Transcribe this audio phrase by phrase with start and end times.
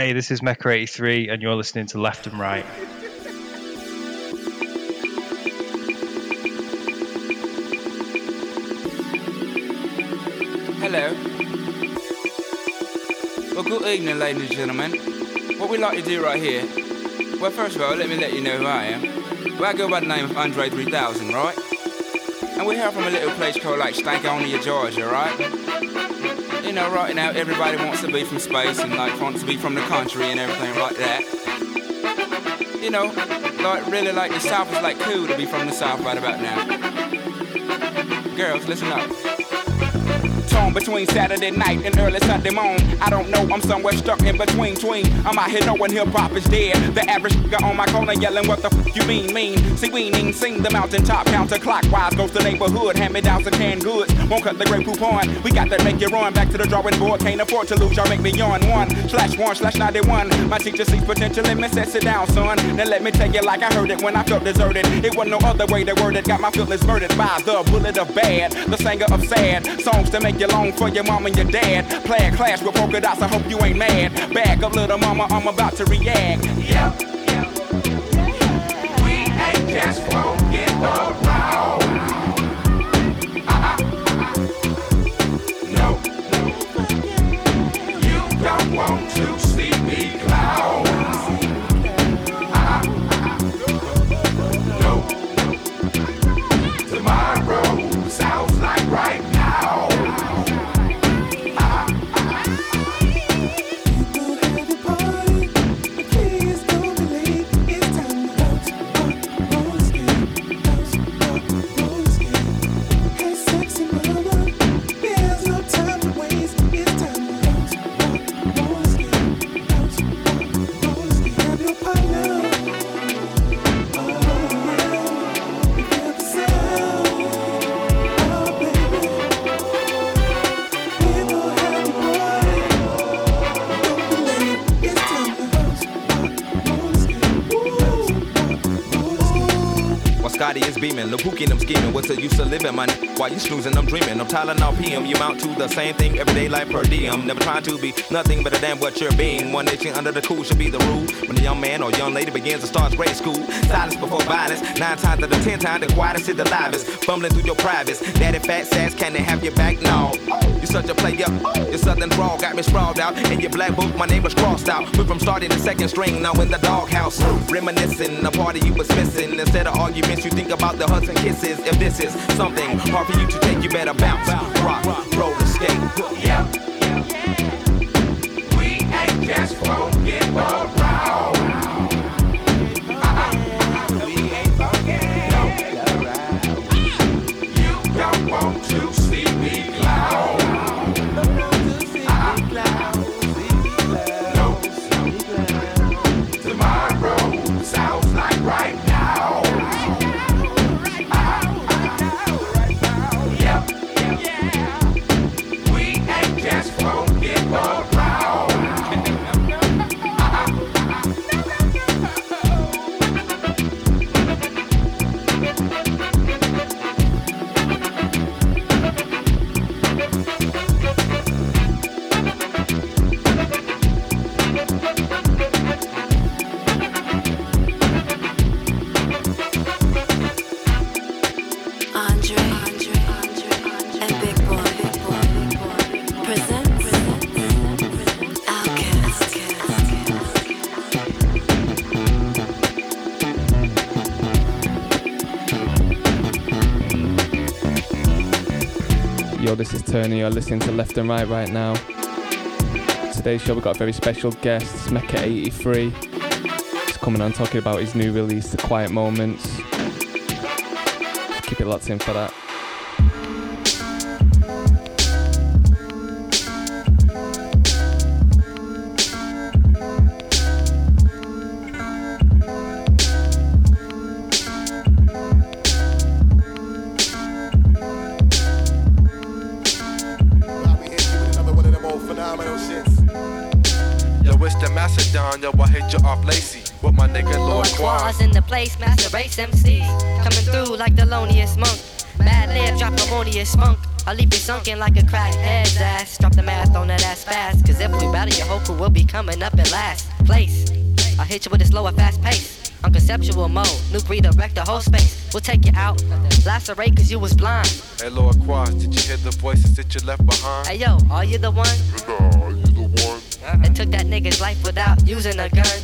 [0.00, 2.64] Hey, this is Mecca83, and you're listening to Left and Right.
[10.80, 11.12] Hello.
[13.52, 14.92] Well, good evening, ladies and gentlemen.
[15.58, 16.62] What we like to do right here.
[17.38, 19.58] Well, first of all, let me let you know who I am.
[19.58, 21.58] Well, I go by the name of Andre 3000, right?
[22.56, 25.69] And we're here from a little place called like Stankonia, Georgia, right?
[26.70, 29.56] You know, right now everybody wants to be from space and like wants to be
[29.56, 31.20] from the country and everything like that.
[32.80, 33.06] You know,
[33.64, 36.40] like really like the South is like cool to be from the South right about
[36.40, 36.64] now.
[38.36, 39.10] Girls, listen up
[40.72, 43.00] between Saturday night and early Sunday morning.
[43.00, 44.76] I don't know, I'm somewhere stuck in between.
[44.76, 45.06] Tween.
[45.26, 46.94] I'm out here knowing hip hop is dead.
[46.94, 49.76] The average nigga on my corner yelling, What the f you mean, mean?
[49.76, 52.16] See, we ain't seen the mountaintop counterclockwise.
[52.16, 54.12] Goes the neighborhood, hand me down some canned goods.
[54.28, 55.42] Won't cut the great coupon.
[55.42, 57.20] We got to make you run back to the drawing board.
[57.20, 58.60] Can't afford to lose, y'all make me yawn.
[58.68, 60.48] One slash one slash 91.
[60.48, 62.56] My teacher sees potential in me, says sit down, son.
[62.76, 64.86] Then let me tell you like I heard it when I felt deserted.
[65.04, 66.26] It wasn't no other way to word it.
[66.26, 68.52] Got my feelings murdered by the bullet of bad.
[68.52, 71.88] The singer of sad songs to make you long for your mom and your dad.
[72.04, 74.14] Play a clash with polka dots, I hope you ain't mad.
[74.34, 76.44] Back up, little mama, I'm about to react.
[76.44, 77.46] Yep, yep.
[79.02, 79.12] We
[79.46, 81.29] ain't just floating around.
[143.30, 144.20] You snoozing, I'm dreaming.
[144.20, 145.06] I'm Tylenol PM.
[145.06, 147.26] You mount to the same thing every day like per diem.
[147.26, 149.52] Never trying to be nothing a damn what you're being.
[149.52, 151.06] One nation under the cool should be the rule.
[151.26, 154.62] When a young man or young lady begins to start grade school, silence before violence.
[154.78, 156.86] Nine times out of ten times, the quietest is the livest.
[157.04, 158.00] Fumbling through your privates.
[158.14, 159.80] Daddy fat sass, can they have your back?
[159.80, 160.12] No.
[160.60, 161.26] You're such a player.
[161.68, 163.16] Your southern drawl got me sprawled out.
[163.30, 164.84] In your black book, my name was crossed out.
[164.96, 167.20] Went from starting the second string, now in the doghouse.
[167.50, 169.38] Reminiscing, a party you was missing.
[169.38, 171.58] Instead of arguments, you think about the hugs and kisses.
[171.60, 174.28] If this is something hard for you to take, you better bounce,
[174.60, 174.84] rock,
[175.16, 175.80] roll, and skate.
[176.24, 176.44] Yep.
[178.58, 180.70] We ain't just floating around.
[180.80, 180.99] You
[249.90, 250.20] Tony.
[250.20, 251.74] You're listening to Left and Right right now.
[253.12, 256.86] Today's show, we've got a very special guest, it's Mecca83.
[256.86, 259.56] He's coming on talking about his new release, The Quiet Moments.
[261.42, 262.32] Keep it locked in for that.
[288.10, 288.18] Lord Quas.
[288.18, 289.80] Quas in the place, master race MC.
[290.22, 291.78] Coming through like the loneliest monk.
[292.18, 293.78] Madlib, drop harmonious monk.
[294.06, 296.18] I'll leave you sunken like a crackhead's ass.
[296.18, 297.64] Drop the math on that ass fast.
[297.66, 300.70] Cause if we battle, your whole crew will be coming up in last place.
[301.18, 302.72] I'll hit you with a slower, fast pace.
[302.82, 305.28] On conceptual mode, new breed wreck the whole space.
[305.32, 306.02] We'll take you out,
[306.46, 307.68] lacerate cause you was blind.
[308.00, 310.66] Hey, Lord Quas, did you hear the voices that you left behind?
[310.66, 311.68] Hey yo, are you the one?
[312.08, 313.20] Are you the one?
[313.62, 315.78] That took that nigga's life without using a gun.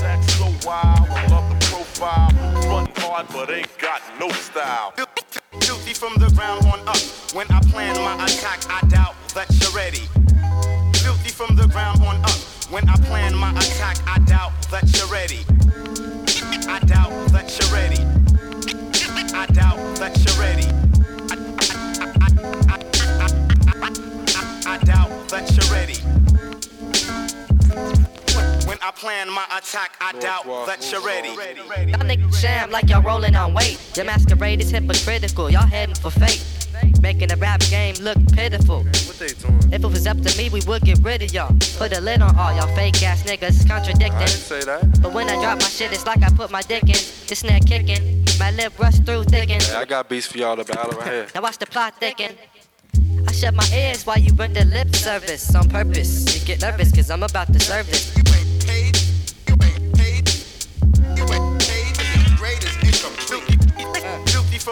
[0.00, 1.09] That's so wild, I
[2.00, 2.30] profile.
[2.66, 4.92] Run hard, but ain't got no style.
[5.60, 6.96] Filthy from the ground on up.
[7.34, 10.04] When I plan my attack, I doubt that you're ready.
[10.98, 12.40] Filthy from the ground on up.
[12.70, 15.40] When I plan my attack, I doubt that you're ready.
[16.68, 18.02] I doubt that you're ready.
[19.34, 20.68] I doubt that you're ready.
[24.66, 25.69] I doubt that you're
[28.82, 31.28] I plan my attack, I doubt that you're ready.
[31.28, 33.78] Y'all niggas sham like y'all rolling on weight.
[33.94, 35.50] Your masquerade is hypocritical.
[35.50, 36.42] Y'all heading for fate.
[37.02, 38.84] Making the rap game look pitiful.
[38.84, 39.72] What they doing?
[39.72, 41.54] If it was up to me, we would get rid of y'all.
[41.76, 44.26] Put a lid on all y'all fake ass niggas I contradicting.
[44.28, 45.02] say that.
[45.02, 46.88] But when I drop my shit, it's like I put my dick in.
[47.28, 49.60] This neck kicking, my lip rust through thicken.
[49.60, 51.26] Hey, I got beats for y'all to battle right here.
[51.34, 52.32] Now watch the plot thicken.
[53.28, 56.34] I shut my ears while you run the lip service on purpose.
[56.34, 58.29] You get nervous cause I'm about to serve this.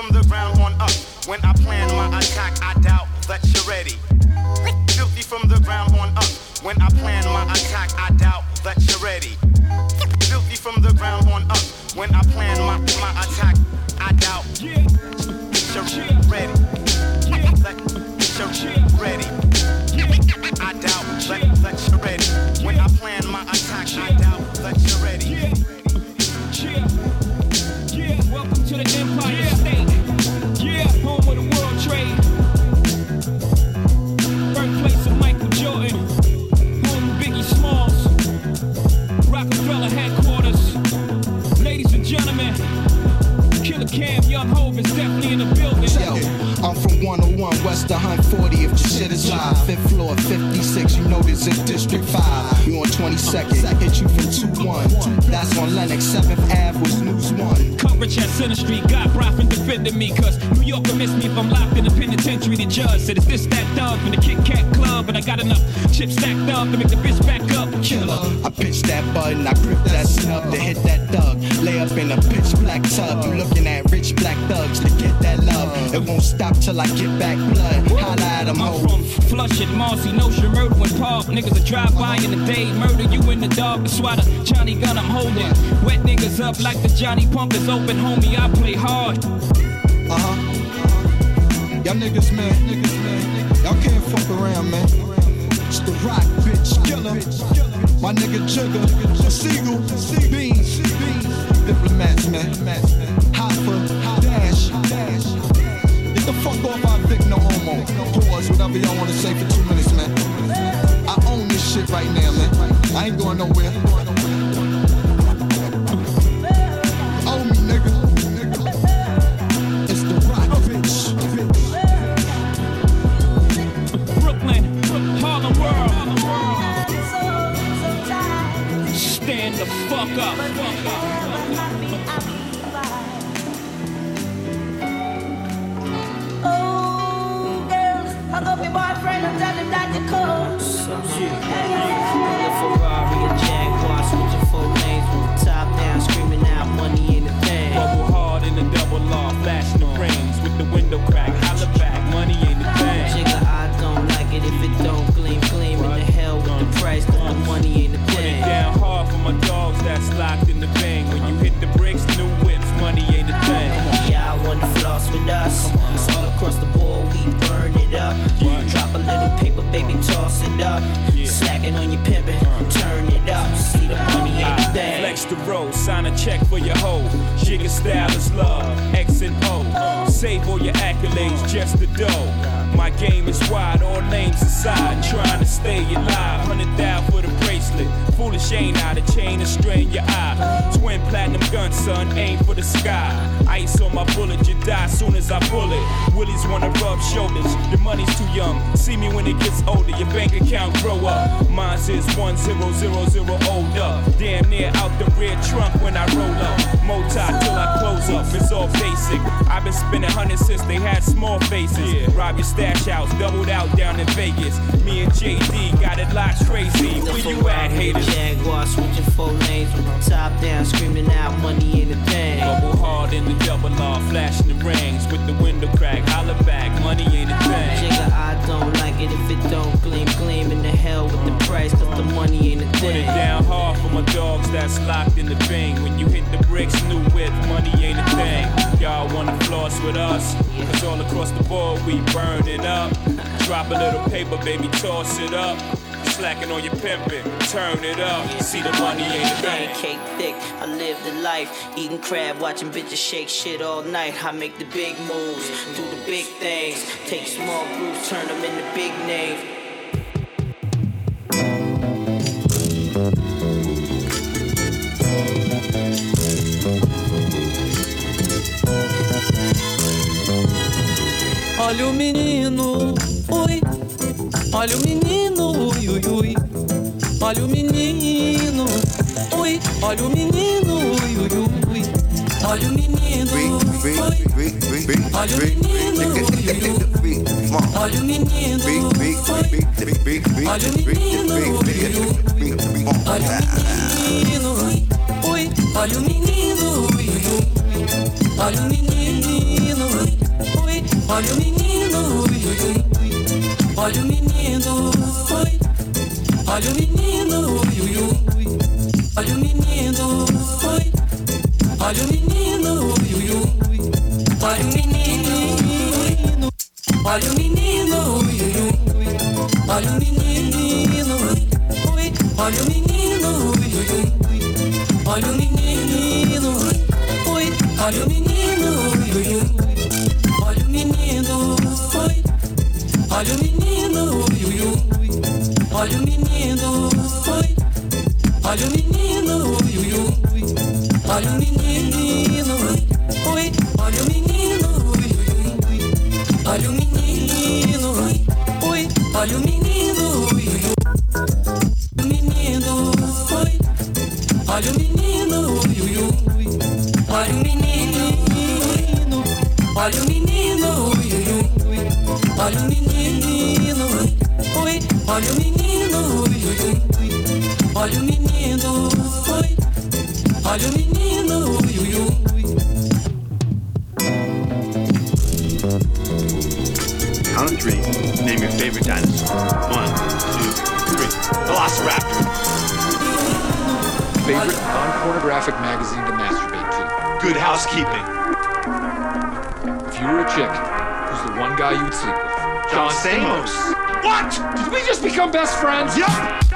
[0.00, 0.92] From the ground on up.
[1.26, 3.96] When I plan my attack, I doubt that you're ready.
[4.94, 6.30] Filthy from the ground on up.
[6.62, 9.34] When I plan my attack, I doubt that you're ready.
[10.30, 11.58] Filthy from the ground on up.
[11.96, 13.57] When I plan my, my attack,
[39.48, 40.74] Roc-A-Fella headquarters.
[41.60, 42.54] Ladies and gentlemen,
[43.64, 45.88] Killer Cam, Young Hove is definitely in the building.
[45.98, 46.16] Yo,
[46.60, 49.64] I'm from 101 West of Hunt 40 if the shit is live.
[49.64, 52.66] Fifth floor, 56, you know this is District 5.
[52.66, 54.26] You on 22nd, hit you from
[54.66, 55.24] 2-1.
[55.30, 57.76] That's on Lenox, 7th Ave was News 1.
[57.78, 61.38] Coverage at Center Street, got Brafman defending me, cause New York will miss me if
[61.38, 62.56] I'm locked in the penitentiary.
[62.56, 65.08] The judge said, Is this that dog from the Kit Kat Club?
[65.08, 65.62] And I got enough
[65.92, 67.68] chips stacked up to make the bitch back up.
[67.84, 71.38] Killer, I pitch that button, I grip that snub to hit that thug.
[71.62, 73.24] Lay up in a pitch black tub.
[73.24, 75.37] You looking at rich black thugs to get that.
[75.94, 77.88] It won't stop till I get back blood.
[77.98, 81.26] Holla at them, I'm from Flushing, Marcy, Nostrand, Myrtle, and Park.
[81.26, 83.80] Niggas will drive by in the day, murder you in the dark.
[83.80, 85.48] That's why the Johnny gun I'm holding.
[85.84, 88.38] Wet niggas up like the Johnny Pump is open, homie.
[88.38, 89.24] I play hard.
[89.24, 90.36] Uh huh.
[91.84, 93.64] Y'all niggas, man, niggas, man.
[93.64, 94.84] Y'all can't fuck around, man.
[95.68, 97.14] It's the rock, bitch, killer.
[98.00, 98.84] My nigga Jigga,
[99.26, 99.78] a Sigel,
[100.30, 100.78] Beans,
[101.66, 103.07] diplomats, man.
[106.54, 107.84] Fuck off Vic, no homo.
[108.28, 110.10] Pause, whatever y'all wanna say for two minutes, man.
[111.08, 112.50] I own this shit right now, man.
[112.96, 113.72] I ain't going nowhere.
[119.90, 120.48] It's the rock.
[124.20, 124.64] Brooklyn,
[125.20, 125.92] Harlem World.
[128.96, 130.67] Stand the fuck up.
[170.58, 170.82] It up.
[171.26, 173.77] Slacking on your pimpin', turn it up.
[175.24, 177.02] A the road, sign a check for your hoe.
[177.38, 180.06] Jigga style is love, X and O.
[180.08, 182.74] Save all your accolades, just the dough.
[182.76, 185.02] My game is wide, all names aside.
[185.02, 187.88] Trying to stay alive, hundred down for the bracelet.
[188.14, 190.70] Foolish Shane out a chain and strain your eye.
[190.78, 193.10] Twin platinum gun, son, aim for the sky.
[193.48, 196.14] Ice on my bullet, you die soon as I pull it.
[196.16, 198.60] Willies wanna rub shoulders, your money's too young.
[198.76, 201.48] See me when it gets older, your bank account grow up.
[201.50, 204.04] Mine's is one zero zero zero old up.
[204.18, 206.58] Damn near out the rear trunk when I roll up.
[206.84, 207.08] Moti
[207.44, 209.20] till I close up, it's all basic.
[209.48, 212.08] I've been spending hundreds since they had small faces.
[212.14, 214.56] Rob your stash house, doubled out down in Vegas.
[214.84, 217.00] Me and JD got it locked crazy.
[217.00, 218.06] Where you at, haters?
[218.06, 222.40] Jaguar switching four lanes with the top down, screaming out money ain't a thing.
[222.40, 226.00] Bubble hard in the double R, flashing the rings with the window crack.
[226.08, 227.90] Holla back, money ain't a thing.
[227.90, 231.44] Jigga, I don't like it if it don't gleam, gleam in the hell with the
[231.44, 232.96] price, cause the money ain't a Put thing.
[233.02, 235.80] it down hard for my dogs that's locked in the bing.
[235.82, 238.46] When you hit the bricks, new whip, money ain't a thing.
[238.80, 240.34] Y'all wanna floss with us?
[240.70, 242.90] Cause all across the board we burn it up.
[243.46, 245.56] Drop a little paper, baby, toss it up.
[246.16, 248.24] Slacking on your pimpin', turn it up.
[248.42, 249.68] See the money ain't a thing.
[249.82, 251.50] Cake thick, I live the life.
[251.76, 254.14] Eating crab, watching bitches shake shit all night.
[254.24, 256.78] I make the big moves, do the big things.
[257.06, 259.57] Take small groups, turn them into big names.
[271.60, 272.94] Olha o menino,
[273.28, 273.60] ui.
[274.52, 276.34] Olha o menino, ui, ui, ui.
[277.20, 278.64] Olha o menino,
[279.36, 279.60] ui.
[279.82, 281.28] Olha o menino, ui, ui,
[281.72, 281.82] ui.
[282.46, 283.50] Olha o menino, ui.
[285.12, 286.46] Olha o menino, ui, ui,
[287.02, 287.22] ui.
[287.74, 288.04] Olha o menino, ui.
[288.04, 289.58] Olha o menino, ui, ui.
[290.46, 290.82] Olha o
[293.96, 294.88] menino, ui.
[295.74, 297.48] Olha o menino, ui, ui.
[298.38, 299.57] Olha o menino.
[301.18, 302.78] Olha o menino, ui, ui, ui.
[303.76, 304.92] Olha o menino,
[305.34, 305.58] ui.
[306.46, 307.96] Olha o menino, ui, ui,
[308.36, 308.46] ui.
[309.16, 310.86] Olha o menino, ui.
[311.80, 313.78] Olha o menino, ui, ui, ui.
[314.40, 315.32] Olha o menino,
[317.04, 318.54] olha o menino, ui, ui,
[318.94, 319.10] ui.
[319.66, 321.42] Olha o menino, ui.
[322.38, 324.06] Olha o menino, ui, ui, ui.
[325.04, 325.67] Olha o menino,
[336.38, 337.56] menino, ui.
[338.44, 340.42] Olha o menino, ui, ui, ui.
[341.08, 341.47] Olha o menino,
[368.48, 368.88] menino,
[369.28, 369.56] ui.
[370.44, 372.12] Olha o menino, ui, ui, ui.
[377.34, 377.80] Count of three.
[378.24, 379.36] Name your favorite dinosaur.
[379.70, 379.88] One,
[380.32, 380.48] two,
[380.88, 381.10] three.
[381.46, 382.24] Velociraptor.
[384.24, 387.26] Favorite non-pornographic magazine to masturbate to.
[387.26, 388.04] Good housekeeping.
[389.88, 392.72] If you were a chick, who's the one guy you would sleep with?
[392.72, 393.52] John Stamos.
[394.02, 394.56] What?
[394.56, 395.96] Did we just become best friends?
[395.98, 396.47] Yup.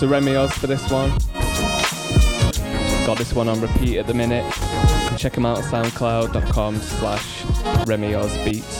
[0.00, 1.10] To Remy Oz for this one.
[3.04, 4.50] Got this one on repeat at the minute.
[5.18, 7.44] Check him out at soundcloud.com slash
[7.86, 8.79] Remy Oz Beats.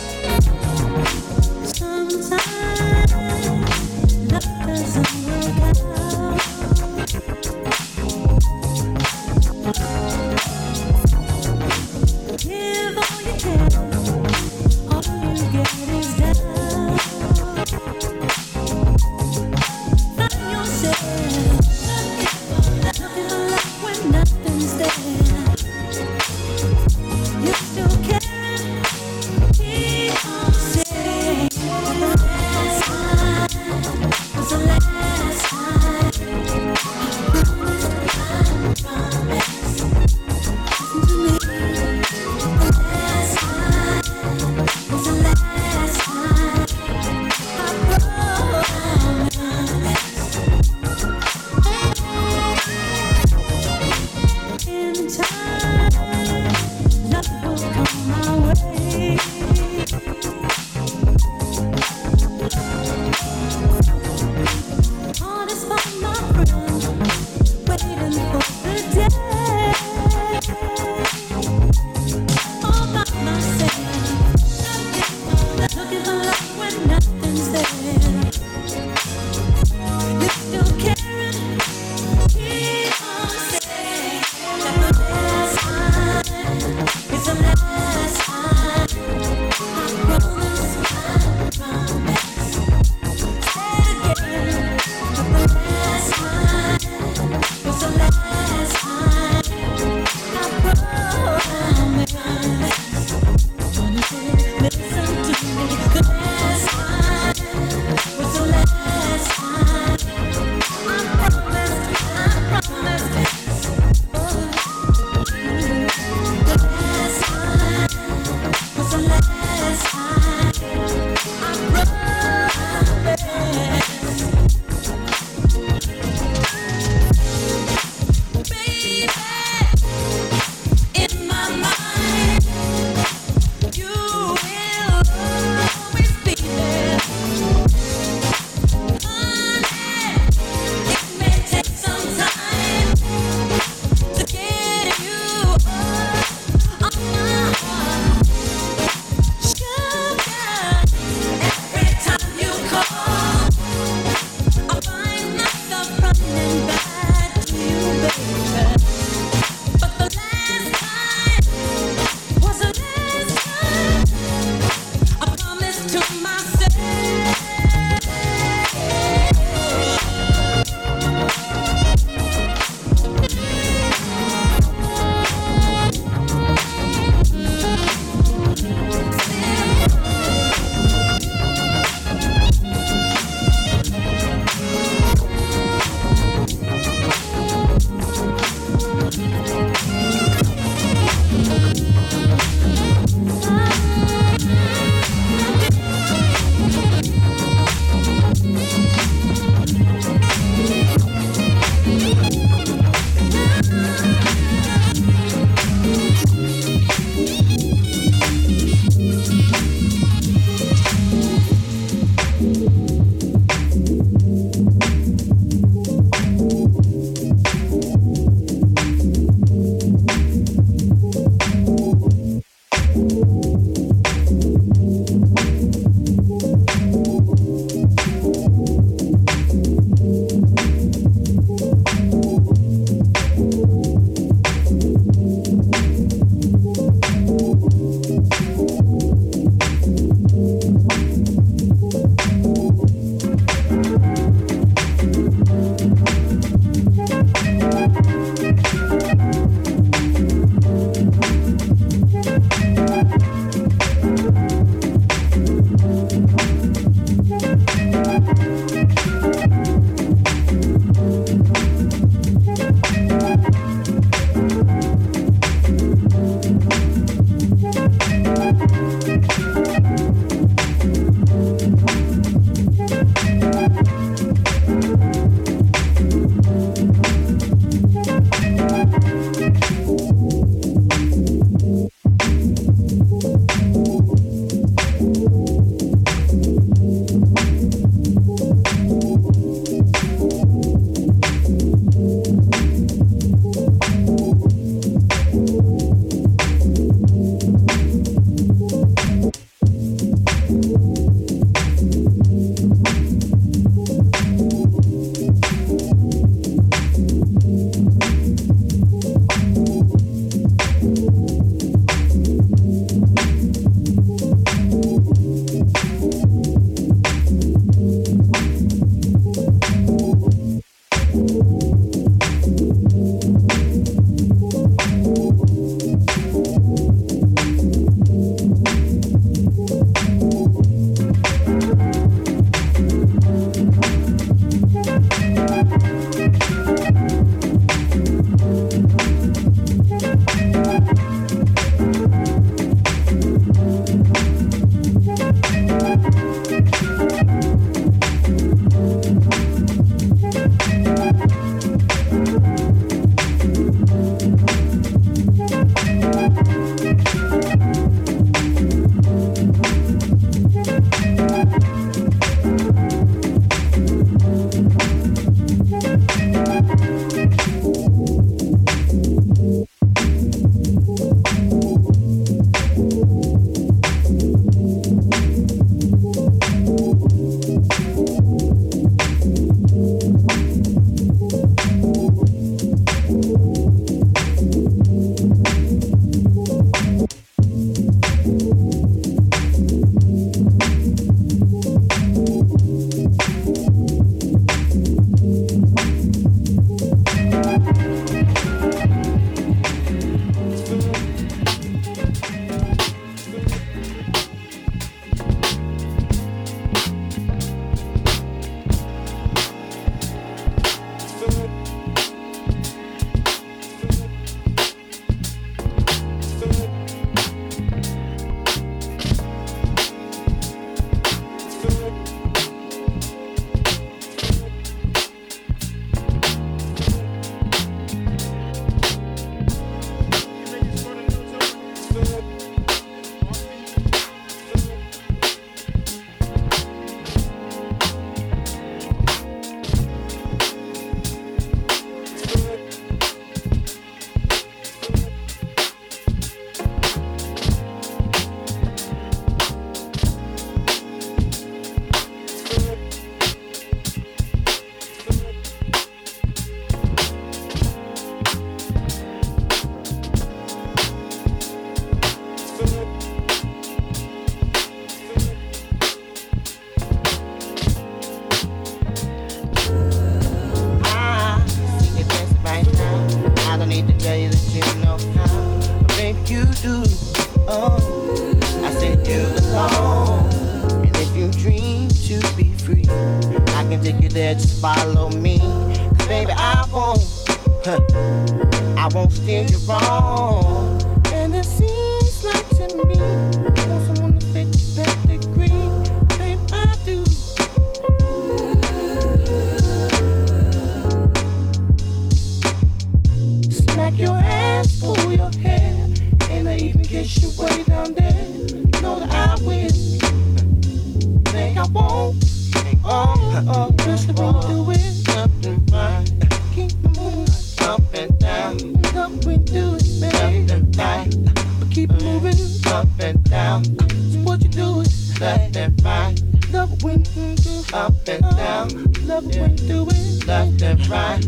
[529.21, 529.41] love yeah.
[529.41, 530.27] when you do it.
[530.27, 531.27] Left and right.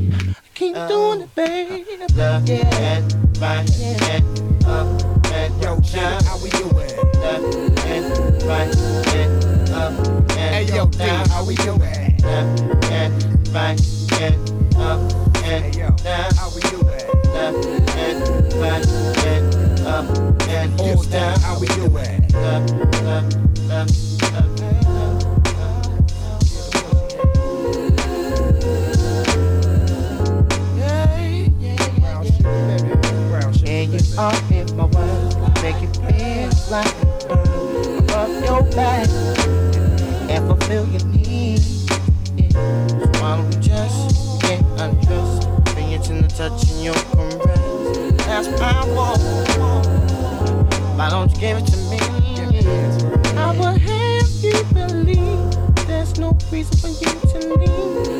[0.53, 1.86] Keep uh, doing it, baby.
[2.15, 2.75] Left yeah.
[2.75, 3.69] and right.
[3.77, 4.15] Yeah.
[4.15, 6.23] And up and Yo, down.
[6.23, 6.73] how we doing?
[7.19, 8.75] Left and right.
[9.15, 9.93] And up
[10.38, 11.27] and hey, yo, down.
[11.29, 11.79] how we doing?
[11.79, 13.79] Left and right.
[14.21, 14.99] And up
[15.43, 16.34] and hey, yo, down.
[16.36, 16.86] How we doing?
[17.34, 17.65] Left
[17.97, 18.88] and right.
[19.25, 21.39] And up and down.
[21.39, 21.89] How we doing?
[22.34, 22.71] Left,
[23.03, 24.83] left, left, left.
[34.17, 35.62] all in my world.
[35.62, 36.93] Make it feel like
[37.28, 39.08] burn up your back
[40.30, 41.88] and fulfill your needs.
[42.38, 43.12] Yeah.
[43.17, 45.47] Swallow just get undressed.
[45.73, 48.26] bring Fingertip the touch in your caress.
[48.26, 49.17] That's power.
[50.97, 51.99] Why don't you give it to me?
[53.36, 58.12] I will have you believe there's no reason for you to leave.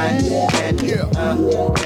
[0.00, 0.08] I,
[0.62, 0.80] and,
[1.14, 1.79] uh,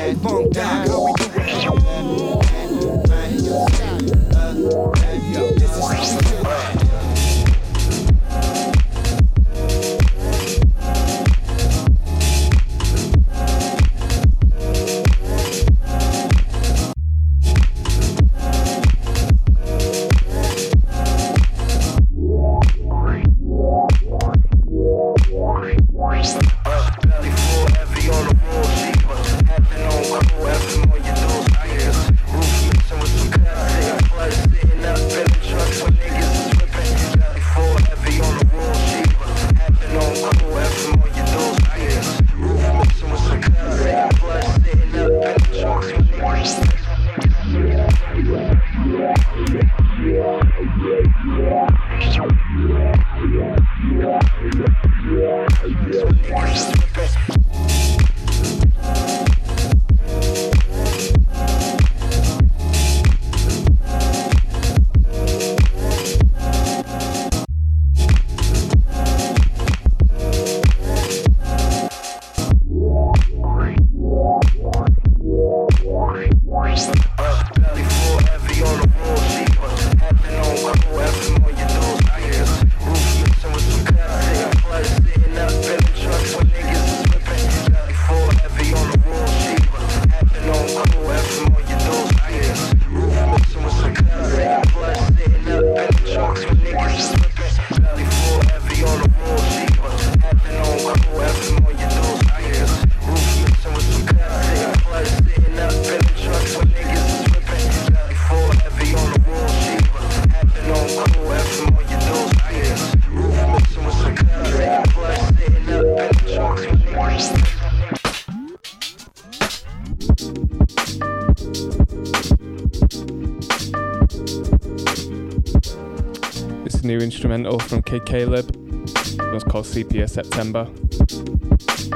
[126.84, 128.50] new instrumental from Kid Caleb.
[128.50, 130.66] It was called CPS September.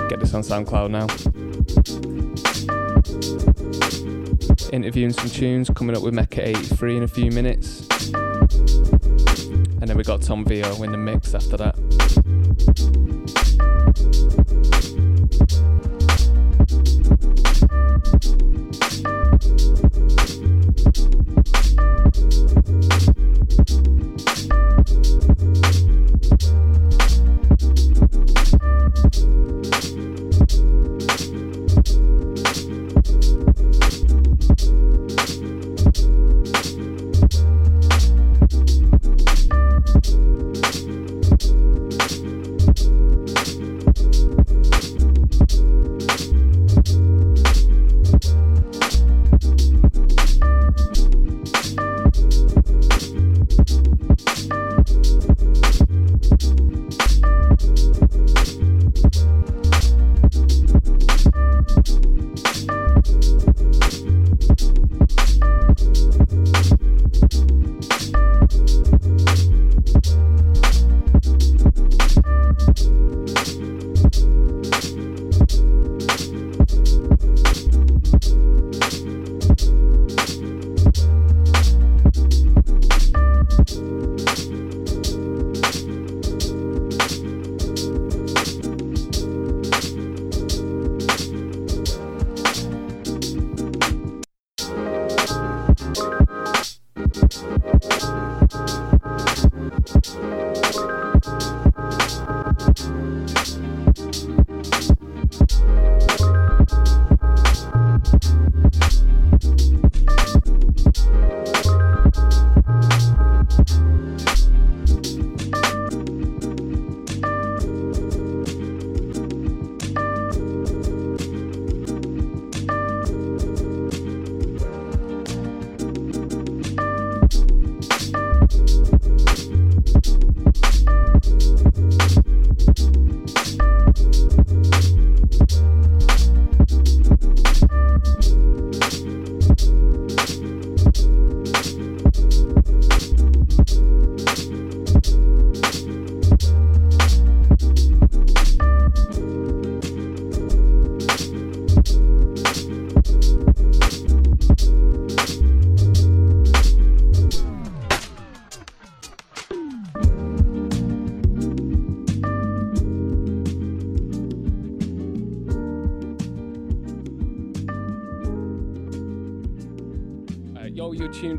[0.09, 1.07] Get this on SoundCloud now.
[4.73, 7.87] Interviewing some tunes, coming up with Mecca 83 in a few minutes.
[9.81, 11.78] And then we got Tom Vio in the mix after that.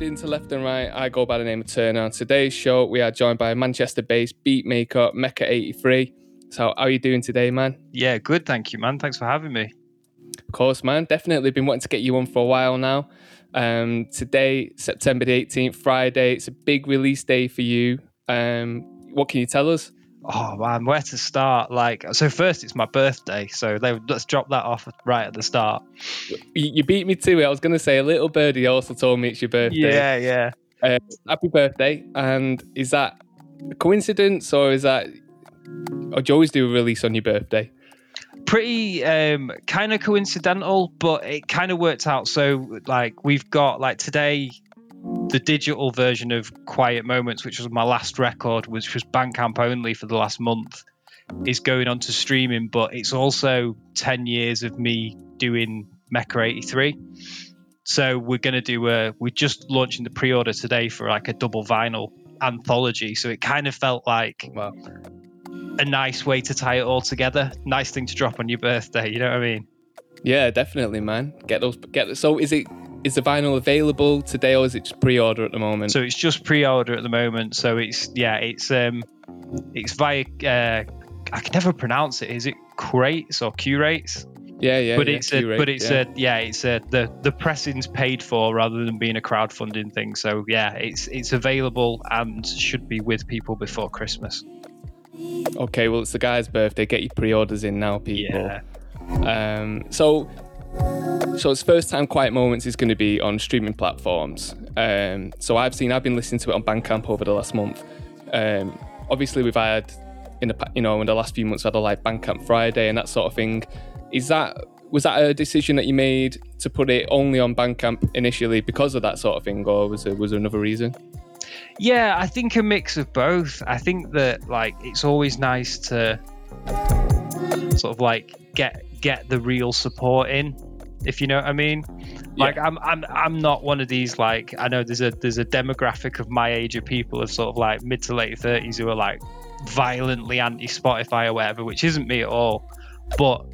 [0.10, 0.90] Into Left and Right.
[0.92, 2.02] I go by the name of Turner.
[2.02, 6.12] On today's show, we are joined by Manchester-based beat maker Mecca83.
[6.50, 7.78] So, how are you doing today, man?
[7.92, 8.44] Yeah, good.
[8.44, 8.98] Thank you, man.
[8.98, 9.72] Thanks for having me.
[10.40, 11.06] Of course, man.
[11.06, 13.08] Definitely been wanting to get you on for a while now.
[13.54, 16.34] Um, today, September the 18th, Friday.
[16.34, 18.00] It's a big release day for you.
[18.28, 18.82] Um,
[19.14, 19.92] what can you tell us?
[20.32, 21.72] Oh man, where to start?
[21.72, 25.42] Like, so first it's my birthday, so they, let's drop that off right at the
[25.42, 25.82] start.
[26.54, 27.44] You, beat me to it.
[27.44, 29.92] I was going to say a little birdie also told me it's your birthday.
[29.92, 30.52] Yeah, yeah.
[30.84, 32.04] Uh, happy birthday!
[32.14, 33.20] And is that
[33.72, 35.08] a coincidence or is that?
[36.14, 37.72] Or do you always do a release on your birthday?
[38.46, 42.28] Pretty um, kind of coincidental, but it kind of worked out.
[42.28, 44.52] So like we've got like today
[45.30, 49.94] the digital version of Quiet Moments, which was my last record, which was Bandcamp only
[49.94, 50.84] for the last month,
[51.46, 52.68] is going on to streaming.
[52.68, 56.98] But it's also 10 years of me doing Mecha 83.
[57.84, 61.28] So we're going to do a, we're just launching the pre order today for like
[61.28, 62.10] a double vinyl
[62.42, 63.16] anthology.
[63.16, 64.74] So it kind of felt like wow.
[65.80, 67.52] a nice way to tie it all together.
[67.66, 69.12] Nice thing to drop on your birthday.
[69.12, 69.68] You know what I mean?
[70.24, 71.34] Yeah, definitely, man.
[71.48, 71.78] Get those.
[71.78, 72.40] Get so.
[72.40, 72.68] Is it
[73.04, 75.92] is the vinyl available today or is it just pre-order at the moment?
[75.92, 77.56] So it's just pre-order at the moment.
[77.56, 79.04] So it's yeah, it's um,
[79.74, 80.84] it's via uh,
[81.32, 82.30] I can never pronounce it.
[82.30, 84.26] Is it crates or curates?
[84.60, 84.98] Yeah, yeah.
[84.98, 86.02] But yeah, it's a, but it's yeah.
[86.02, 90.16] a yeah, it's a the the pressing's paid for rather than being a crowdfunding thing.
[90.16, 94.44] So yeah, it's it's available and should be with people before Christmas.
[95.56, 96.86] Okay, well it's the guy's birthday.
[96.86, 98.40] Get your pre-orders in now, people.
[98.40, 98.62] Yeah.
[99.26, 100.30] Um, so,
[101.38, 104.56] so its first time Quiet Moments is going to be on streaming platforms.
[104.78, 107.84] Um, so I've seen, I've been listening to it on Bandcamp over the last month.
[108.34, 108.78] Um,
[109.10, 109.92] obviously, we've had
[110.42, 112.98] in the you know in the last few months had a like Bandcamp Friday and
[112.98, 113.64] that sort of thing.
[114.12, 114.58] Is that
[114.92, 118.96] was that a decision that you made to put it only on Bandcamp initially because
[118.96, 120.96] of that sort of thing, or was there was there another reason?
[121.80, 123.64] Yeah, I think a mix of both.
[123.66, 126.20] I think that like it's always nice to
[127.78, 130.56] sort of like get get the real support in,
[131.06, 131.84] if you know what I mean.
[132.38, 135.46] Like I'm I'm I'm not one of these like I know there's a there's a
[135.46, 138.90] demographic of my age of people of sort of like mid to late thirties who
[138.90, 139.22] are like
[139.66, 142.70] violently anti Spotify or whatever, which isn't me at all.
[143.18, 143.46] But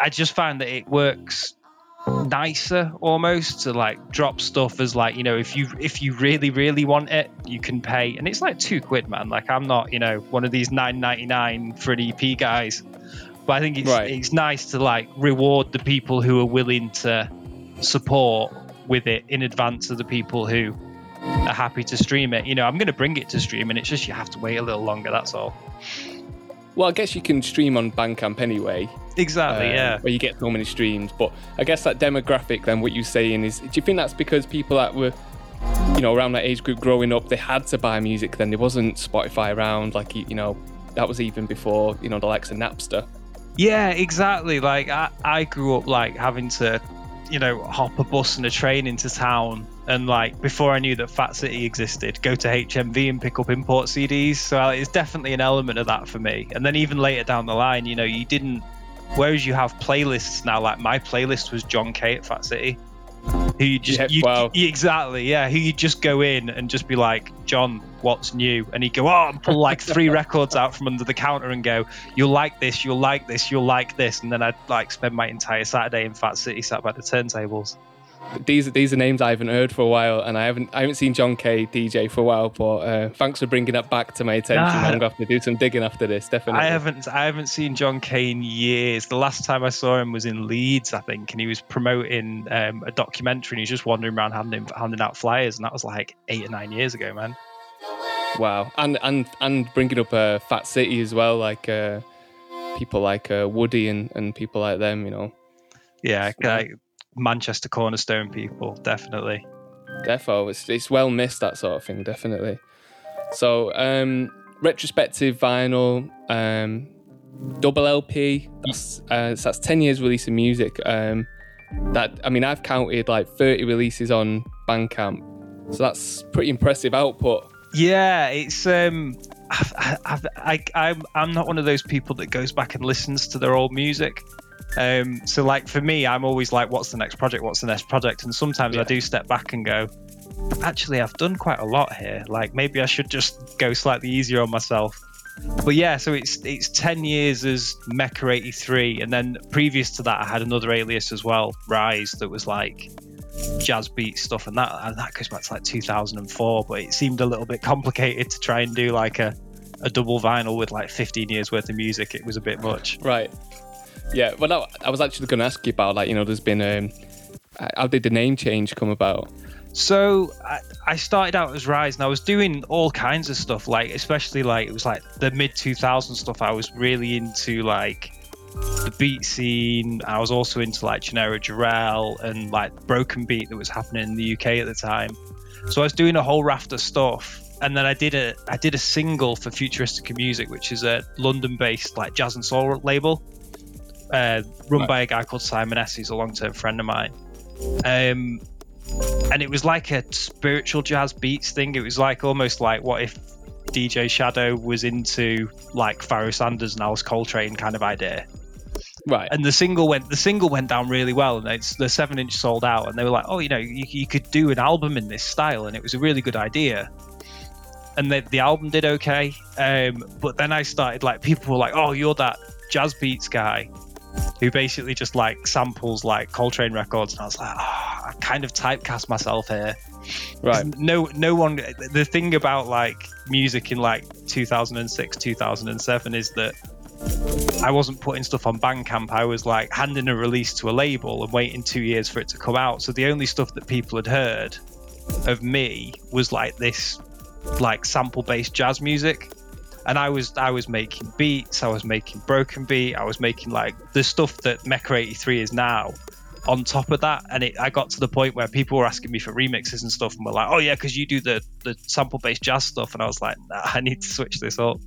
[0.00, 1.54] I just find that it works
[2.06, 6.50] nicer almost to like drop stuff as like you know if you if you really
[6.50, 9.92] really want it you can pay and it's like two quid man like i'm not
[9.92, 12.82] you know one of these 9.99 for an ep guys
[13.46, 14.10] but i think it's Right.
[14.10, 17.28] it's nice to like reward the people who are willing to
[17.80, 18.52] support
[18.86, 20.74] with it in advance of the people who
[21.20, 23.78] are happy to stream it you know i'm going to bring it to stream and
[23.78, 25.54] it's just you have to wait a little longer that's all
[26.74, 28.88] Well, I guess you can stream on Bandcamp anyway.
[29.18, 30.00] Exactly, um, yeah.
[30.00, 31.12] Where you get so many streams.
[31.12, 34.46] But I guess that demographic, then, what you're saying is, do you think that's because
[34.46, 35.12] people that were,
[35.96, 38.48] you know, around that age group growing up, they had to buy music then?
[38.48, 40.56] There wasn't Spotify around, like, you know,
[40.94, 43.06] that was even before, you know, the likes of Napster.
[43.56, 44.60] Yeah, exactly.
[44.60, 46.80] Like I, I grew up like having to,
[47.30, 50.96] you know, hop a bus and a train into town, and like before I knew
[50.96, 54.36] that Fat City existed, go to HMV and pick up import CDs.
[54.36, 56.48] So it's definitely an element of that for me.
[56.54, 58.62] And then even later down the line, you know, you didn't.
[59.14, 62.78] Whereas you have playlists now, like my playlist was John K at Fat City,
[63.58, 64.50] who you just Yeah, you, wow.
[64.52, 68.66] you- exactly yeah, who you just go in and just be like, John, what's new?
[68.72, 71.62] And he'd go, oh, and pull like three records out from under the counter and
[71.62, 75.14] go, you'll like this, you'll like this, you'll like this, and then I'd like spend
[75.14, 77.76] my entire Saturday in Fat City sat by the turntables.
[78.46, 80.94] These these are names I haven't heard for a while, and I haven't I haven't
[80.94, 82.48] seen John K DJ for a while.
[82.48, 84.64] But uh, thanks for bringing that back to my attention.
[84.64, 84.86] Nah.
[84.86, 86.62] I'm gonna have to do some digging after this, definitely.
[86.62, 89.06] I haven't I haven't seen John Kay in years.
[89.06, 92.46] The last time I saw him was in Leeds, I think, and he was promoting
[92.50, 93.56] um, a documentary.
[93.56, 96.46] and He was just wandering around handing handing out flyers, and that was like eight
[96.46, 97.36] or nine years ago, man.
[98.38, 102.00] Wow, and and and bringing up uh, Fat City as well, like uh,
[102.78, 105.32] people like uh, Woody and and people like them, you know.
[106.02, 106.72] Yeah, like
[107.16, 109.46] Manchester Cornerstone people, definitely.
[110.04, 112.58] Defo, it's it's well missed that sort of thing, definitely.
[113.32, 114.30] So, um,
[114.62, 116.88] retrospective vinyl, um,
[117.60, 118.48] double LP.
[118.64, 120.78] That's uh, so that's ten years releasing music.
[120.86, 121.26] Um,
[121.92, 127.52] that I mean, I've counted like thirty releases on Bandcamp, so that's pretty impressive output.
[127.74, 129.14] Yeah, it's um,
[129.50, 129.72] I've,
[130.04, 133.38] I've, I I'm I'm not one of those people that goes back and listens to
[133.38, 134.24] their old music.
[134.76, 137.42] Um, so like for me, I'm always like, what's the next project?
[137.42, 138.24] What's the next project?
[138.24, 139.88] And sometimes I do step back and go,
[140.62, 142.24] actually, I've done quite a lot here.
[142.28, 144.98] Like maybe I should just go slightly easier on myself.
[145.64, 150.02] But yeah, so it's it's ten years as Mecha eighty three, and then previous to
[150.02, 152.90] that, I had another alias as well, Rise, that was like
[153.58, 156.64] jazz beat stuff, and that and that goes back to like 2004.
[156.68, 159.34] But it seemed a little bit complicated to try and do like a
[159.80, 162.14] a double vinyl with like 15 years worth of music.
[162.14, 162.98] It was a bit much.
[163.00, 163.32] Right.
[164.12, 164.34] Yeah.
[164.34, 166.62] Well, no, I was actually going to ask you about like you know, there's been
[166.62, 166.90] um,
[167.76, 169.30] how did the name change come about?
[169.72, 173.68] So I, I started out as Rise, and I was doing all kinds of stuff,
[173.68, 176.42] like especially like it was like the mid 2000s stuff.
[176.42, 178.12] I was really into like
[178.52, 180.02] the beat scene.
[180.06, 184.14] I was also into like Genera Jarrell and like broken beat that was happening in
[184.14, 185.16] the UK at the time.
[185.70, 188.58] So I was doing a whole raft of stuff, and then I did a I
[188.58, 193.22] did a single for Futuristica Music, which is a London-based like jazz and soul label,
[194.12, 194.88] uh, run Right.
[194.88, 195.94] by a guy called Simon S.
[195.94, 197.12] He's a long-term friend of mine.
[197.84, 198.40] Um,
[199.32, 201.74] and it was like a spiritual jazz beats thing.
[201.74, 203.18] It was like almost like what if
[203.66, 208.26] DJ Shadow was into like Pharoah Sanders and Alice Coltrane kind of idea.
[209.06, 209.28] Right.
[209.30, 212.34] And the single went the single went down really well, and it's the seven inch
[212.34, 214.96] sold out, and they were like, oh, you know, you, you could do an album
[214.96, 216.90] in this style, and it was a really good idea.
[217.96, 221.74] And the, the album did okay, um, but then I started like people were like,
[221.74, 222.38] oh, you're that
[222.70, 223.68] jazz beats guy
[224.40, 228.44] who basically just like samples like Coltrane records, and I was like, oh, I kind
[228.44, 229.76] of typecast myself here.
[230.42, 230.66] Right.
[230.78, 231.56] No, no one.
[231.56, 236.54] The thing about like music in like 2006, 2007 is that
[237.62, 239.10] I wasn't putting stuff on Bandcamp.
[239.10, 242.28] I was like handing a release to a label and waiting two years for it
[242.28, 242.82] to come out.
[242.82, 244.56] So the only stuff that people had heard
[245.26, 247.00] of me was like this,
[247.60, 249.30] like sample-based jazz music.
[249.86, 251.62] And I was I was making beats.
[251.62, 252.94] I was making broken beat.
[252.94, 255.92] I was making like the stuff that Mecha 83 is now.
[256.48, 259.12] On top of that, and it, I got to the point where people were asking
[259.12, 261.76] me for remixes and stuff, and were like, "Oh yeah, because you do the the
[261.86, 264.80] sample-based jazz stuff," and I was like, nah, "I need to switch this up."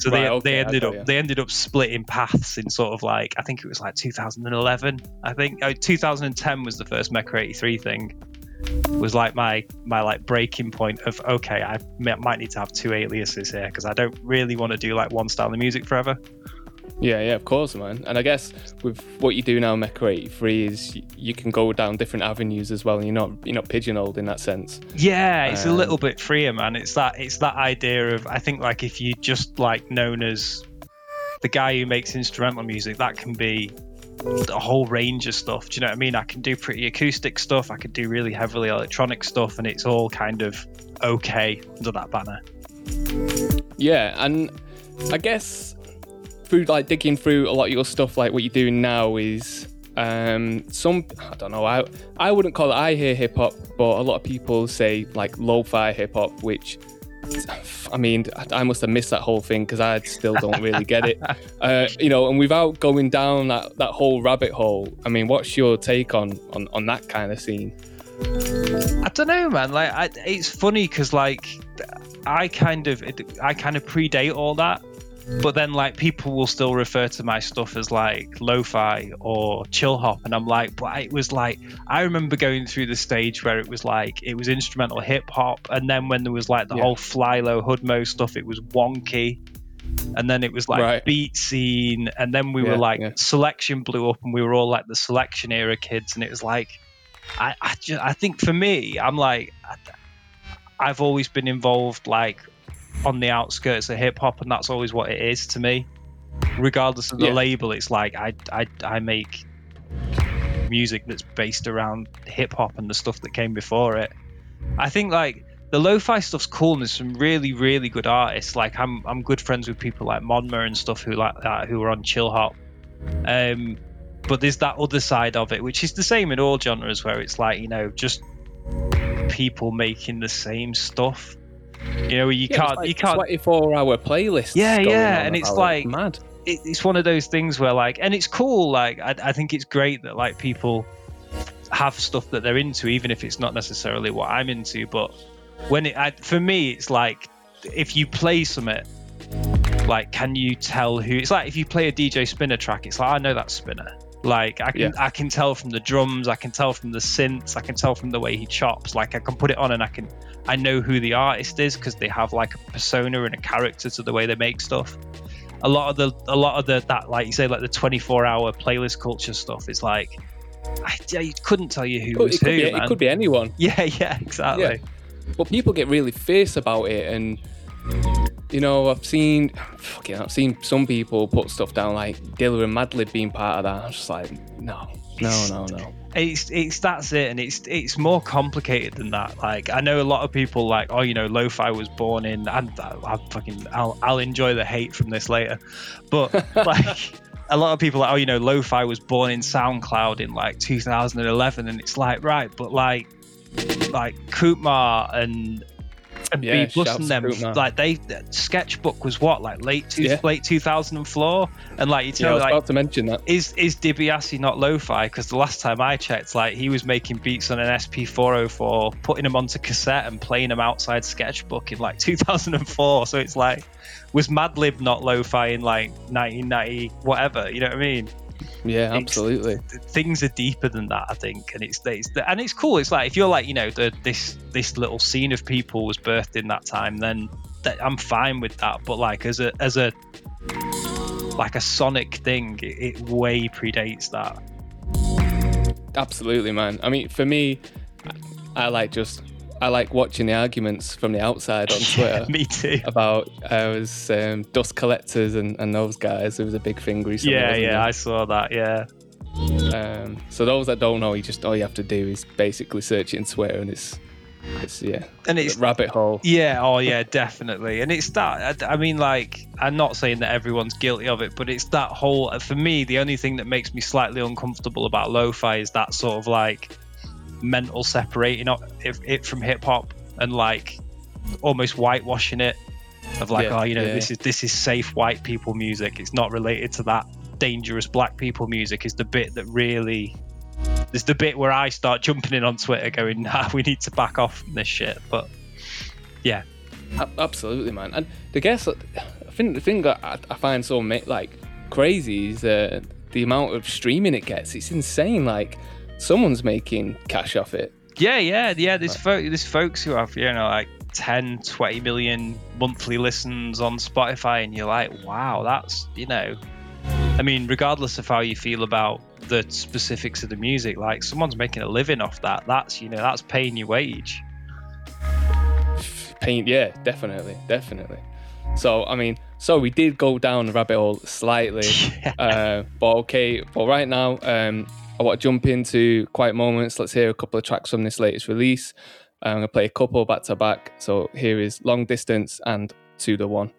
[0.00, 1.04] So Right, they okay, they ended up ya.
[1.04, 5.00] they ended up splitting paths in sort of like I think it was like 2011.
[5.22, 8.22] I think uh, oh, 2010 was the first Mecha 83 thing,
[8.88, 12.92] was like my my like breaking point of okay, I might need to have two
[12.92, 16.18] aliases here because I don't really want to do like one style of music forever.
[17.00, 18.04] Yeah, yeah, of course, man.
[18.06, 18.52] And I guess
[18.82, 22.84] with what you do now, Mecha 83, is you can go down different avenues as
[22.84, 22.96] well.
[22.96, 24.80] And you're not you're not pigeonholed in that sense.
[24.94, 26.76] Yeah, it's a Um, little bit freer, man.
[26.76, 30.62] It's that it's that idea of I think like if you just like known as
[31.40, 33.70] the guy who makes instrumental music, that can be
[34.24, 35.68] a whole range of stuff.
[35.68, 36.14] Do you know what I mean?
[36.14, 37.70] I can do pretty acoustic stuff.
[37.70, 40.66] I can do really heavily electronic stuff, and it's all kind of
[41.02, 42.40] okay under that banner.
[43.76, 44.50] Yeah, and
[45.12, 45.76] I guess
[46.44, 49.68] through like digging through a lot of your stuff, like what you're doing now is
[49.96, 51.84] um some I don't know, I
[52.16, 55.38] I wouldn't call it I hear hip hop, but a lot of people say like
[55.38, 56.78] lo-fi hip hop, which
[57.92, 61.06] I mean, I- must have missed that whole thing because I still don't really get
[61.06, 61.20] it.
[61.60, 65.58] Uh, you know, and without going down that, that whole rabbit hole, I mean, what's
[65.58, 67.72] your take on on, on that kind of scene?
[69.04, 69.72] I don't know, man.
[69.72, 71.46] Like, I, it's funny because like
[72.26, 73.02] I kind of
[73.42, 74.82] I kind of predate all that,
[75.42, 79.98] but then like people will still refer to my stuff as like lo-fi or chill
[79.98, 83.58] hop, and I'm like, but it was like I remember going through the stage where
[83.58, 86.76] it was like it was instrumental hip hop, and then when there was like the
[86.76, 86.82] Yeah.
[86.82, 89.38] whole fly low HudMo stuff, it was wonky.
[90.16, 91.04] And then it was like Right.
[91.04, 93.10] beat scene, and then we Yeah, were like yeah.
[93.10, 96.42] Soulection blew up, and we were all like the Soulection era kids, and it was
[96.42, 96.68] like
[97.38, 99.52] I, I, just, I think for me, I'm like,
[100.78, 102.40] I've always been involved like
[103.04, 105.86] on the outskirts of hip hop, and that's always what it is to me.
[106.58, 107.32] Regardless of the Yeah.
[107.32, 109.44] label, it's like I, I, I make
[110.68, 114.12] music that's based around hip hop and the stuff that came before it.
[114.78, 118.76] I think like the lo-fi stuff's cool and there's some really really good artists like
[118.78, 121.90] i'm i'm good friends with people like monma and stuff who like that who are
[121.90, 122.56] on chill hop
[123.24, 123.76] um
[124.28, 127.20] but there's that other side of it which is the same in all genres where
[127.20, 128.20] it's like you know just
[129.28, 131.36] people making the same stuff
[132.08, 134.52] you know you Yeah, can't like you can't 24 hour playlist.
[134.56, 136.18] yeah yeah and it's like mad.
[136.46, 139.52] it, it's one of those things where like and it's cool like I, I think
[139.54, 140.84] it's great that like people
[141.70, 145.12] have stuff that they're into even if it's not necessarily what i'm into but
[145.68, 147.28] when it I, for me it's like
[147.62, 148.84] if you play something
[149.86, 152.98] like can you tell who it's like if you play a dj Spinna track it's
[152.98, 154.90] like i know that Spinna like i can Yeah.
[154.98, 157.94] i can tell from the drums i can tell from the synths i can tell
[157.94, 160.08] from the way he chops like i can put it on and i can
[160.48, 163.90] i know who the artist is because they have like a persona and a character
[163.90, 164.96] to the way they make stuff
[165.62, 168.24] a lot of the a lot of the that like you say like the 24
[168.24, 170.18] hour playlist culture stuff is like
[170.84, 172.82] I, I couldn't tell you who Could- was it, could who be, man.
[172.82, 173.52] it could be anyone.
[173.58, 174.76] yeah yeah exactly Yeah.
[175.36, 177.38] But people get really fierce about it, and
[178.50, 182.74] you know, I've seen, fucking, I've seen some people put stuff down like Dilla and
[182.76, 183.84] Madlib being part of that.
[183.84, 184.88] I'm just like, no,
[185.20, 185.94] no, no, no.
[186.14, 189.38] It's it's that's it and it's it's more complicated than that.
[189.38, 192.48] Like i know a lot of people like oh you know lo-fi was born in
[192.48, 195.58] and I, I fucking I'll, I'll enjoy the hate from this later.
[196.10, 196.32] But
[196.66, 197.12] like
[197.48, 200.58] a lot of people like oh you know lo-fi was born in soundcloud in like
[200.58, 203.06] 2011 and it's like right but like
[203.90, 205.64] like Kutmah and
[206.32, 207.98] and Yeah, B plus and them like they
[208.30, 210.20] Sketchbook was what like late two, Yeah.
[210.22, 211.48] late 2004
[211.78, 213.22] and like you Yeah, I tell was like about to mention that.
[213.26, 215.06] is is Dibiase not lo-fi?
[215.06, 219.24] Because the last time I checked, like he was making beats on an SP404, putting
[219.24, 223.06] them onto cassette and playing them outside Sketchbook in like 2004.
[223.06, 223.64] So it's like,
[224.12, 227.50] was Madlib not lo-fi in like 1990 whatever?
[227.50, 228.08] You know what I mean?
[228.64, 229.58] Yeah, It's- absolutely.
[229.88, 232.78] Things are deeper than that, I think, and it's, it's and it's cool.
[232.78, 235.96] It's like if you're like you know the this this little scene of people was
[235.96, 237.28] birthed in that time, then
[237.62, 238.80] that, I'm fine with that.
[238.84, 239.92] But like as a as a
[241.36, 244.42] like a sonic thing, it, it way predates that.
[245.96, 246.78] Absolutely, man.
[246.82, 247.58] I mean, for me,
[248.56, 249.22] I, I like just
[249.60, 252.26] I like watching the arguments from the outside on Twitter.
[252.28, 252.80] Me too.
[252.84, 256.40] About uh, was um, dust collectors and, and those guys.
[256.40, 257.34] It was a big thing recently.
[257.34, 257.80] Yeah, yeah, there?
[257.80, 258.52] I saw that.
[258.52, 258.86] Yeah,
[259.74, 262.80] Um, so those that don't know, you just all you have to do is basically
[262.80, 263.98] search it in Twitter, and it's
[264.62, 266.20] it's yeah, and it's rabbit hole.
[266.24, 267.82] Yeah, oh yeah, definitely.
[267.82, 268.62] And it's that.
[268.62, 271.90] I, I mean, like, I'm not saying that everyone's guilty of it, but it's that
[271.90, 272.36] whole.
[272.38, 276.16] For me, the only thing that makes me slightly uncomfortable about lo-fi is that sort
[276.16, 276.78] of like
[277.42, 278.46] mental separating
[278.80, 280.78] it, from hip hop and like
[281.42, 282.56] almost whitewashing it.
[283.20, 283.94] Of like, Yeah, oh, you know, yeah.
[283.94, 285.98] this is this is safe white people music.
[285.98, 287.06] It's not related to that
[287.38, 288.86] dangerous black people music.
[288.86, 290.14] Is the bit that really.
[290.92, 293.90] is the bit where I start jumping in on Twitter, going, "Nah, we need to
[293.90, 295.28] back off from this shit." But
[296.22, 296.42] yeah,
[297.18, 297.92] Absolutely, man.
[297.94, 298.74] And the guess, I
[299.30, 301.30] think the thing that I, I find so like
[301.70, 302.80] crazy is uh,
[303.12, 304.54] the amount of streaming it gets.
[304.54, 305.24] It's insane.
[305.24, 305.58] Like
[306.00, 307.72] someone's making cash off it.
[307.96, 308.76] Yeah, yeah, yeah.
[308.78, 313.78] There's folk, there's folks who have you know like 10, 20 million monthly listens on
[313.78, 316.36] Spotify, and you're like, wow, that's you know.
[316.84, 321.36] I mean, regardless of how you feel about the specifics of the music, like someone's
[321.36, 322.44] making a living off that.
[322.46, 324.22] That's you know that's paying your wage.
[326.20, 327.98] Paint, yeah, definitely, definitely.
[328.56, 331.68] So I mean, so we did go down the rabbit hole slightly,
[332.18, 333.42] uh, but okay.
[333.42, 334.66] But right now, um,
[335.00, 336.78] I want to jump into quiet moments.
[336.78, 338.74] Let's hear a couple of tracks from this latest release.
[339.22, 340.72] I'm gonna play a couple back to back.
[340.76, 343.50] So here is Long Distance and To the One.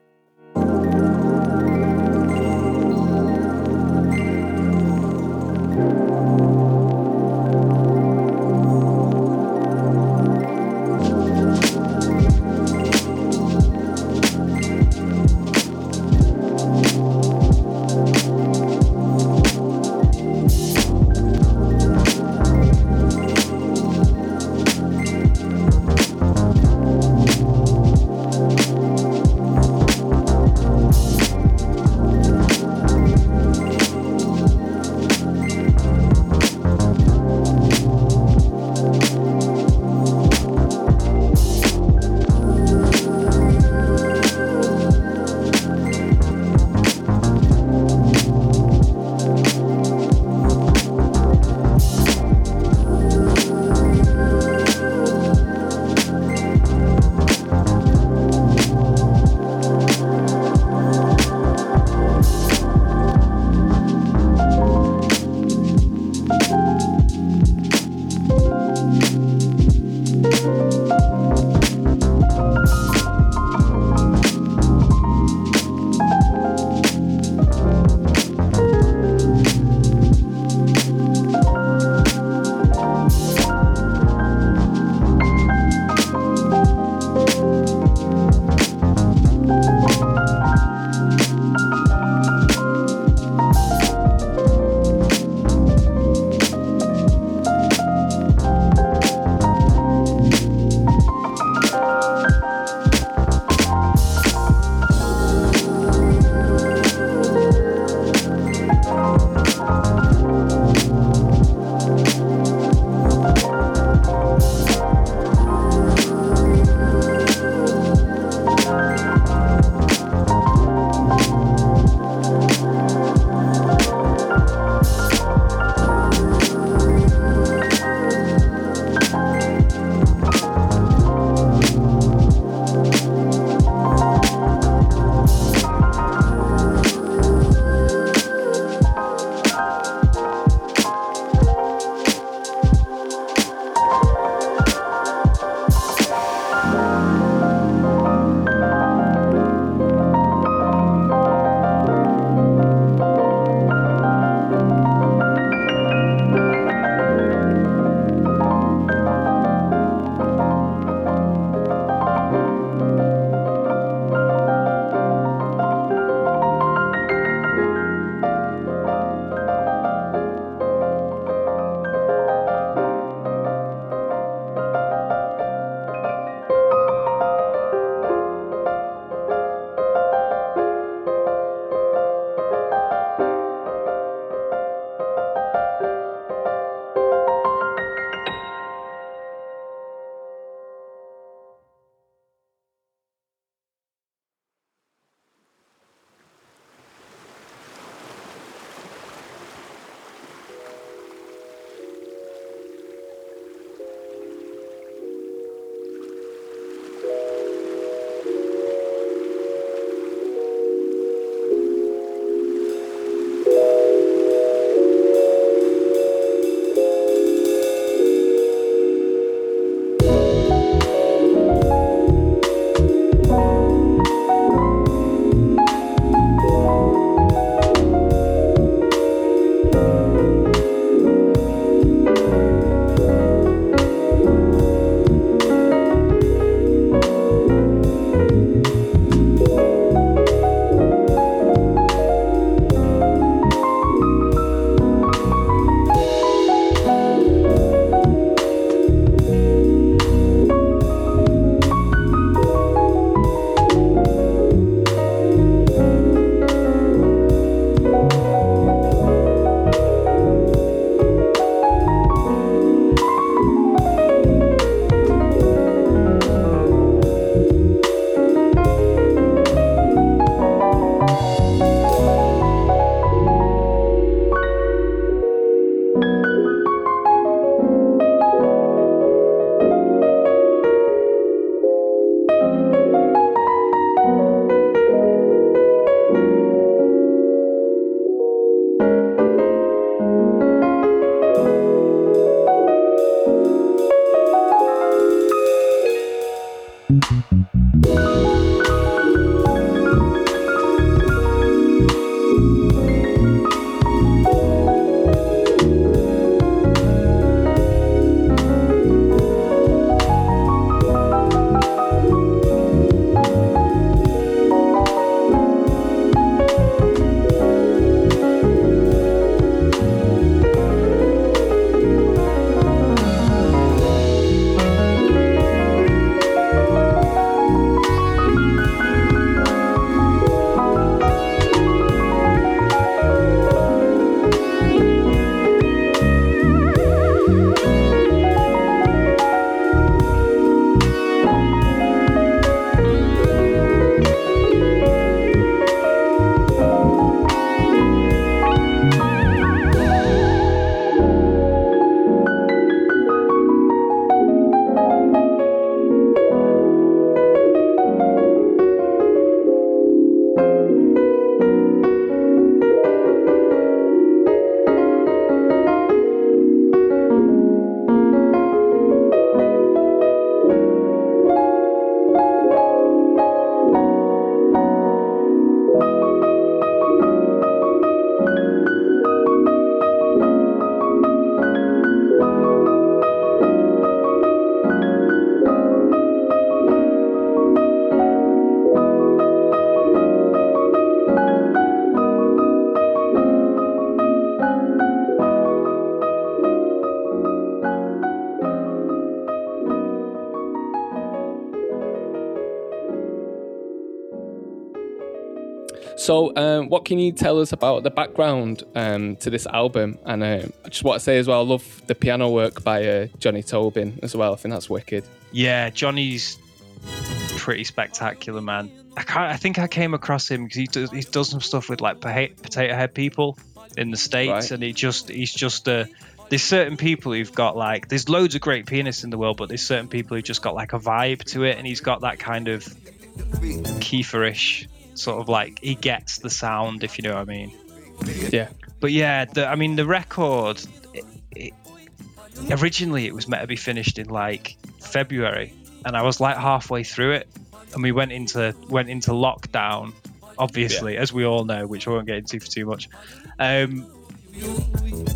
[406.35, 409.97] So, um, what can you tell us about the background um, to this album?
[410.05, 412.85] And um, I just want to say as well, I love the piano work by
[412.87, 414.33] uh, Johnny Tobin as well.
[414.33, 415.03] I think that's wicked.
[415.31, 416.37] Yeah, Johnny's
[417.37, 418.71] pretty spectacular, man.
[418.97, 421.69] I can't, I think I came across him because he does he does some stuff
[421.69, 423.37] with like Potatohead People
[423.77, 424.51] in the states, Right.
[424.51, 425.87] and he just he's just a.
[426.29, 429.47] There's certain people who've got like there's loads of great pianists in the world, but
[429.49, 432.19] there's certain people who just got like a vibe to it, and he's got that
[432.19, 432.63] kind of
[433.81, 437.51] Kiefer-ish sort of like he gets the sound, if you know what I mean.
[438.29, 438.49] Yeah.
[438.79, 440.61] But yeah, the, I mean the record.
[440.93, 441.53] It, it,
[442.49, 445.53] originally, it was meant to be finished in like February,
[445.85, 447.27] and I was like halfway through it,
[447.73, 449.93] and we went into went into lockdown,
[450.37, 452.89] obviously, as we all know, which I won't get into for too much.
[453.39, 453.87] Um,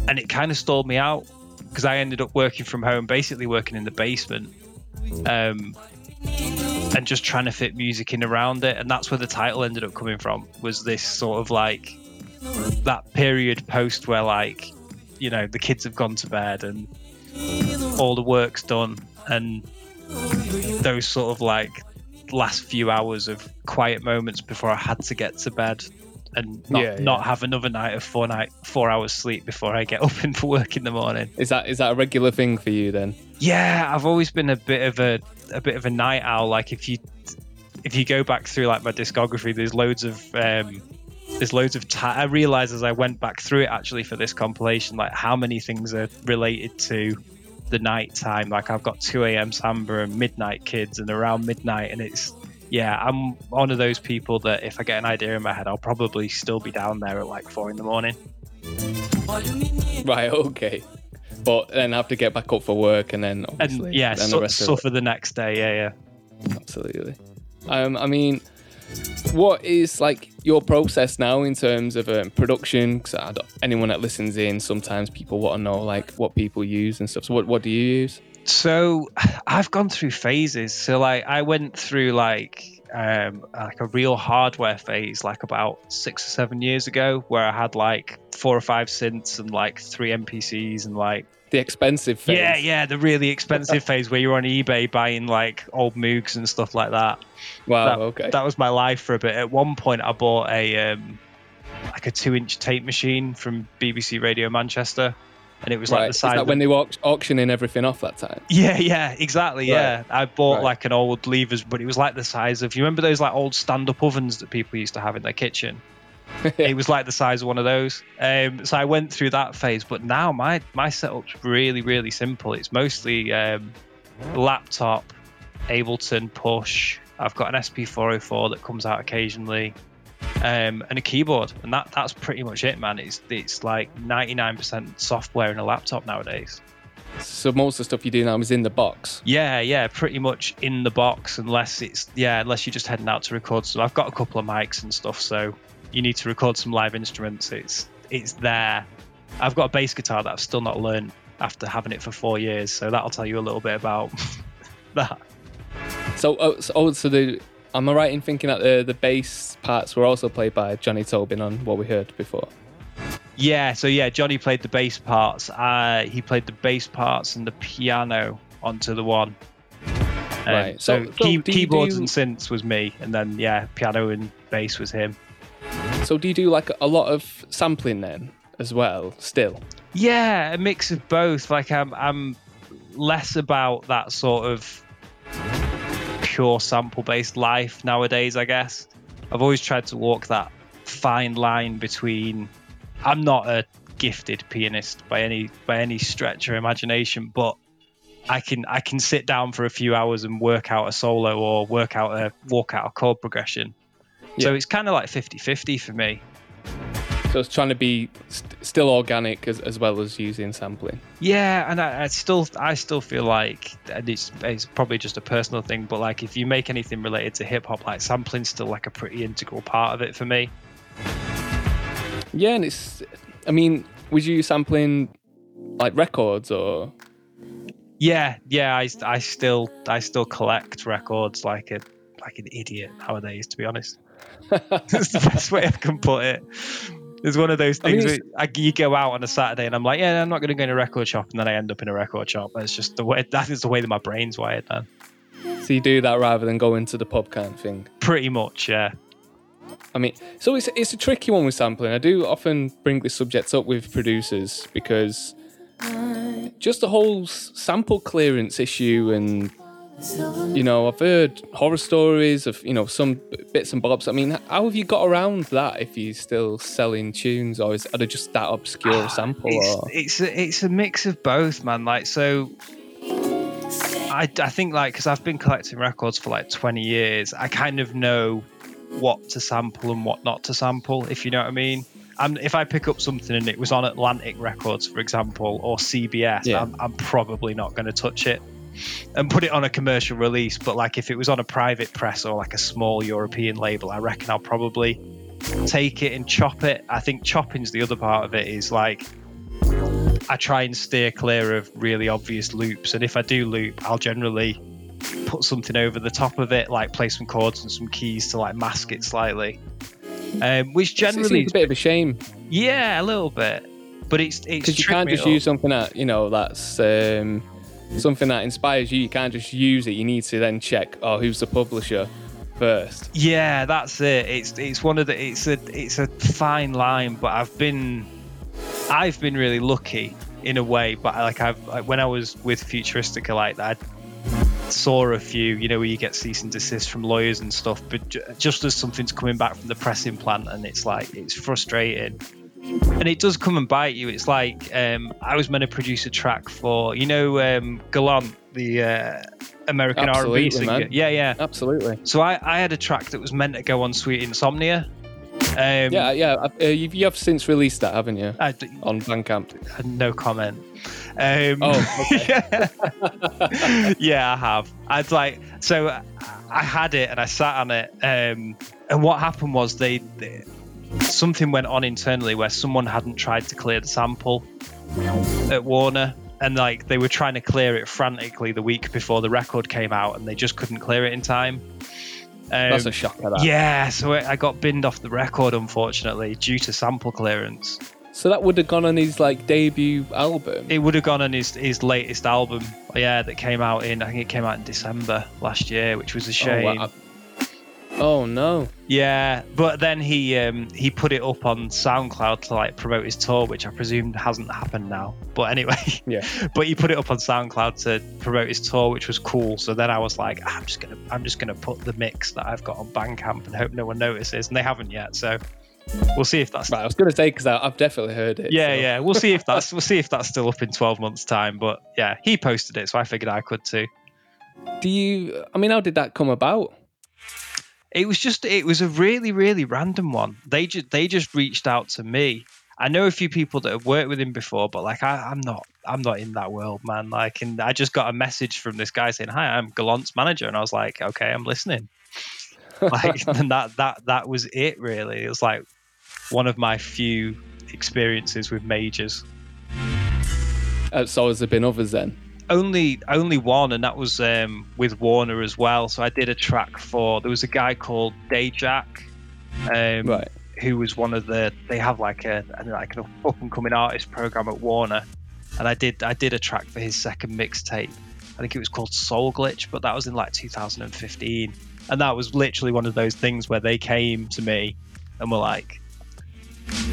[0.08, 1.26] and it kind of stalled me out
[1.70, 4.54] because I ended up working from home, basically working in the basement.
[5.26, 5.76] Um,
[6.96, 9.84] and just trying to fit music in around it and that's where the title ended
[9.84, 11.98] up coming from was this sort of like
[12.84, 14.72] that period post where like
[15.20, 16.88] you know the kids have gone to bed and
[18.00, 19.64] all the work's done and
[20.82, 21.72] those sort of like
[22.32, 25.84] last few hours of quiet moments before I had to get to bed
[26.36, 27.04] and not, Yeah, yeah.
[27.04, 30.36] not have another night of four night four hours sleep before I get up and
[30.36, 31.30] for work in the morning.
[31.38, 33.16] Is that is that a regular thing for you then?
[33.40, 35.20] Yeah, I've always been a bit of a
[35.52, 36.48] a bit of a night owl.
[36.48, 36.98] Like if you
[37.84, 40.82] if you go back through like my discography, there's loads of um,
[41.38, 41.88] there's loads of.
[41.88, 45.36] Ta- I realized as I went back through it actually for this compilation, like how
[45.36, 47.16] many things are related to
[47.70, 48.50] the night time.
[48.50, 49.52] Like I've got 2 a.m.
[49.52, 52.34] Samba and Midnight Kids and around midnight, and it's
[52.70, 55.68] yeah, I'm one of those people that if I get an idea in my head,
[55.68, 58.16] I'll probably still be down there at like four in the morning.
[60.06, 60.32] Right.
[60.32, 60.84] Okay.
[61.46, 64.28] But then have to get back up for work and then obviously And yeah, then
[64.28, 64.66] su- the rest of it.
[64.68, 65.58] suffer the next day.
[65.58, 65.74] Yeah,
[66.50, 66.56] yeah.
[66.56, 67.16] Absolutely.
[67.70, 68.42] Um, I mean,
[69.34, 72.98] what is like your process now in terms of um, production?
[73.00, 77.10] Because anyone that listens in, sometimes people want to know like what people use and
[77.10, 77.26] stuff.
[77.26, 78.22] So what what do you use?
[78.44, 79.10] So
[79.48, 80.74] I've gone through phases.
[80.74, 86.28] So like I went through like um like a real hardware phase like about six
[86.28, 90.12] or seven years ago where I had like four or five synths and like three
[90.12, 92.38] MPCs and like The expensive phase.
[92.38, 96.48] yeah yeah the really expensive phase where you're on eBay buying like old Moogs and
[96.48, 97.24] stuff like that.
[97.68, 97.86] Wow.
[97.86, 98.30] that, okay.
[98.32, 99.36] that was my life for a bit.
[99.36, 101.20] At one point, I bought a um,
[101.92, 105.16] like a two-inch tape machine from BBC Radio Manchester,
[105.66, 105.98] and it was right.
[106.00, 106.36] like the Is size.
[106.36, 108.40] that when they were auctioning everything off that time?
[108.50, 109.66] yeah, yeah, exactly.
[109.66, 110.64] Yeah, I bought Right.
[110.64, 113.34] like an old Leevers, but it was like the size of you remember those like
[113.34, 115.82] old stand-up ovens that people used to have in their kitchen.
[116.58, 118.02] it was like the size of one of those.
[118.20, 122.54] Um, so I went through that phase, but now my my setup's really really simple.
[122.54, 123.74] It's mostly um,
[124.34, 125.14] laptop,
[125.68, 127.00] Ableton Push.
[127.20, 129.74] I've got an SP404 that comes out occasionally,
[130.42, 133.00] um, and a keyboard, and that that's pretty much it, man.
[133.00, 136.62] It's it's like 99% software in a laptop nowadays.
[137.20, 139.22] So most of the stuff you do now is in the box.
[139.26, 143.24] Yeah, yeah, pretty much in the box, unless it's yeah, unless you're just heading out
[143.24, 143.66] to record.
[143.66, 145.56] So I've got a couple of mics and stuff, so
[145.92, 147.52] you need to record some live instruments.
[147.52, 148.86] It's it's there.
[149.40, 152.38] I've got a bass guitar that I've still not learned after having it for four
[152.38, 154.12] years, so that'll tell you a little bit about
[154.94, 155.20] that.
[156.18, 157.42] So, oh, so, oh, so the
[157.78, 161.04] am I right in thinking that the the bass parts were also played by Johnny
[161.04, 162.48] Tobin on what we heard before?
[163.38, 165.50] Yeah, so yeah, Johnny played the bass parts.
[165.50, 169.36] Uh, he played the bass parts and the piano onto the one.
[169.86, 173.38] Um, Right, So, so- key, do you keyboards do- and synths was me, and then
[173.40, 175.16] yeah, piano and bass was him.
[176.04, 179.14] So do you do like a lot of sampling then as well?
[179.18, 179.60] Still,
[179.94, 181.50] Yeah, a mix of both.
[181.50, 182.36] Like I'm, I'm
[182.94, 184.85] less about that sort of
[186.36, 188.36] pure sample-based life nowadays.
[188.36, 188.90] I guess
[189.32, 190.52] I've always tried to walk that
[190.84, 192.50] fine line between.
[193.04, 193.66] I'm not a
[193.98, 197.56] gifted pianist by any by any stretch of imagination, but
[198.28, 201.40] I can I can sit down for a few hours and work out a solo
[201.40, 203.74] or work out a walk out a chord progression.
[204.38, 206.22] So it's kind of like 50-50 for me.
[207.36, 211.02] So it's trying to be st- still organic as, as well as using sampling.
[211.20, 215.22] Yeah, and I, I still I still feel like and it's it's probably just a
[215.22, 218.68] personal thing, but like if you make anything related to hip hop, like sampling's still
[218.68, 220.50] like a pretty integral part of it for me.
[222.32, 223.04] Yeah, and it's.
[223.46, 225.14] I mean, was you use sampling
[225.58, 226.94] like records or?
[228.00, 231.82] Yeah, yeah, I, I still I still collect records like a
[232.22, 234.00] like an idiot nowadays, to be honest.
[234.50, 236.46] That's the best way I can put it.
[237.24, 239.66] It's one of those I mean, things where I, you go out on a Saturday
[239.66, 241.48] and I'm like, yeah, I'm not going to go in a record shop, and then
[241.48, 242.52] I end up in a record shop.
[242.54, 243.26] That's just the way.
[243.32, 244.88] That is the way that my brain's wired, man.
[245.64, 247.88] So you do that rather than go into the pub kind of thing.
[248.00, 248.92] Pretty much, yeah.
[249.94, 251.92] I mean, so it's it's a tricky one with sampling.
[251.92, 255.34] I do often bring this subject up with producers because
[256.60, 259.52] just the whole sample clearance issue and
[260.54, 263.20] you know i've heard horror stories of you know some
[263.54, 267.14] bits and bobs i mean how have you got around that if you're still selling
[267.14, 270.64] tunes or is are they just that obscure a sample or it's it's a, it's
[270.64, 271.86] a mix of both, man.
[271.86, 272.52] Like so,
[273.02, 277.80] I I think like because I've been collecting records for like 20 years, I kind
[277.80, 278.44] of know
[279.00, 281.06] what to sample and what not to sample.
[281.10, 281.86] If you know what I mean.
[282.18, 285.76] And if I pick up something and it was on Atlantic Records, for example, or
[285.76, 286.62] CBS, Yeah.
[286.62, 288.42] I'm, I'm probably not going to touch it
[289.16, 290.58] and put it on a commercial release.
[290.58, 293.92] But like if it was on a private press or like a small European label,
[293.92, 295.00] I reckon I'll probably
[295.68, 296.86] take it and chop it.
[296.90, 299.06] I think chopping's the other part of it is like
[300.30, 303.98] I try and steer clear of really obvious loops, and if I do loop, I'll
[303.98, 304.60] generally
[305.28, 308.40] put something over the top of it, like play some chords and some keys to
[308.40, 309.60] like mask it slightly.
[310.42, 312.18] Um, which generally, seems a bit of a shame
[312.50, 313.66] yeah, a little bit,
[314.10, 317.44] but it's it's because you can't just use something that you know that's um,
[318.00, 321.20] something that inspires you you can't just use it you need to then check oh
[321.20, 322.08] who's the publisher
[322.58, 324.28] first Yeah, that's it.
[324.30, 328.06] It's it's one of the it's a it's a fine line, but I've been
[328.90, 330.96] I've been really lucky in a way.
[330.96, 333.76] But like I've like when I was with Futuristica, like I
[334.70, 337.82] saw a few, you know, where you get cease and desist from lawyers and stuff.
[337.90, 341.34] But ju- just as something's coming back from the pressing plant, and it's like it's
[341.34, 342.22] frustrating.
[342.66, 344.10] And it does come and bite you.
[344.10, 348.36] It's like um, I was meant to produce a track for, you know, um, Gallant,
[348.54, 349.24] the uh,
[349.68, 350.80] American R&B singer.
[350.80, 350.88] man.
[350.92, 351.36] Yeah, yeah.
[351.40, 354.90] absolutely So I, I had a track that was meant to go on Sweet Insomnia.
[355.52, 359.02] Um, yeah yeah uh, you've, you have since released that haven't you I d- on
[359.02, 360.58] Bandcamp no comment.
[361.18, 362.08] Um, Oh,
[364.00, 364.72] yeah, I have.
[364.88, 365.88] I'd like so
[366.50, 367.90] I had it and I sat on it.
[368.02, 368.58] Um,
[368.90, 370.44] and what happened was they, they
[371.02, 374.44] something went on internally where someone hadn't tried to clear the sample
[375.52, 376.14] at Warner.
[376.42, 379.94] And like they were trying to clear it frantically the week before the record came
[379.94, 381.62] out, and they just couldn't clear it in time.
[382.52, 383.44] Um, That's a shocker, that.
[383.44, 387.80] Yeah, so I I got binned off the record unfortunately due to sample clearance.
[388.12, 391.32] so that would have gone on his like debut album It would have gone on
[391.34, 392.64] his his latest album,
[392.94, 396.14] yeah, that came out in I think it came out in December last year, which
[396.14, 396.78] was a shame.
[396.78, 396.92] wow.
[397.98, 402.78] Oh no Yeah, but then he um, he put it up on SoundCloud to like
[402.78, 405.16] promote his tour, which I presume hasn't happened now.
[405.34, 405.76] But anyway,
[406.06, 409.58] yeah but he put it up on SoundCloud to promote his tour, which was cool.
[409.58, 412.32] So then I was like, "Ah, I'm just gonna I'm just gonna put the mix
[412.34, 415.16] that I've got on Bandcamp and hope no one notices, and they haven't yet.
[415.16, 415.38] So
[416.16, 418.70] we'll see if that's right i was gonna say because i've definitely heard it yeah
[418.70, 418.74] so.
[418.74, 421.60] yeah we'll see if that's we'll see if that's still up in 12 months time.
[421.60, 423.86] But yeah, he posted it, so I figured I could too.
[424.82, 426.74] do you i mean how did that come about
[427.96, 430.36] It was just it was a really really random one.
[430.46, 432.46] They just they just reached out to me.
[432.78, 435.40] I know a few people that have worked with him before, but like I, I'm
[435.40, 437.10] not I'm not in that world, man.
[437.10, 440.46] Like, and I just got a message from this guy saying, "Hi, I'm Gallant's manager,"
[440.46, 441.88] and I was like, "Okay, I'm listening."
[442.82, 444.78] like, and that that that was it.
[444.78, 445.64] Really, it was like
[446.32, 447.38] one of my few
[447.72, 449.24] experiences with majors.
[450.92, 452.18] Uh, so has there been others then?
[452.50, 455.90] Only only one, and that was um, with Warner as well.
[455.90, 457.22] So I did a track for.
[457.22, 458.86] There was a guy called Dayjack,
[459.70, 460.28] um, Right.
[460.62, 461.52] who was one of the.
[461.70, 465.04] They have like a like an up and coming artist program at Warner,
[465.60, 467.92] and I did I did a track for his second mixtape.
[468.38, 471.54] I think it was called Soul Glitch, but that was in like 2015,
[471.90, 474.76] and that was literally one of those things where they came to me
[475.22, 475.80] and were like,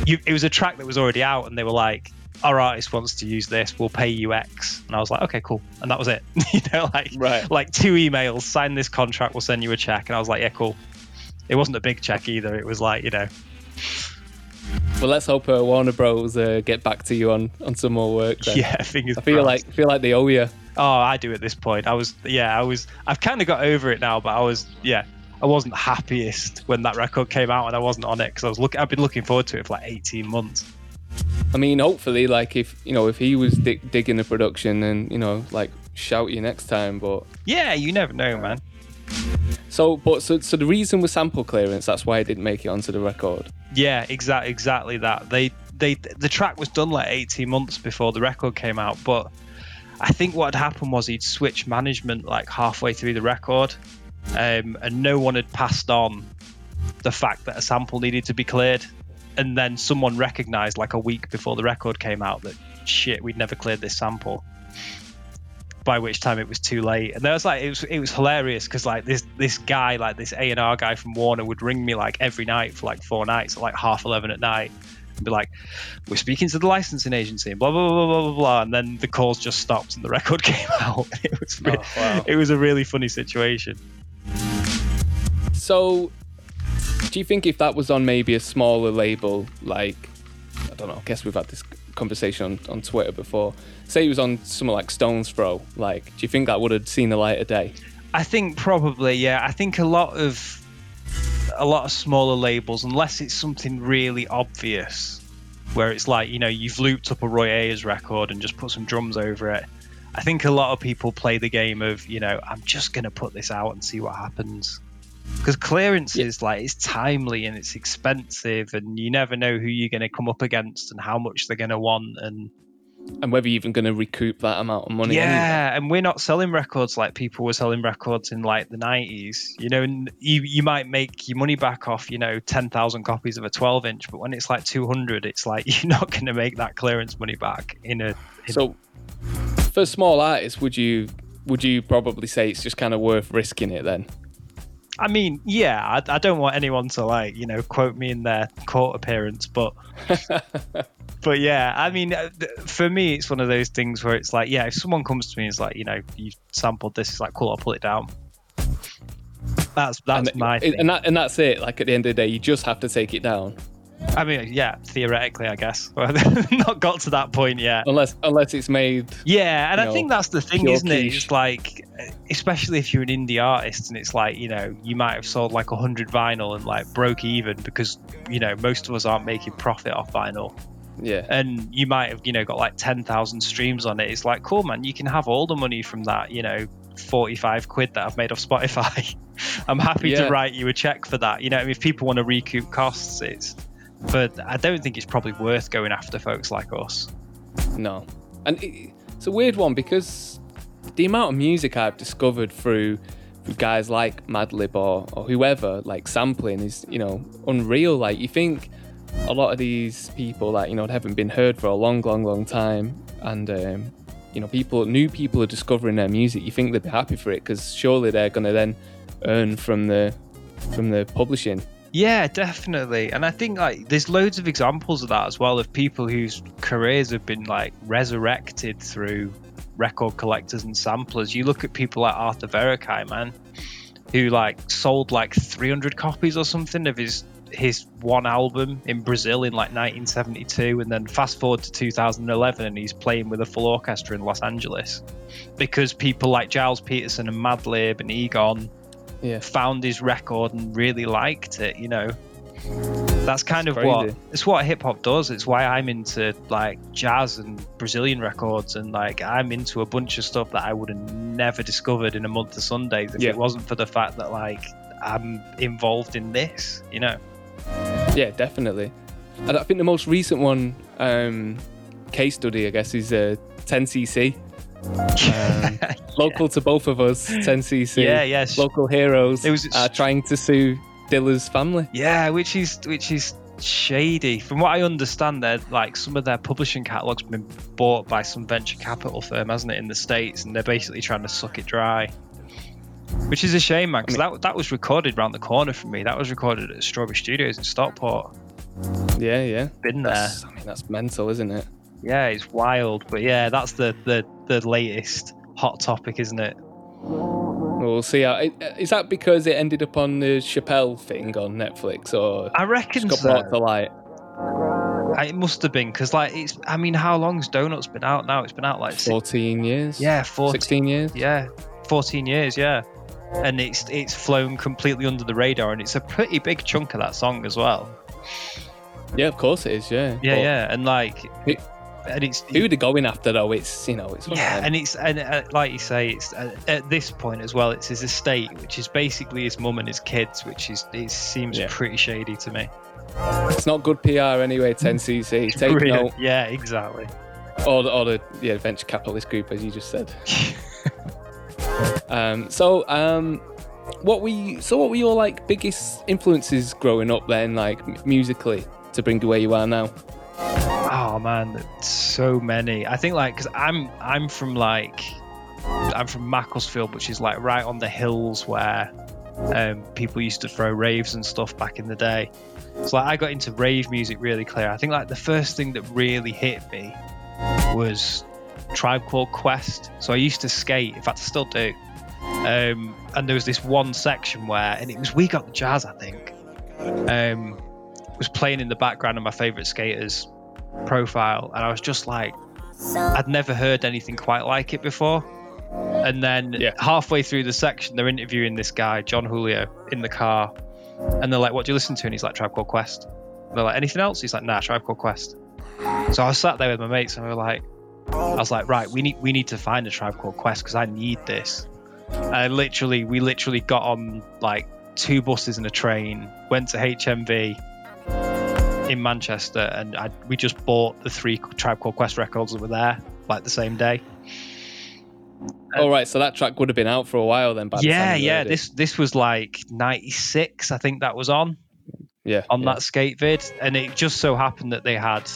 [0.07, 2.13] you, it was a track that was already out, and they were like,
[2.45, 3.79] "Our artist wants to use this.
[3.79, 6.23] We'll pay you X." And I was like, "Okay, cool." And that was it.
[6.53, 7.51] you know, like Right.
[7.51, 10.09] like two emails, sign this contract, we'll send you a check.
[10.09, 10.77] And I was like, "Yeah, cool."
[11.49, 12.55] It wasn't a big check either.
[12.55, 13.27] It was like, you know,
[15.01, 16.37] Well, let's hope uh, Warner Bros.
[16.37, 18.39] Uh, get back to you on, on some more work.
[18.41, 18.59] Then.
[18.59, 19.19] yeah, fingers.
[19.19, 19.67] I feel crossed.
[19.67, 20.47] like feel like they owe you.
[20.77, 21.87] Oh, I do at this point.
[21.87, 22.87] I was, yeah, I was.
[23.07, 25.05] I've kind of got over it now, but I was, yeah,
[25.43, 28.49] I wasn't happiest when that record came out and I wasn't on it because I
[28.49, 28.81] was looking.
[28.81, 30.65] I've been looking forward to it for like 18 months.
[31.55, 35.09] I mean, hopefully, like if you know if he was dig- digging the production, then
[35.11, 36.99] you know, like shout you next time.
[36.99, 38.59] But Yeah, you never know, man.
[39.69, 41.87] so, but so so the reason was sample clearance.
[41.87, 43.49] That's why it didn't make it onto the record.
[43.75, 45.31] Yeah, exactly, exactly that.
[45.31, 49.31] They, they, the track was done like 18 months before the record came out, but
[50.01, 53.75] I think what had happened was he'd switched management like halfway through the record,
[54.37, 56.27] um, and no one had passed on
[57.03, 58.85] the fact that a sample needed to be cleared.
[59.37, 62.55] And then someone recognized like a week before the record came out that
[62.85, 64.45] shit, we'd never cleared this sample.
[65.85, 68.13] By which time it was too late, and there was like it was it was
[68.13, 71.61] hilarious because like this this guy like this A and R guy from Warner would
[71.61, 74.71] ring me like every night for like four nights at like half eleven at night
[75.17, 75.51] and be like,
[76.09, 78.99] "We're speaking to the licensing agency," and blah blah blah blah blah blah, and then
[78.99, 81.09] the calls just stopped and the record came out.
[81.25, 82.25] It was oh, re- Oh, wow.
[82.29, 83.77] it was a really funny situation.
[85.53, 86.13] So,
[87.13, 90.09] do you think if that was on maybe a smaller label, like
[90.71, 91.63] I don't know, I guess we've had this
[91.95, 93.53] conversation on, on Twitter before.
[93.85, 96.89] Say it was on somewhere like Stones Throw, like, do you think that would have
[96.89, 97.75] seen the light of day?
[98.15, 99.41] I think probably yeah.
[99.43, 100.59] I think a lot of
[101.55, 105.21] a lot of smaller labels, unless it's something really obvious,
[105.75, 108.71] where it's like you know you've looped up a Roy Ayers record and just put
[108.71, 109.65] some drums over it.
[110.15, 113.11] I think a lot of people play the game of you know I'm just gonna
[113.11, 114.81] put this out and see what happens.
[115.39, 119.89] Because clearance is like it's timely and it's expensive, and you never know who you're
[119.89, 122.51] going to come up against and how much they're going to want, and
[123.21, 125.19] And whether you're even going to recoup that amount of money.
[125.19, 125.33] anyway.
[125.33, 129.57] yeah, and we're not selling records like people were selling records in like the nineties.
[129.59, 133.03] You know, and you you might make your money back off, you know, ten thousand
[133.03, 136.11] copies of a twelve inch, but when it's like two hundred, it's like you're not
[136.11, 138.15] going to make that clearance money back in a.
[138.47, 138.77] In So,
[139.73, 141.09] for small artists, would you
[141.47, 144.07] would you probably say it's just kind of worth risking it then?
[145.03, 148.23] I mean, yeah, I, I don't want anyone to like you know quote me in
[148.23, 149.75] their court appearance, but
[151.23, 152.31] but yeah, I mean, uh,
[152.67, 155.39] for me, it's one of those things where it's like, yeah, if someone comes to
[155.39, 157.83] me and is like, you know, you sampled this, it's like, cool, I'll pull it
[157.83, 158.09] down.
[159.75, 161.61] That's that's and, my and that and that's it.
[161.61, 163.57] Like at the end of the day, you just have to take it down,
[164.17, 165.91] I mean, yeah, theoretically, I guess.
[165.97, 167.85] Not got to that point yet.
[167.87, 169.07] unless unless it's made.
[169.25, 171.01] Yeah, and I know, think that's the thing, isn't it?
[171.03, 171.17] quiche.
[171.17, 171.87] It's like,
[172.31, 175.53] especially if you're an indie artist, and it's like, you know, you might have sold
[175.53, 177.99] like hundred vinyl and like broke even because
[178.31, 180.55] you know most of us aren't making profit off vinyl,
[181.01, 181.25] Yeah.
[181.31, 184.11] and you might have you know got like ten thousand streams on it.
[184.11, 186.67] It's like, cool, man, you can have all the money from that, you know.
[186.95, 189.17] 45 quid that I've made off Spotify.
[189.67, 190.25] I'm happy Yeah.
[190.27, 191.41] to write you a check for that.
[191.41, 193.57] You know, I mean, if people want to recoup costs, it's,
[194.11, 197.09] but I don't think it's probably worth going after folks like us.
[197.77, 198.07] No.
[198.47, 200.41] And it, it's a weird one because
[200.97, 202.99] the amount of music I've discovered through,
[203.57, 207.97] guys like Madlib or, or whoever, like sampling, is, you know, unreal.
[207.97, 208.71] Like, you think
[209.27, 212.25] a lot of these people that, you know, haven't been heard for a long, long,
[212.25, 213.01] long time.
[213.21, 213.93] And, um,
[214.33, 216.43] you know, people, new people are discovering their music.
[216.43, 218.75] You think they'd be happy for it because surely they're going to then
[219.25, 220.15] earn from the
[220.75, 221.63] from the publishing.
[221.93, 223.13] Yeah, definitely.
[223.13, 226.43] And I think like there's loads of examples of that as well of people whose
[226.63, 229.33] careers have been like resurrected through
[229.77, 231.35] record collectors and samplers.
[231.35, 233.35] You look at people like Arthur Verocai, man,
[234.11, 239.45] who like sold like 300 copies or something of his his one album in Brazil
[239.45, 243.67] in like 1972 and then fast forward to 2011 and he's playing with a full
[243.67, 245.03] orchestra in Los Angeles
[245.59, 248.71] because people like Gilles Peterson and Madlib and Egon
[249.23, 249.39] Yeah.
[249.41, 252.11] found his record and really liked it, you know.
[253.25, 255.31] That's kind It's of what it's what hip hop does.
[255.31, 260.19] It's why I'm into like jazz and Brazilian records and like I'm into a bunch
[260.19, 263.31] of stuff that I would have never discovered in a month of Sundays if Yeah.
[263.31, 264.63] it wasn't for the fact that like
[265.03, 267.17] I'm involved in this, you know.
[268.15, 268.93] Yeah, definitely.
[269.49, 271.57] And I think the most recent one, um,
[272.13, 273.35] case study, I guess, is uh,
[273.67, 274.37] 10cc.
[274.85, 275.79] Um,
[276.19, 278.03] Local to both of us, 10cc.
[278.03, 278.59] Yeah, yes.
[278.59, 280.79] Local heroes It was- are trying to sue
[281.11, 281.89] Dilla's family.
[281.93, 284.39] Yeah, which is which is shady.
[284.41, 288.47] From what I understand, they're like some of their publishing catalogs been bought by some
[288.47, 291.67] venture capital firm, hasn't it, in the states, and they're basically trying to suck it
[291.67, 292.09] dry.
[293.29, 296.03] Which is a shame, man, because that that was recorded round the corner from me.
[296.03, 298.35] That was recorded at Strawberry Studios in Stockport.
[299.19, 299.69] Yeah, yeah.
[299.83, 300.15] Been there.
[300.15, 301.67] That's, I mean, that's mental, isn't it?
[302.03, 306.57] Yeah, it's wild, but yeah, that's the the the latest hot topic, isn't it?
[307.05, 308.33] Oh, we'll see how.
[308.33, 308.49] Uh,
[308.79, 313.09] is that because it ended up on the Chappelle thing on Netflix, or I reckon
[313.09, 313.29] just so.
[313.29, 313.91] got brought to light?
[315.19, 316.59] Uh, it must have been because, like, it's.
[316.67, 318.43] I mean, how long's Donuts been out now?
[318.45, 320.01] It's been out like six, 14 years.
[320.01, 321.15] Yeah, 14, 16 years.
[321.15, 321.49] Yeah,
[321.89, 322.83] 14 years, yeah.
[323.35, 327.01] And it's it's flown completely under the radar, and it's a pretty big chunk of
[327.01, 327.89] that song as well.
[329.17, 329.91] Yeah, of course it is.
[329.91, 330.19] Yeah.
[330.23, 331.19] Yeah, But yeah, and like,
[332.09, 333.53] and it's Who they're going after though?
[333.53, 336.89] It's you know, it's yeah, and it's and uh, like you say, it's uh, at
[336.91, 337.71] this point as well.
[337.71, 341.59] It's his estate, which is basically his mum and his kids, which is it seems
[341.59, 341.67] Yeah.
[341.71, 342.69] pretty shady to me.
[343.51, 344.73] It's not good PR anyway.
[344.75, 345.53] 10cc.
[345.59, 345.91] Take Really?
[345.91, 346.13] note.
[346.19, 347.07] Yeah, exactly.
[347.67, 350.11] Or the, or the yeah, venture capitalist group, as you just said.
[352.09, 353.39] um, so um,
[354.03, 357.97] what were you, so what were your like biggest influences growing up then, like m-
[358.05, 359.91] musically, to bring you where you are now?
[360.39, 362.87] Oh man, so many.
[362.87, 365.05] I think like because I'm I'm from like
[365.65, 368.91] I'm from Macclesfield, which is like right on the hills where
[369.55, 372.31] um, people used to throw raves and stuff back in the day.
[372.87, 374.71] So like I got into rave music really clear.
[374.71, 376.95] I think like the first thing that really hit me
[377.75, 378.25] was
[378.75, 379.91] Tribe Called Quest.
[380.01, 380.97] So I used to skate.
[380.97, 381.73] In fact, I still do.
[382.23, 385.85] Um, and there was this one section where, and it was We Got the Jazz,
[385.85, 386.33] I think.
[387.09, 387.61] Um,
[388.23, 390.29] was playing in the background of my favorite skaters
[390.87, 392.35] profile, and I was just like,
[392.97, 395.25] I'd never heard anything quite like it before.
[395.73, 400.55] And then halfway through the section, they're interviewing this guy, John Julio, in the car,
[400.99, 403.09] and they're like, "What do you listen to?" And he's like, "Tribe Called Quest."
[403.49, 405.37] And they're like, "Anything else?" He's like, "Nah, Tribe Called Quest."
[406.13, 407.63] So I was sat there with my mates, and we were like,
[408.13, 410.75] I was like, right, we need we need to find a tribe called Quest because
[410.75, 411.67] I need this.
[412.11, 416.79] And I literally, we literally got on like two buses and a train, went to
[416.79, 417.57] HMV
[418.89, 422.69] in Manchester, and I, we just bought the three Tribe Called Quest records that were
[422.69, 424.03] there like the same day.
[425.77, 427.69] All right, so that track would have been out for a while then.
[427.69, 428.45] By the yeah, time yeah.
[428.45, 431.57] This this was like '96, I think that was on.
[432.25, 432.75] Yeah, on yeah.
[432.75, 435.29] that skate vid, and it just so happened that they had.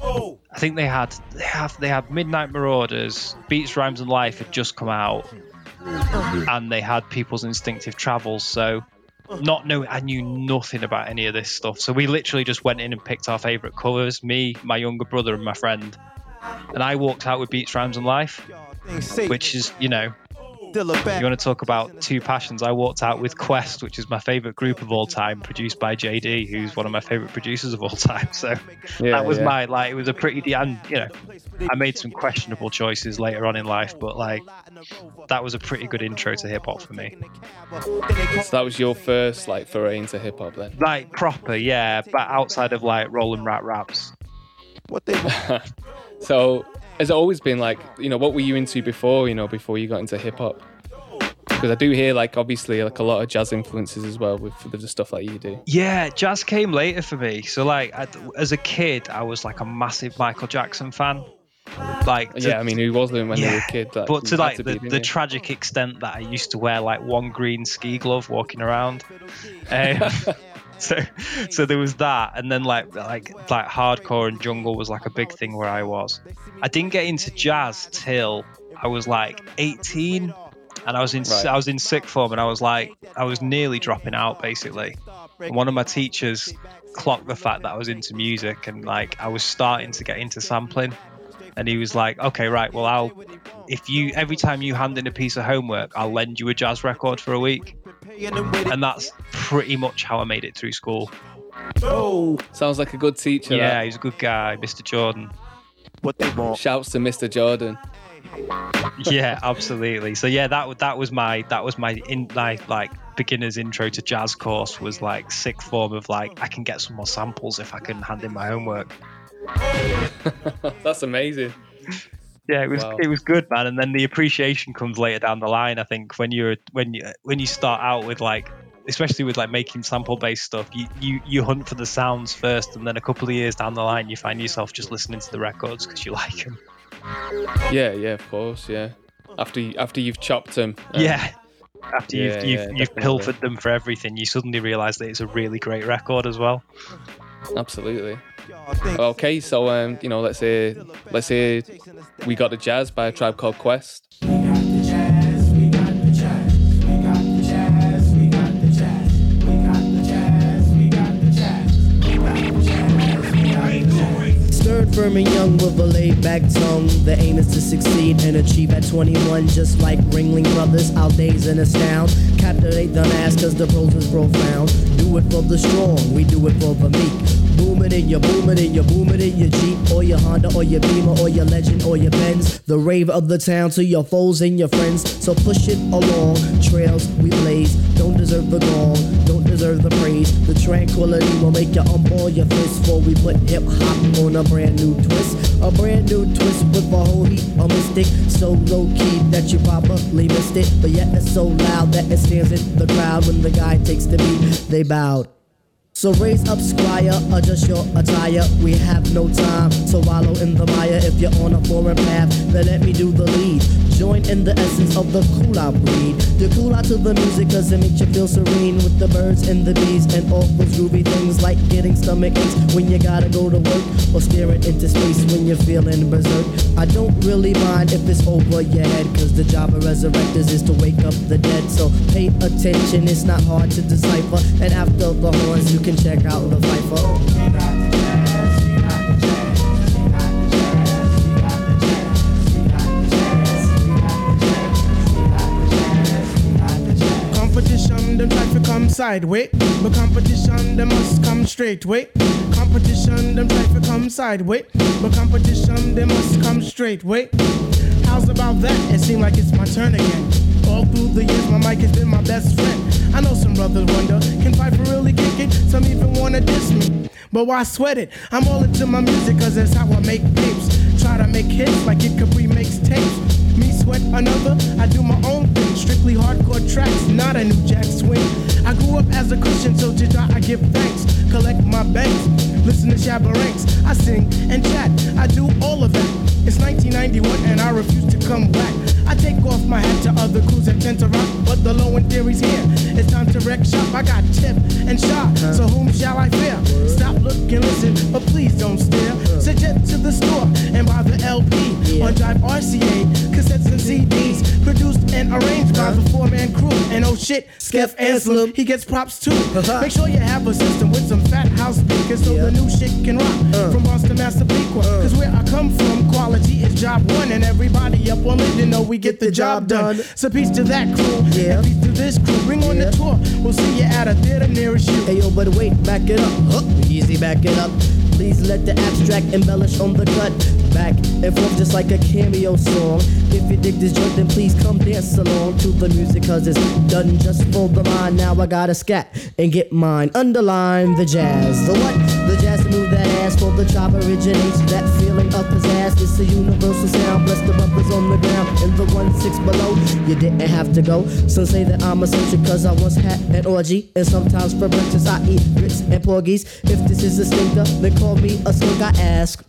[0.00, 0.40] Oh.
[0.52, 4.52] I think they had they have they had Midnight Marauders, Beats, Rhymes, and Life had
[4.52, 5.32] just come out,
[5.80, 8.44] and they had People's Instinctive Travels.
[8.44, 8.82] So,
[9.40, 11.80] not knowing, I knew nothing about any of this stuff.
[11.80, 14.22] So we literally just went in and picked our favorite covers.
[14.22, 15.96] Me, my younger brother, and my friend,
[16.74, 18.48] and I walked out with Beats, Rhymes, and Life,
[19.28, 20.12] which is you know.
[21.18, 22.62] You want to talk about two passions?
[22.62, 25.96] I walked out with Quest, which is my favorite group of all time, produced by
[25.96, 28.28] JD, who's one of my favorite producers of all time.
[28.32, 28.54] So
[29.00, 29.44] Yeah, that was yeah.
[29.44, 29.90] my like.
[29.90, 31.08] It was a pretty, and you know,
[31.70, 34.42] I made some questionable choices later on in life, but like
[35.28, 37.16] that was a pretty good intro to hip hop for me.
[38.42, 40.76] So that was your first like foray into hip hop then.
[40.78, 44.12] Like proper, yeah, but outside of like rolling rap raps.
[44.88, 45.18] What they.
[46.20, 46.64] so
[46.98, 49.78] has it always been like you know what were you into before you know before
[49.78, 50.62] you got into hip hop?
[51.48, 54.52] Because I do hear like obviously like a lot of jazz influences as well with,
[54.70, 55.58] the stuff that you do.
[55.64, 57.42] Yeah, jazz came later for me.
[57.42, 61.24] So like, I, as a kid, I was like a massive Michael Jackson fan.
[62.06, 63.88] Like, to- yeah, I mean who wasn't when they were a kid?
[63.96, 66.80] Like, but to like be, the, didn't the tragic extent that I used to wear
[66.80, 69.04] like one green ski glove walking around.
[69.68, 70.10] Um,
[70.78, 70.96] so
[71.50, 75.10] so there was that, and then like like like hardcore and jungle was like a
[75.10, 76.20] big thing where I was.
[76.62, 78.44] I didn't get into jazz till
[78.76, 80.34] I was like 18,
[80.86, 81.46] and I was in Right.
[81.46, 84.96] I was in sick form, and I was like I was nearly dropping out basically.
[85.38, 86.52] And one of my teachers
[86.94, 90.16] clocked the fact that I was into music and like I was starting to get
[90.18, 90.94] into sampling
[91.56, 92.72] and he was like, "Okay, right.
[92.72, 93.12] Well, I'll
[93.68, 96.54] if you every time you hand in a piece of homework, I'll lend you a
[96.54, 97.76] jazz record for a week."
[98.70, 101.10] And that's pretty much how I made it through school.
[101.82, 103.54] Oh, sounds like a good teacher.
[103.54, 103.84] yeah, that.
[103.84, 104.82] he's a good guy, Mr.
[104.82, 105.30] Jordan.
[106.02, 106.58] What they want?
[106.58, 107.30] Shouts to Mr.
[107.30, 107.78] Jordan.
[109.04, 110.14] yeah, absolutely.
[110.14, 113.88] So yeah, that wa- that was my that was my in my like beginner's intro
[113.88, 117.58] to jazz course was like sixth form of like I can get some more samples
[117.58, 118.92] if I can hand in my homework.
[120.82, 121.54] That's amazing.
[122.48, 122.96] Yeah, it was Wow.
[123.00, 123.66] it was good, man.
[123.66, 125.78] And then the appreciation comes later down the line.
[125.78, 128.50] I think when you're when you when you start out with like,
[128.88, 132.76] especially with like making sample based stuff, you, you you hunt for the sounds first,
[132.76, 135.30] and then a couple of years down the line, you find yourself just listening to
[135.32, 136.58] the records because you like them.
[137.72, 138.90] Yeah, yeah, of course, yeah.
[139.38, 140.76] After you, after you've chopped them.
[140.94, 141.30] Um, yeah.
[141.82, 145.26] After you've you've, yeah, you've pilfered them for everything, you suddenly realise that it's a
[145.26, 146.64] really great record as well.
[147.56, 148.18] Absolutely.
[148.98, 150.76] Okay, so um, you know, let's say
[151.10, 151.62] let's say
[152.26, 154.24] we got the jazz by a tribe called Quest.
[164.96, 166.86] Firm and young with a laid back tongue.
[167.04, 170.96] The aim is to succeed and achieve at 21, just like Ringling Brothers.
[170.96, 172.16] Our days and astound.
[172.38, 174.72] Captivate the mass cause the prose is profound.
[174.96, 177.56] Do it for the strong, we do it for the meek.
[177.58, 180.18] Boom it in your boom it in your boom it in your Jeep or your
[180.18, 182.60] Honda or your Beamer or your Legend or your Benz.
[182.60, 185.02] The rave of the town to your foes and your friends.
[185.24, 186.36] So push it along.
[186.62, 187.74] Trails we blaze.
[187.96, 189.24] Don't deserve the gong.
[189.24, 190.30] Don't deserve the praise.
[190.46, 194.44] The tranquility will make you unball your fist before we put hip hop on a
[194.44, 195.62] brand new twist.
[195.62, 198.06] A brand new twist with a whole heap of mystic.
[198.30, 200.70] So low key that you probably missed it.
[200.80, 204.06] But yet it's so loud that it stands in the crowd when the guy takes
[204.06, 204.70] the beat.
[204.70, 205.35] They bowed.
[206.06, 208.46] So raise up, squire, adjust your attire.
[208.62, 211.00] We have no time to wallow in the mire.
[211.02, 213.60] If you're on a foreign path, then let me do the lead.
[213.98, 216.20] Join in the essence of the cool out breed.
[216.38, 219.48] The cool out to the music cause it makes you feel serene with the birds
[219.48, 223.30] and the bees and all those groovy things like getting stomach aches when you gotta
[223.30, 223.84] go to work
[224.14, 226.44] or staring into space when you're feeling berserk.
[226.76, 230.62] I don't really mind if it's over your head cause the job of resurrectors is
[230.68, 231.64] to wake up the dead.
[231.70, 234.44] So pay attention, it's not hard to decipher.
[234.62, 236.96] And after the horns, you can check out the Phifer.
[247.34, 249.48] Competition, them try to come sideways.
[249.82, 252.08] But competition, them must come straight way.
[252.52, 254.64] Competition, them try to come sideways.
[255.00, 257.28] But competition, they must come straight way.
[258.04, 258.94] How's about that?
[258.94, 260.24] It seems like it's my turn again.
[260.68, 263.05] All through the years, my mic has been my best friend.
[263.16, 265.50] I know some brothers wonder, can Piper really kick it?
[265.50, 267.08] Some even wanna diss me.
[267.32, 268.10] But why sweat it?
[268.30, 271.02] I'm all into my music, cause that's how I make tapes.
[271.02, 273.16] Try to make hits like it Capri makes tapes.
[273.56, 275.74] Me sweat another, I do my own thing.
[275.76, 278.20] Strictly hardcore tracks, not a new jack swing.
[278.66, 281.06] I grew up as a Christian, so to God I give thanks.
[281.30, 282.26] Collect my banks,
[282.66, 283.82] listen to Shabba Ranks.
[283.86, 286.35] I sing and chat, I do all of that.
[286.46, 288.72] It's 1991 and I refuse to come back.
[289.06, 291.96] I take off my hat to other crews that tend to rock, but the low
[291.96, 292.64] end theory's here.
[292.98, 293.94] It's time to wreck shop.
[293.94, 294.56] I got tip
[294.86, 296.58] and shot, so whom shall I fear?
[296.88, 299.14] Stop, look, and listen, but please don't stare.
[299.40, 305.12] Suggest to the store and buy the LP on Jive RCA, cassettes and CDs, produced
[305.14, 306.70] and arranged by the four-man crew.
[306.90, 309.32] And oh shit, Skeff Anselm, he gets props too.
[309.32, 309.80] Uh-huh.
[309.80, 312.90] Make sure you have a system with some fat house speakers so the new shit
[313.04, 313.54] can rock.
[313.54, 313.70] Uh.
[313.72, 315.02] From Boston, Massapequa, uh.
[315.02, 318.66] cause where I come from, quality is job one, and everybody up on it, you
[318.66, 319.96] know we get the job done.
[320.14, 322.38] So peace to that crew, and peace to this crew.
[322.46, 325.02] Bring on the tour, we'll see you at a theater nearest you.
[325.04, 326.32] Hey yo, but wait, back it up.
[326.52, 327.70] Huh, easy, back it up.
[328.12, 330.32] Please let the abstract embellish on the cut.
[330.72, 333.00] Back and forth just like a cameo song.
[333.32, 336.58] If you dig this joint, then please come dance along to the music, cause it's
[336.90, 338.16] done just for the mind.
[338.16, 339.08] Now I gotta scat
[339.38, 340.10] and get mine.
[340.14, 341.66] Underline the jazz.
[341.66, 342.15] The what?
[342.46, 344.60] Jazz to move that ass for the job originates.
[344.70, 346.00] That feeling of pizzazz.
[346.00, 347.24] It's a universal sound.
[347.24, 349.74] Bless the brothers on the ground in the one six below.
[350.06, 351.04] You didn't have to go.
[351.26, 353.90] Some say that I'm eccentric cause I once had an orgy.
[353.96, 356.44] And sometimes for breakfast I eat grits and porgies.
[356.62, 359.42] If this is a stinker, then call me a skunk, I ask.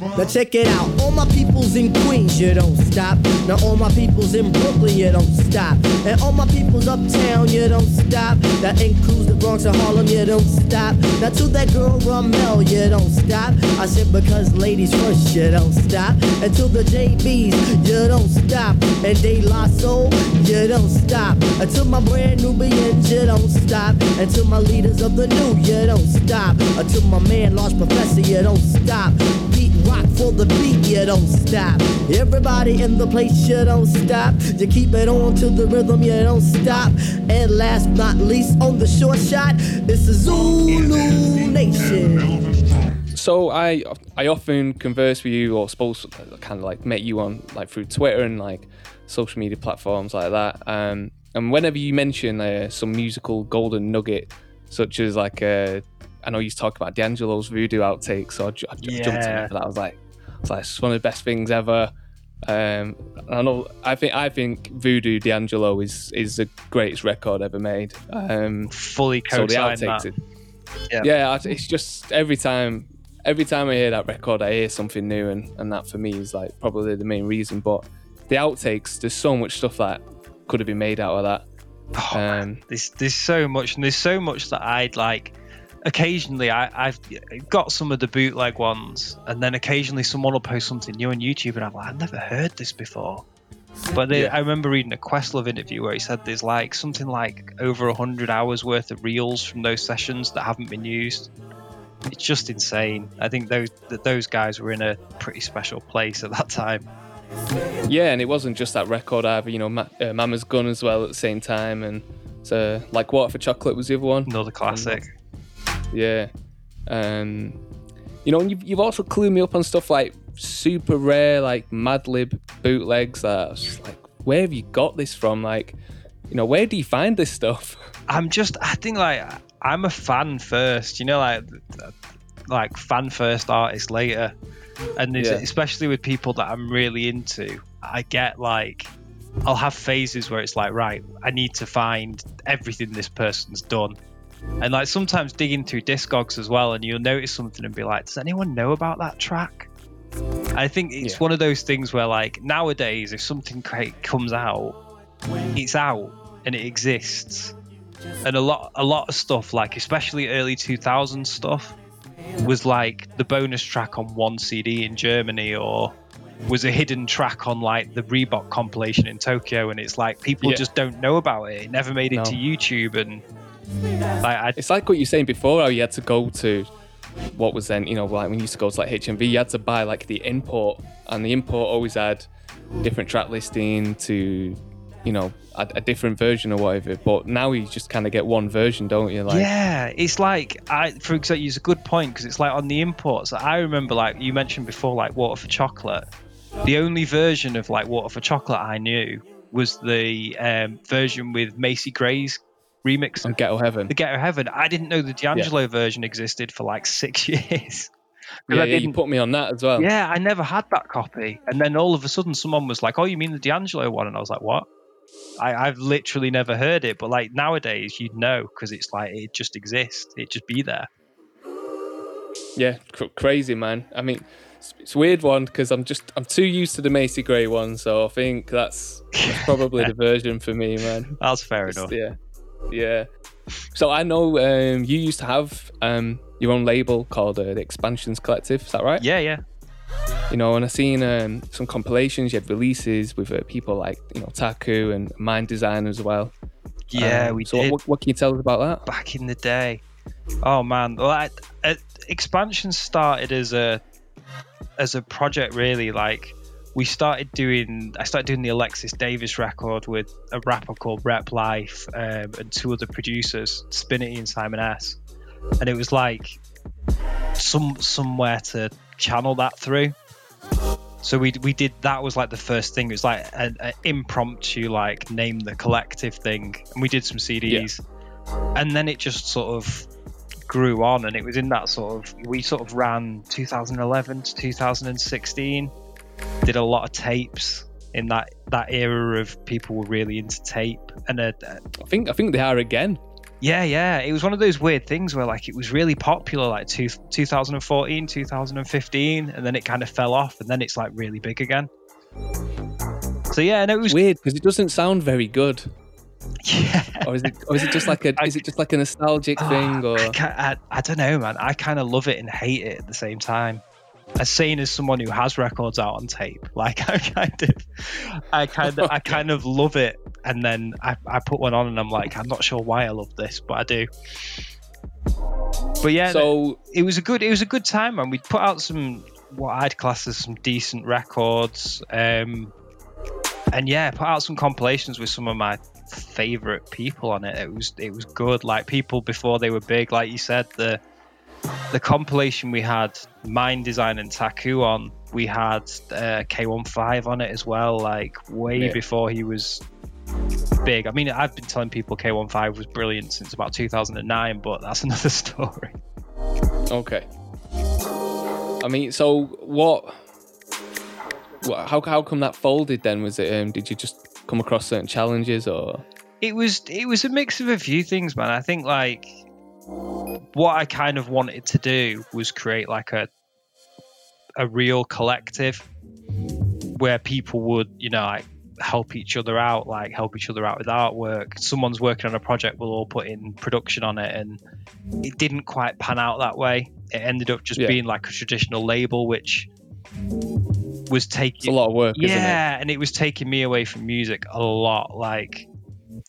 [0.00, 3.18] Now check it out, all my peoples in Queens, you don't stop.
[3.46, 5.76] Now all my peoples in Brooklyn, you don't stop.
[6.06, 8.38] And all my peoples uptown, you don't stop.
[8.62, 10.96] That includes the Bronx and Harlem, you don't stop.
[11.20, 13.52] Now to that girl Ramel, you don't stop.
[13.78, 16.12] I said because ladies first, you don't stop.
[16.40, 18.76] And to the JBs, you don't stop.
[19.04, 20.08] And De La Soul,
[20.44, 21.36] you don't stop.
[21.60, 23.96] And to my brand Nubians, you don't stop.
[24.18, 26.56] And to my leaders of the new, you don't stop.
[26.78, 29.12] And to my man, Large Professor, you don't stop.
[29.52, 31.80] Beat rock for the beat, you don't stop.
[32.10, 34.34] Everybody in the place, you don't stop.
[34.58, 36.92] You keep it on to the rhythm, you don't stop.
[37.28, 43.16] And last but not least, on the short shot, it's the Zulu Nation.
[43.16, 43.82] So I
[44.16, 46.06] I often converse with you, or suppose
[46.40, 48.62] kind of like met you on like through Twitter and like
[49.06, 50.62] social media platforms like that.
[50.66, 54.32] Um, and whenever you mention uh, some musical golden nugget,
[54.70, 55.80] such as like uh,
[56.24, 59.44] I know you talk about D'Angelo's Voodoo outtakes, so I, ju- I ju- jumped Yeah.
[59.44, 59.62] it for that.
[59.62, 59.96] I was like,
[60.40, 61.92] it's like it's one of the best things ever.
[62.48, 62.96] Um,
[63.30, 63.68] I know.
[63.84, 67.92] I think I think Voodoo D'Angelo is is the greatest record ever made.
[68.10, 70.06] Um, Fully so co-sign outtakes, that.
[70.06, 70.14] it-
[70.92, 71.00] Yeah.
[71.04, 72.86] yeah, it's just every time,
[73.24, 76.14] every time I hear that record, I hear something new, and and that for me
[76.14, 77.60] is like probably the main reason.
[77.60, 77.84] But
[78.28, 80.00] the outtakes, there's so much stuff that
[80.48, 81.44] could have been made out of that.
[82.14, 85.32] Um, There's there's so much, and there's so much that I'd like.
[85.84, 87.00] Occasionally, I, I've
[87.48, 91.20] got some of the bootleg ones, and then occasionally someone will post something new on
[91.20, 93.24] YouTube, and I'm like, I've never heard this before.
[93.94, 94.34] But they, Yeah.
[94.34, 98.28] I remember reading a Questlove interview where he said there's like something like over hundred
[98.28, 101.30] hours worth of reels from those sessions that haven't been used.
[102.06, 103.08] It's just insane.
[103.18, 106.88] I think those that those guys were in a pretty special place at that time.
[107.88, 109.48] Yeah, and it wasn't just that record either.
[109.50, 112.02] You know, Ma- uh, Mama's Gun as well at the same time, and
[112.42, 114.24] so like Water for Chocolate was the other one.
[114.24, 115.04] Another classic.
[115.92, 116.28] Yeah,
[116.88, 117.52] um,
[118.24, 121.70] you know, and you've, you've also clued me up on stuff like super rare, like
[121.70, 123.22] Madlib bootlegs.
[123.22, 125.42] That I was just like, where have you got this from?
[125.42, 125.74] Like,
[126.28, 127.76] you know, where do you find this stuff?
[128.08, 129.24] I'm just, I think like
[129.62, 131.44] I'm a fan first, you know, like
[132.48, 134.32] like fan first, artist later,
[134.96, 135.32] and Yeah.
[135.34, 138.86] especially with people that I'm really into, I get like
[139.46, 143.96] I'll have phases where it's like, right, I need to find everything this person's done.
[144.42, 148.06] And like sometimes digging through discogs as well, and you'll notice something and be like,
[148.06, 149.68] does anyone know about that track?
[150.54, 151.18] I think it's Yeah.
[151.18, 154.74] one of those things where like nowadays, if something great comes out,
[155.56, 156.12] it's out
[156.44, 157.54] and it exists.
[158.24, 161.74] And a lot, a lot of stuff, like especially early 2000s stuff,
[162.44, 165.92] was like the bonus track on one CD in Germany, or
[166.48, 170.50] was a hidden track on like the Reebok compilation in Tokyo, and it's like people
[170.50, 170.56] Yeah.
[170.56, 171.62] just don't know about it.
[171.62, 172.24] It never made it No.
[172.24, 173.22] to YouTube, and
[173.82, 176.64] like I, It's like what you're saying before, how you had to go to
[177.36, 179.38] what was then, you know, like when you used to go to like HMV, you
[179.38, 182.24] had to buy like the import, and the import always had
[182.82, 184.56] different track listing to,
[185.04, 186.96] you know, a, a different version or whatever.
[186.96, 189.22] But now you just kind of get one version, don't you?
[189.22, 192.68] Like, yeah, it's like I, for example, it's a good point because it's like on
[192.68, 193.32] the imports.
[193.32, 196.04] I remember, like you mentioned before, like Water for Chocolate.
[196.64, 199.22] The only version of like Water for Chocolate I knew
[199.52, 202.38] was the um, version with Macy Gray's
[202.86, 203.88] remix on Ghetto Heaven.
[203.88, 204.48] The Ghetto Heaven.
[204.48, 207.90] I didn't know the D'Angelo version existed for like six years.
[208.48, 209.82] yeah, I yeah, you didn't- put me on that as well.
[209.82, 211.40] Yeah, I never had that copy.
[211.46, 214.06] And then all of a sudden, someone was like, "Oh, you mean the D'Angelo one?"
[214.06, 214.64] And I was like, "What?"
[215.40, 216.98] I, I've literally never heard it.
[216.98, 220.12] But like nowadays, you'd know because it's like it just exists.
[220.16, 220.86] It just be there.
[222.56, 223.84] Yeah, cr- crazy man.
[223.94, 224.20] I mean,
[224.56, 227.46] it's, it's a weird one because I'm just I'm too used to the Macy Gray
[227.46, 231.16] one, so I think that's, that's probably the version for me, man.
[231.20, 231.92] That's fair Just- enough.
[231.92, 232.14] Yeah,
[232.70, 233.04] yeah.
[233.74, 237.60] So I know um, you used to have um, your own label called uh, the
[237.60, 238.62] Expansions Collective.
[238.62, 239.02] Is that right?
[239.02, 239.38] Yeah, yeah.
[240.30, 242.32] You know, and I've seen um, some compilations.
[242.32, 246.32] You had releases with uh, people like you know Taku and Mndsgn as well.
[246.90, 247.72] Yeah, Um, we so did.
[247.72, 248.86] What, what can you tell us about that?
[248.86, 249.80] back in the day.
[250.42, 251.30] Oh man, well, I,
[251.64, 251.74] uh,
[252.08, 253.80] expansion started as a
[254.78, 255.90] as a project really.
[255.90, 256.32] Like
[256.74, 261.32] we started doing, I started doing the Alexis Davis record with a rapper called Rep
[261.32, 264.96] Life um, and two other producers, Spinity and Simon S.
[265.60, 266.38] And it was like
[267.34, 269.94] some somewhere to channel that through.
[271.02, 272.88] So we we did that was like the first thing.
[272.88, 277.16] It was like an, an impromptu like name the collective thing, and we did some
[277.16, 277.80] CDs,
[278.54, 279.86] and then it just sort of
[280.46, 284.34] grew on, and it was in that sort of we sort of ran 2011 to
[284.34, 285.70] 2016,
[286.44, 287.64] did a lot of tapes
[287.94, 292.12] in that that era of people were really into tape, and uh, I think I
[292.12, 292.98] think they are again.
[293.40, 293.98] yeah, yeah.
[293.98, 296.88] It was one of those weird things where like it was really popular like two,
[296.88, 301.40] 2014, 2015, and then it kind of fell off, and then it's like really big
[301.40, 301.68] again.
[303.32, 305.62] So yeah, and it was weird because it doesn't sound very good.
[306.44, 306.84] Yeah.
[307.06, 307.34] Or is it?
[307.48, 308.14] Or is it just like a?
[308.24, 309.84] is it just like a nostalgic thing?
[309.84, 311.36] Or I, I, I don't know, man.
[311.38, 313.62] I kind of love it and hate it at the same time.
[314.18, 318.46] As seen as someone who has records out on tape, like I kind of, I
[318.46, 321.78] kind of, I kind of love it, and then I, I put one on and
[321.78, 323.86] I'm like, I'm not sure why I love this, but I do.
[325.82, 328.40] But yeah, So- it was a good, it was a good time, and We put
[328.40, 332.52] out some what I'd class as some decent records, um,
[333.52, 335.58] and yeah, put out some compilations with some of my
[335.90, 337.38] favorite people on it.
[337.38, 338.44] It was it was good.
[338.44, 340.80] Like people before they were big, like you said, the
[341.72, 344.92] the compilation we had Mndsgn and Taku on.
[345.12, 347.78] We had uh, K15 on it as well.
[347.78, 348.72] Like way Yeah.
[348.72, 349.60] before he was
[350.64, 350.86] big.
[350.86, 355.08] I mean, I've been telling people K15 was brilliant since about 2009, but that's another
[355.08, 355.72] story.
[356.70, 357.06] Okay.
[358.62, 359.94] I mean, so what?
[361.46, 363.02] what how how come that folded then?
[363.02, 363.32] Was it?
[363.32, 365.82] Um, did you just come across certain challenges or?
[366.20, 368.30] It was it was a mix of a few things, man.
[368.30, 369.06] I think like
[369.66, 373.08] what I kind of wanted to do was create like a
[374.36, 375.60] a real collective
[376.78, 378.24] where people would, you know, like
[378.60, 381.38] help each other out, like help each other out with artwork.
[381.38, 384.40] Someone's working on a project, we'll all put in production on it, and
[385.04, 386.70] it didn't quite pan out that way.
[386.90, 387.66] It ended up just Yeah.
[387.68, 389.48] being like a traditional label, which
[390.90, 392.20] was taking It's a lot of work, isn't it?
[392.20, 394.96] yeah, and it was taking me away from music a lot.
[394.96, 395.48] Like,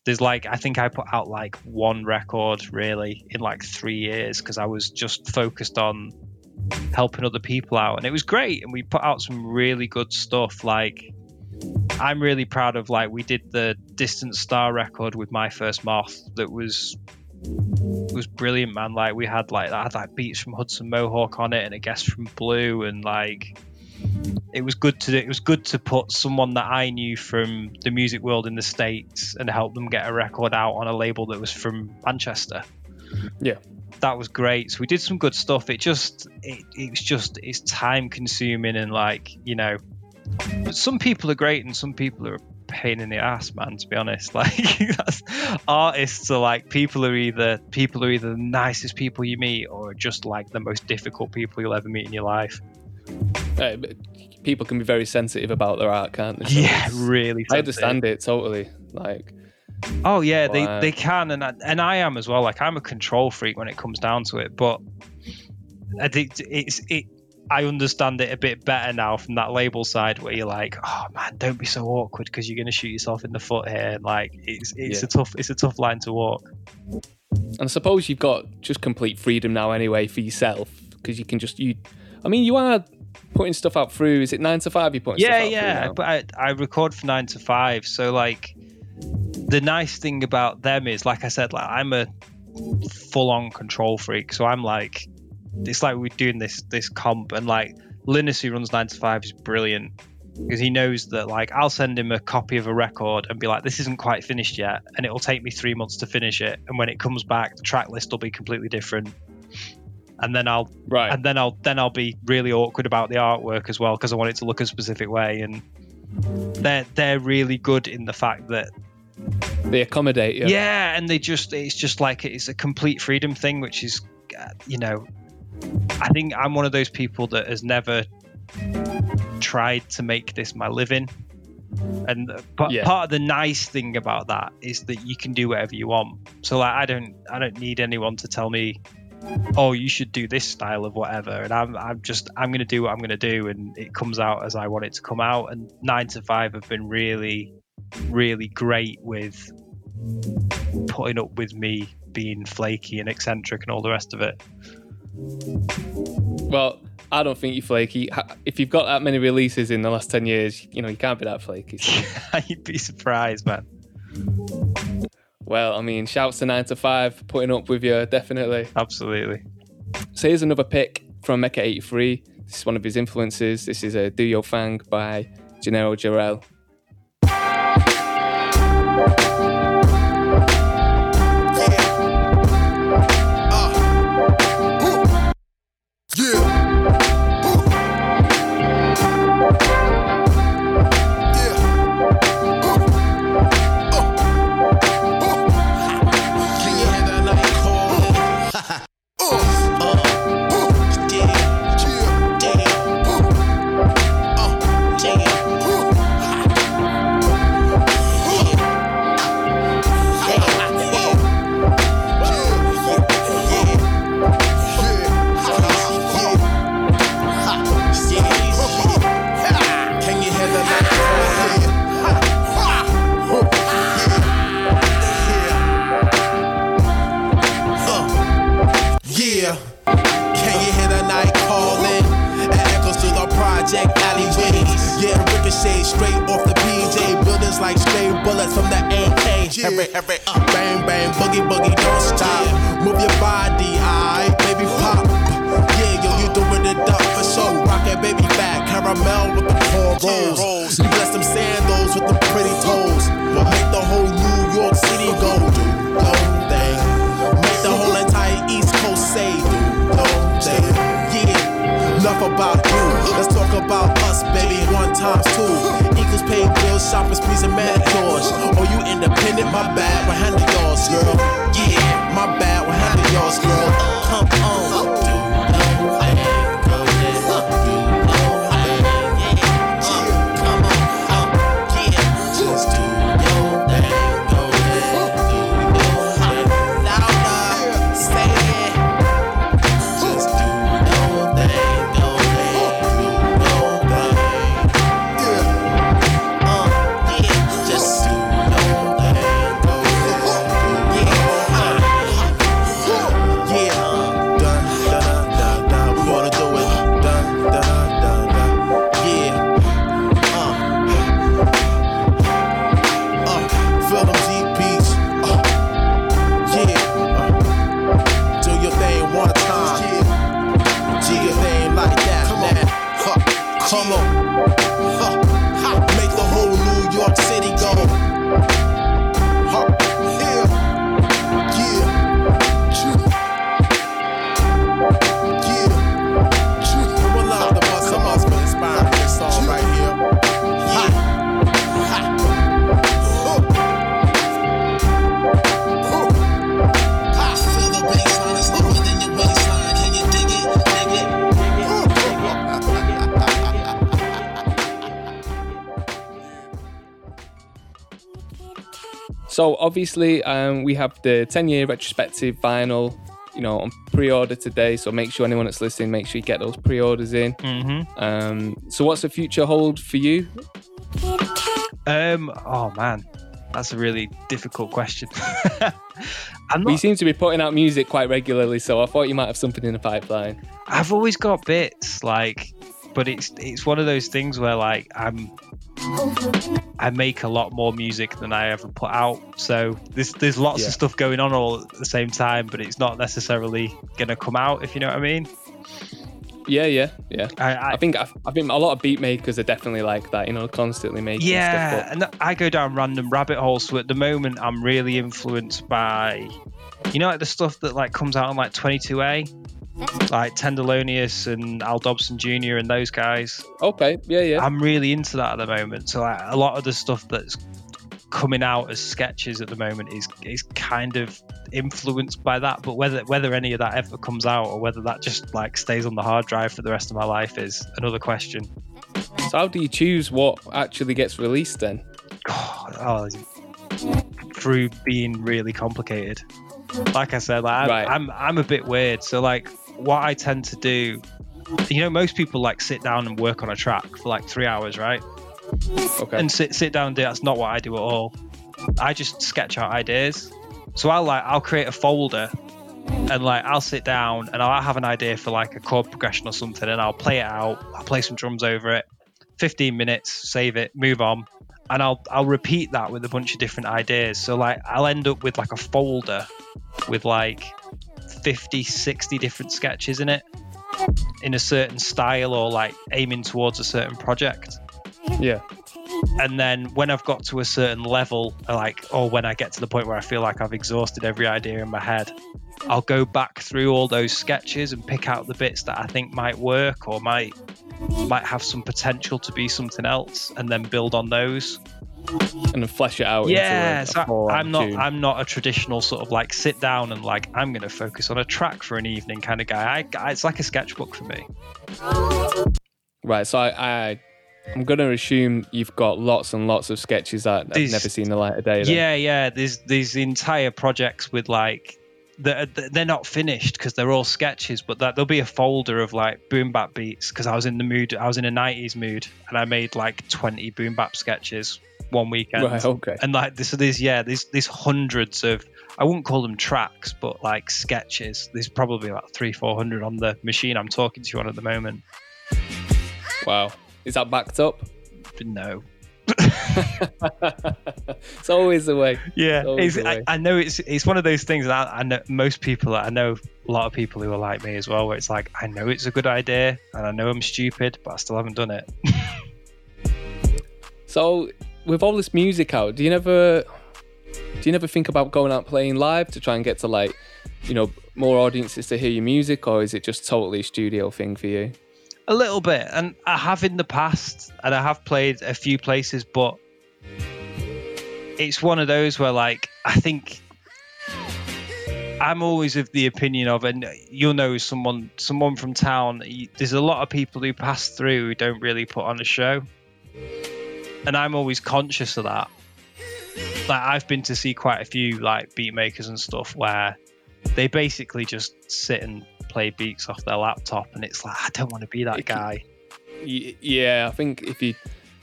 [0.05, 4.39] there's like I think I put out like one record really in like three years
[4.39, 6.11] because I was just focused on
[6.93, 8.63] helping other people out, and it was great.
[8.63, 10.63] And we put out some really good stuff.
[10.63, 11.13] Like,
[11.99, 16.19] I'm really proud of like we did the Distant Star record with My First Moth
[16.35, 16.97] that was
[17.43, 18.93] was brilliant, man.
[18.93, 21.79] Like we had like I had like beats from Hudson Mohawke on it and a
[21.79, 23.57] guest from Blu, and like
[24.53, 27.91] it was good to it was good to put someone that I knew from the
[27.91, 31.27] music world in the states and help them get a record out on a label
[31.27, 32.63] that was from Manchester.
[33.39, 33.57] Yeah.
[33.99, 34.71] That was great.
[34.71, 35.69] So we did some good stuff.
[35.69, 39.77] It just it, it was just it's time consuming and like you know,
[40.63, 43.77] but some people are great and some people are a pain in the ass, man.
[43.77, 44.55] To be honest, like
[44.97, 45.21] that's,
[45.67, 49.93] artists are like people are either people are either the nicest people you meet or
[49.93, 52.59] just like the most difficult people you'll ever meet in your life.
[53.59, 53.77] Uh,
[54.43, 56.49] people can be very sensitive about their art, can't they?
[56.61, 58.69] Yeah, it's- really I understand it totally.
[58.93, 59.33] Like,
[60.05, 60.79] Oh yeah, they, Wow.
[60.79, 62.41] they can, and I, and I am as well.
[62.43, 64.79] Like I'm a control freak when it comes down to it, but
[65.99, 67.05] I think it's it.
[67.49, 71.05] I understand it a bit better now from that label side, where you're like, oh
[71.13, 73.97] man, don't be so awkward because you're gonna shoot yourself in the foot here.
[74.01, 75.05] Like it's it's Yeah.
[75.05, 76.47] a tough it's a tough line to walk.
[77.31, 81.39] and I suppose you've got just complete freedom now anyway for yourself because you can
[81.39, 81.75] just you.
[82.23, 82.85] I mean, you are
[83.33, 84.21] putting stuff out through.
[84.21, 84.93] Is it nine to five?
[84.93, 85.91] You're putting yeah, stuff out yeah.
[85.93, 86.05] But
[86.37, 88.55] I, I record for nine to five, so like
[88.97, 92.07] the nice thing about them is, like I said, like I'm a
[93.11, 95.07] full-on control freak, so I'm like,
[95.63, 97.75] it's like we're doing this this comp, and like
[98.05, 99.91] Linus who runs nine to five is brilliant
[100.33, 103.47] because he knows that like I'll send him a copy of a record and be
[103.47, 106.59] like, this isn't quite finished yet, and it'll take me three months to finish it,
[106.67, 109.13] and when it comes back, the track list will be completely different.
[110.21, 111.11] And then I'll right.
[111.11, 114.15] and then I'll then I'll be really awkward about the artwork as well because I
[114.15, 115.61] want it to look a specific way and
[116.63, 118.69] they're they're really good in the fact that
[119.65, 120.47] They accommodate you.
[120.47, 124.01] yeah, and they just it's just like it's a complete freedom thing which is
[124.67, 125.05] you know
[125.99, 128.03] I think I'm one of those people that has never
[129.39, 131.09] tried to make this my living
[132.07, 132.83] and but Yeah.
[132.83, 136.19] part of the nice thing about that is that you can do whatever you want
[136.41, 138.81] so like I don't I don't need anyone to tell me
[139.57, 142.65] oh you should do this style of whatever and I'm I'm just I'm going to
[142.65, 145.01] do what I'm going to do and it comes out as I want it to
[145.01, 147.53] come out and 9 to 5 have been really
[148.09, 149.51] really great with
[150.87, 154.41] putting up with me being flaky and eccentric and all the rest of it.
[155.13, 156.79] Well,
[157.11, 158.09] I don't think you're flaky.
[158.45, 161.19] If you've got that many releases in the last ten years, you know you can't
[161.19, 161.77] be that flaky.
[161.77, 163.65] so- You'd be surprised, man.
[165.45, 168.67] Well, I mean, shouts to nine to five, putting up with you, definitely.
[168.75, 169.43] Absolutely.
[170.13, 172.23] So here's another pick from Mecha 83.
[172.45, 173.65] This is one of his influences.
[173.65, 175.29] This is a Do Your Fang by
[175.61, 176.43] Gennaro Jarrell.
[238.41, 239.65] bullets from the AK.
[239.65, 242.45] Every, every, uh, bang, bang, boogie, boogie, don't stop.
[242.81, 245.05] Move your body, I, baby, pop.
[245.77, 247.63] Yeah, yo, you doing it up for show?
[247.65, 250.79] Rocket baby back, caramel with the corn rolls.
[250.79, 253.09] You bless them sandals with the pretty toes.
[253.09, 255.37] We Make the whole New York City go.
[255.99, 256.30] go.
[262.01, 262.83] Enough about you.
[263.13, 264.57] Let's talk about us, baby.
[264.73, 265.53] One times two
[266.01, 268.27] equals pay bills, shopping sprees, and manicures.
[268.57, 269.51] Oh, you independent?
[269.51, 270.07] My bad.
[270.07, 271.15] We'll handle yours, girl.
[271.53, 272.65] Yeah, my bad.
[272.65, 273.69] We'll handle yours, girl.
[274.09, 275.10] Come on.
[359.41, 362.95] So obviously, um, we have the 10 year retrospective vinyl,
[363.33, 364.77] you know, on pre-order today.
[364.77, 367.33] So make sure anyone that's listening, make sure you get those pre-orders in.
[367.33, 367.91] Mm-hmm.
[367.97, 370.27] Um, so what's the future hold for you?
[371.87, 372.31] Um.
[372.45, 373.03] Oh man,
[373.51, 375.09] that's a really difficult question.
[376.51, 376.79] I'm We not.
[376.79, 379.63] seem to be putting out music quite regularly, so I thought you might have something
[379.63, 380.39] in the pipeline.
[380.67, 382.53] I've always got bits like,
[382.93, 385.31] but it's it's one of those things where like I'm.
[386.79, 390.61] I make a lot more music than I ever put out, so there's there's lots
[390.61, 390.67] Yeah.
[390.67, 394.35] of stuff going on all at the same time, but it's not necessarily gonna come
[394.35, 395.27] out if you know what I mean.
[396.47, 397.27] Yeah, yeah, yeah.
[397.37, 400.27] I, I, think I, I think a lot of beat makers are definitely like that.
[400.27, 401.91] You know, constantly making Yeah, stuff.
[401.91, 403.63] and I go down random rabbit holes.
[403.65, 406.27] So at the moment, I'm really influenced by,
[406.91, 409.31] you know, like the stuff that like comes out on like 22A,
[410.11, 412.57] like Tenderlonius and Al Dobson Jr.
[412.57, 413.43] and those guys.
[413.61, 414.45] Okay, yeah, yeah.
[414.45, 415.89] I'm really into that at the moment.
[415.89, 417.37] So like, a lot of the stuff that's
[418.09, 421.21] coming out as sketches at the moment is is kind of
[421.51, 422.61] influenced by that.
[422.61, 425.85] But whether whether any of that ever comes out or whether that just like stays
[425.85, 428.43] on the hard drive for the rest of my life is another question.
[429.29, 431.83] So how do you choose what actually gets released then?
[432.29, 433.07] oh,
[434.35, 436.21] through being really complicated.
[436.93, 437.87] Like I said, like, I'm, Right.
[437.87, 439.03] I'm I'm a bit weird.
[439.03, 439.49] So like,
[439.83, 441.01] what I tend to do,
[441.69, 444.45] you know, most people like sit down and work on a track for like three
[444.45, 445.01] hours, right?
[445.99, 446.17] Okay.
[446.17, 447.01] And sit sit down and do.
[447.01, 448.13] That's not what I do at all.
[448.79, 450.31] I just sketch out ideas.
[450.75, 452.29] So I'll like I'll create a folder
[452.87, 456.27] and like I'll sit down and I'll have an idea for like a chord progression
[456.27, 457.63] or something and I'll play it out.
[457.75, 458.85] I'll play some drums over it.
[459.39, 461.25] 15 minutes, save it, move on.
[461.69, 464.19] And I'll I'll repeat that with a bunch of different ideas.
[464.19, 466.27] So like I'll end up with like a folder
[466.87, 467.43] with like
[468.23, 470.23] 50, 60 different sketches in it
[471.21, 474.57] in a certain style or like aiming towards a certain project.
[475.19, 475.41] Yeah.
[476.19, 479.51] And then when I've got to a certain level, uh, like, or when I get
[479.53, 482.11] to the point where I feel like I've exhausted every idea in my head,
[482.67, 486.13] I'll go back through all those sketches and pick out the bits that I think
[486.13, 487.33] might work or might
[488.07, 491.59] might have some potential to be something else, and then build on those.
[492.53, 493.29] And then flesh it out.
[493.29, 494.77] Yeah, into a, so a I'm not tune.
[494.77, 498.09] I'm not a traditional sort of like sit down and like I'm going to focus
[498.09, 499.85] on a track for an evening kind of guy.
[499.97, 501.27] I, it's like a sketchbook for me.
[503.03, 503.99] Right, so I, I
[504.55, 508.15] I'm gonna assume you've got lots and lots of sketches that have never seen the
[508.15, 508.63] light of day.
[508.63, 508.73] Then.
[508.73, 509.29] Yeah, yeah.
[509.29, 511.77] There's these entire projects with like
[512.17, 515.93] they're, they're not finished because they're all sketches, but that there'll be a folder of
[515.93, 517.93] like boom bap beats because I was in the mood.
[517.93, 521.59] I was in a '90s mood, and I made like 20 boom bap sketches
[521.91, 522.43] one weekend.
[522.43, 522.97] Right, okay.
[523.01, 525.45] And like this, so there's yeah, there's there's hundreds of.
[525.77, 528.29] I wouldn't call them tracks, but like sketches.
[528.33, 531.35] There's probably about three, four hundred on the machine I'm talking to you on at
[531.35, 531.81] the moment.
[533.25, 533.51] Wow,
[533.85, 534.61] is that backed up?
[535.23, 535.63] No.
[536.07, 538.99] it's always the way.
[539.15, 540.15] Yeah, It's it's, the I.
[540.15, 541.45] I know it's it's one of those things.
[541.45, 542.75] that I, I know most people.
[542.75, 543.15] I know
[543.47, 544.87] a lot of people who are like me as well.
[544.87, 547.93] Where it's like I know it's a good idea, and I know I'm stupid, but
[547.93, 548.69] I still haven't done it.
[550.91, 551.29] So,
[551.65, 553.43] with all this music out, do you never
[554.13, 556.95] do you never think about going out playing live to try and get to like,
[557.43, 561.15] you know, more audiences to hear your music, or is it just totally studio thing
[561.15, 561.51] for you?
[562.07, 565.57] A little bit, and I have in the past, and I have played a few
[565.57, 566.35] places, but
[568.17, 570.21] it's one of those where, like, I think
[572.01, 576.01] I'm always of the opinion of, and you'll know someone, someone from town.
[576.37, 579.43] There's a lot of people who pass through who don't really put on a show,
[580.85, 582.29] and I'm always conscious of that.
[583.47, 586.77] Like, I've been to see quite a few like beat makers and stuff where
[587.35, 591.51] they basically just sit and play beats off their laptop, and it's like I don't
[591.51, 592.43] want to be that guy.
[593.03, 594.55] Y- yeah, I think if you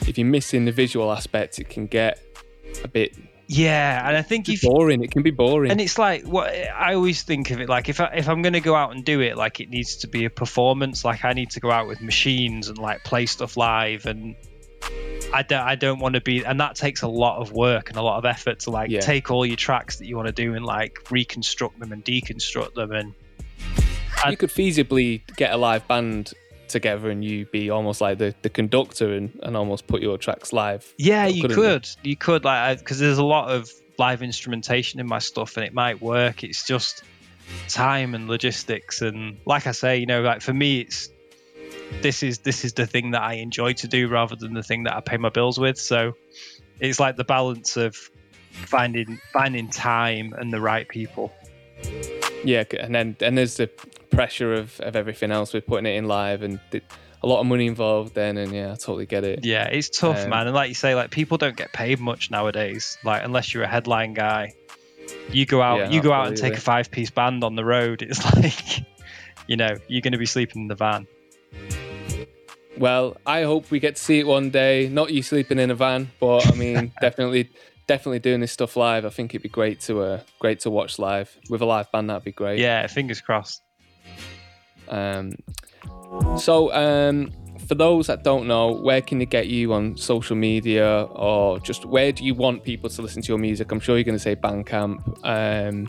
[0.06, 2.22] if you're missing the visual aspect, it can get
[2.84, 3.16] a bit
[3.48, 5.02] Yeah, and I think if boring.
[5.02, 5.70] It can be boring.
[5.70, 8.60] and it's like what I always think of it like if I, if I'm gonna
[8.60, 11.04] go out and do it, like it needs to be a performance.
[11.04, 14.36] Like I need to go out with machines and like play stuff live, and
[15.32, 17.98] I don't I don't want to be, and that takes a lot of work and
[17.98, 19.00] a lot of effort to like Yeah.
[19.00, 22.74] take all your tracks that you want to do and like reconstruct them and deconstruct
[22.74, 23.14] them and
[24.28, 26.32] you could feasibly get a live band
[26.66, 30.52] together and you be almost like the, the conductor and, and almost put your tracks
[30.52, 30.92] live.
[30.98, 31.88] Yeah, you could.
[32.02, 35.72] You could like because there's a lot of live instrumentation in my stuff, and it
[35.72, 36.44] might work.
[36.44, 37.02] It's just
[37.68, 41.08] time and logistics, and like I say, you know, like for me, it's
[42.02, 44.84] this is this is the thing that I enjoy to do rather than the thing
[44.84, 45.78] that I pay my bills with.
[45.78, 46.14] So
[46.80, 47.96] it's like the balance of
[48.52, 51.32] finding finding time and the right people.
[52.44, 53.68] Yeah, and then and there's the
[54.10, 56.84] pressure of, of everything else with putting it in live and th-
[57.22, 59.44] a lot of money involved then and yeah, I totally get it.
[59.44, 60.46] Yeah, it's tough, Um, man.
[60.46, 62.96] And like you say, like people don't get paid much nowadays.
[63.04, 64.54] Like unless you're a headline guy,
[65.30, 66.58] you go out, Yeah, you go out and take absolutely.
[66.58, 68.02] a five piece band on the road.
[68.02, 68.84] It's like,
[69.48, 71.06] you know, you're going to be sleeping in the van.
[72.78, 74.88] Well, I hope we get to see it one day.
[74.88, 77.50] Not you sleeping in a van, but I mean, definitely,
[77.86, 79.04] definitely doing this stuff live.
[79.04, 82.08] I think it'd be great to, uh, great to watch live with a live band.
[82.08, 82.60] That'd be great.
[82.60, 83.62] Yeah, fingers crossed.
[84.88, 85.32] Um,
[86.38, 87.32] so, um,
[87.66, 91.84] for those that don't know, where can they get you on social media, or just
[91.84, 93.70] where do you want people to listen to your music?
[93.72, 95.18] I'm sure you're going to say Bandcamp.
[95.24, 95.88] Um,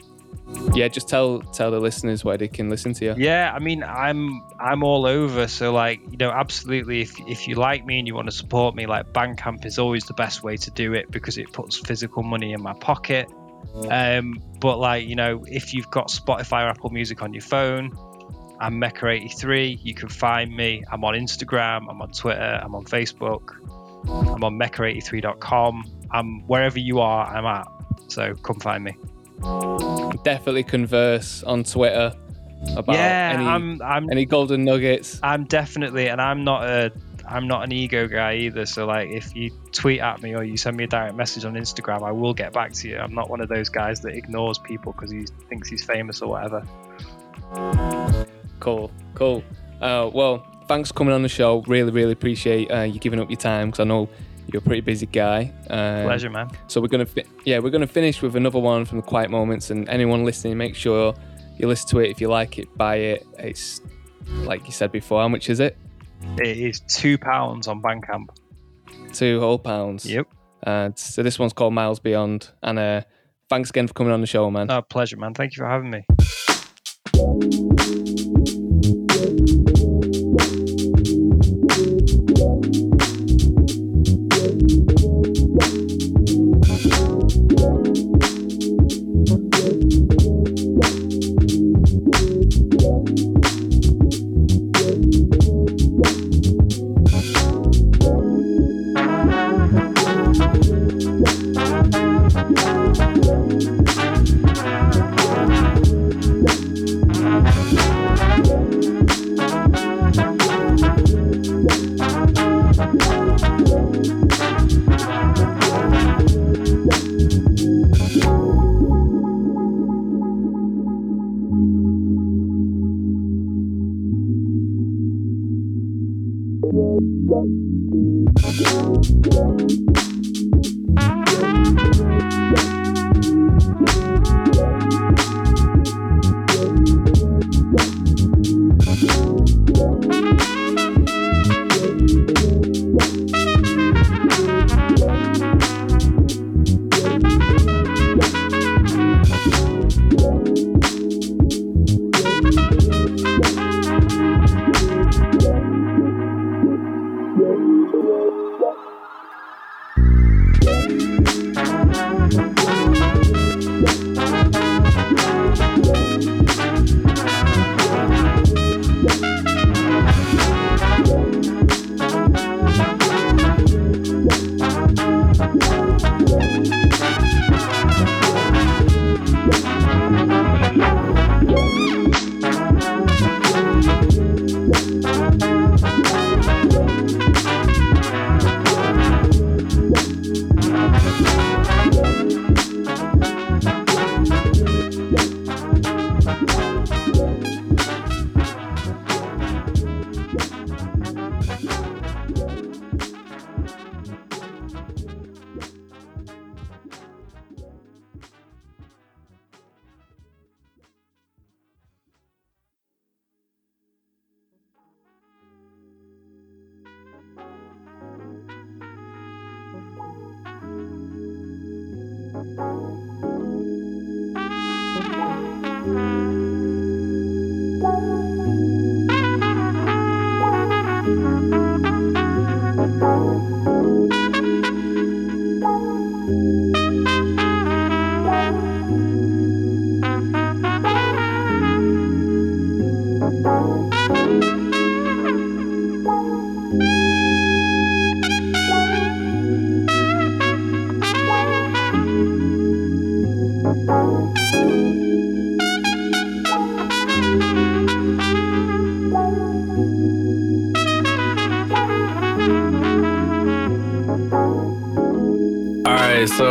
[0.74, 3.16] yeah, just tell tell the listeners where they can listen to you.
[3.18, 5.48] Yeah, I mean, I'm I'm all over.
[5.48, 7.02] So like, you know, absolutely.
[7.02, 10.06] If if you like me and you want to support me, like Bandcamp is always
[10.06, 13.30] the best way to do it because it puts physical money in my pocket.
[13.90, 17.92] Um, but like, you know, if you've got Spotify or Apple Music on your phone,
[18.60, 19.80] I'm Mecha83.
[19.84, 20.84] You can find me.
[20.92, 21.86] I'm on Instagram.
[21.90, 22.60] I'm on Twitter.
[22.62, 23.52] I'm on Facebook.
[24.08, 25.84] I'm on Mecha83.com.
[26.12, 27.28] I'm wherever you are.
[27.28, 27.68] I'm at.
[28.08, 28.98] So come find me.
[30.24, 32.14] Definitely converse on Twitter
[32.76, 35.20] about Yeah, any I'm- I'm- any golden nuggets.
[35.24, 36.92] I'm definitely, and I'm not a,
[37.28, 38.66] I'm not an ego guy either.
[38.66, 41.54] So like, if you tweet at me or you send me a direct message on
[41.54, 42.98] Instagram, I will get back to you.
[42.98, 46.30] I'm not one of those guys that ignores people because he thinks he's famous or
[46.32, 46.64] whatever.
[48.60, 49.44] Cool, cool.
[49.82, 51.62] Uh, well, thanks for coming on the show.
[51.68, 54.10] Really, really appreciate uh, you giving up your time because I know
[54.54, 55.52] you're a pretty busy guy.
[55.70, 56.50] Um, Pleasure, man.
[56.68, 59.70] So we're gonna, fi- yeah, we're gonna finish with another one from the Quiet Moments,
[59.70, 61.14] and anyone listening, make sure
[61.58, 62.10] you listen to it.
[62.10, 63.28] If you like it, buy it.
[63.38, 63.82] It's
[64.28, 65.22] like you said before.
[65.22, 65.78] How much is it?
[66.38, 68.28] It is two pounds on Bandcamp.
[69.14, 70.06] Two whole pounds.
[70.06, 70.28] Yep.
[70.64, 72.50] And so this one's called Miles Beyond.
[72.62, 73.02] And uh,
[73.50, 74.70] thanks again for coming on the show, man.
[74.70, 75.34] Oh, pleasure, man.
[75.34, 76.06] Thank you for having me.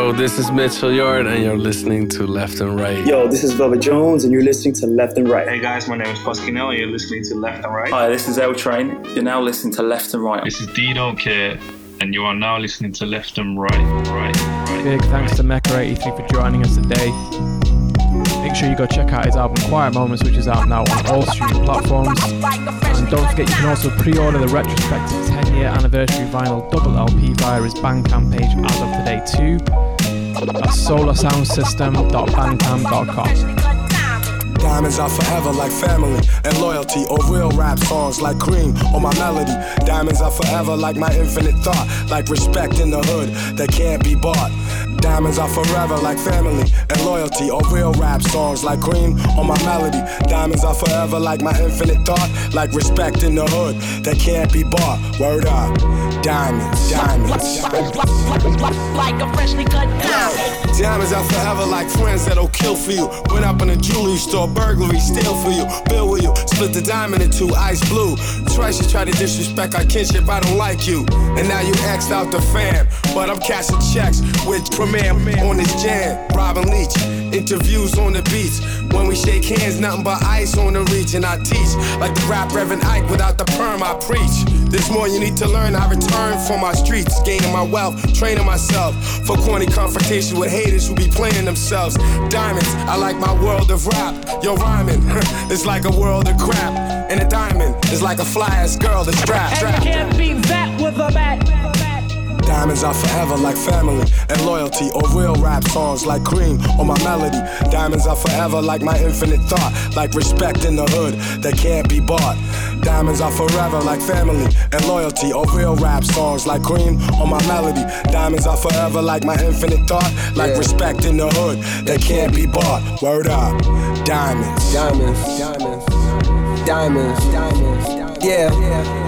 [0.08, 3.06] so this is Mitchell Yard, and you're listening to Left and Right.
[3.06, 5.46] Yo, this is Velvet Jones, and you're listening to Left and Right.
[5.46, 7.90] Hey guys, my name is Pasquinel, and you're listening to Left and Right.
[7.92, 9.04] Hi, this is L Train.
[9.14, 10.42] You're now listening to Left and Right.
[10.42, 11.58] This is D Don't Care,
[12.00, 13.70] and you are now listening to Left and Right.
[14.08, 14.34] Right.
[14.34, 14.82] right.
[14.82, 17.10] Big thanks to Mecha 83 for joining us today.
[18.40, 21.06] Make sure you go check out his album Quiet Moments, which is out now on
[21.08, 22.18] all streaming platforms.
[22.24, 26.96] And don't forget, you can also pre order the retrospective 10 year anniversary vinyl double
[26.96, 29.87] LP via his Bandcamp page as of today, too.
[30.46, 33.78] That's solarsoundsystem.bandcamp.com.
[34.58, 39.12] Diamonds are forever like family and loyalty or real rap songs like cream or my
[39.14, 39.50] melody.
[39.84, 44.14] Diamonds are forever like my infinite thought, like respect in the hood that can't be
[44.14, 44.52] bought.
[44.98, 49.58] Diamonds are forever like family and loyalty or real rap songs like cream on my
[49.64, 50.00] melody.
[50.28, 54.62] Diamonds are forever like my infinite thought, like respect in the hood that can't be
[54.62, 54.98] bought.
[55.18, 55.72] Word up.
[56.22, 57.62] Diamonds, diamonds.
[58.94, 60.58] Like a freshly cut diamond.
[60.78, 63.06] Diamonds are forever like friends that'll kill for you.
[63.32, 65.64] Went up in a jewelry store, burglary, steal for you.
[65.88, 68.16] Bill with you, split the diamond in two, ice blue.
[68.54, 71.06] Twice you try to disrespect our kinship, I don't like you.
[71.38, 72.86] And now you axed out the fam.
[73.14, 75.12] But I'm cashing checks with Premier
[75.42, 76.28] on his jam.
[76.36, 76.94] Robin Leach,
[77.32, 78.60] interviews on the beach.
[78.94, 81.14] When we shake hands, nothing but ice on the reach.
[81.14, 84.44] And I teach like the rap Reverend Ike without the perm, I preach.
[84.70, 85.74] This more you need to learn.
[85.74, 88.94] I return for my streets, gaining my wealth, training myself
[89.26, 91.96] for corny confrontation with haters who be playing themselves.
[92.28, 94.42] Diamonds, I like my world of rap.
[94.42, 95.00] Yo, rhyming,
[95.50, 96.74] it's like a world of crap.
[97.10, 99.62] And a diamond is like a fly ass girl that's strapped.
[99.62, 101.87] And you can't beat that with a bat.
[102.48, 106.96] Diamonds are forever like family and loyalty or real rap songs like cream or my
[107.04, 107.36] melody.
[107.70, 111.12] Diamonds are forever like my infinite thought, like respect in the hood
[111.42, 112.38] that can't be bought.
[112.82, 117.46] Diamonds are forever like family and loyalty or real rap songs like cream or my
[117.46, 117.84] melody.
[118.10, 122.46] Diamonds are forever like my infinite thought, like respect in the hood that can't be
[122.46, 123.02] bought.
[123.02, 123.60] Word up.
[124.06, 124.72] Diamonds.
[124.72, 125.20] Diamonds.
[125.38, 125.84] Diamonds.
[126.64, 127.24] Diamonds.
[127.26, 128.24] Diamonds.
[128.24, 129.07] Yeah.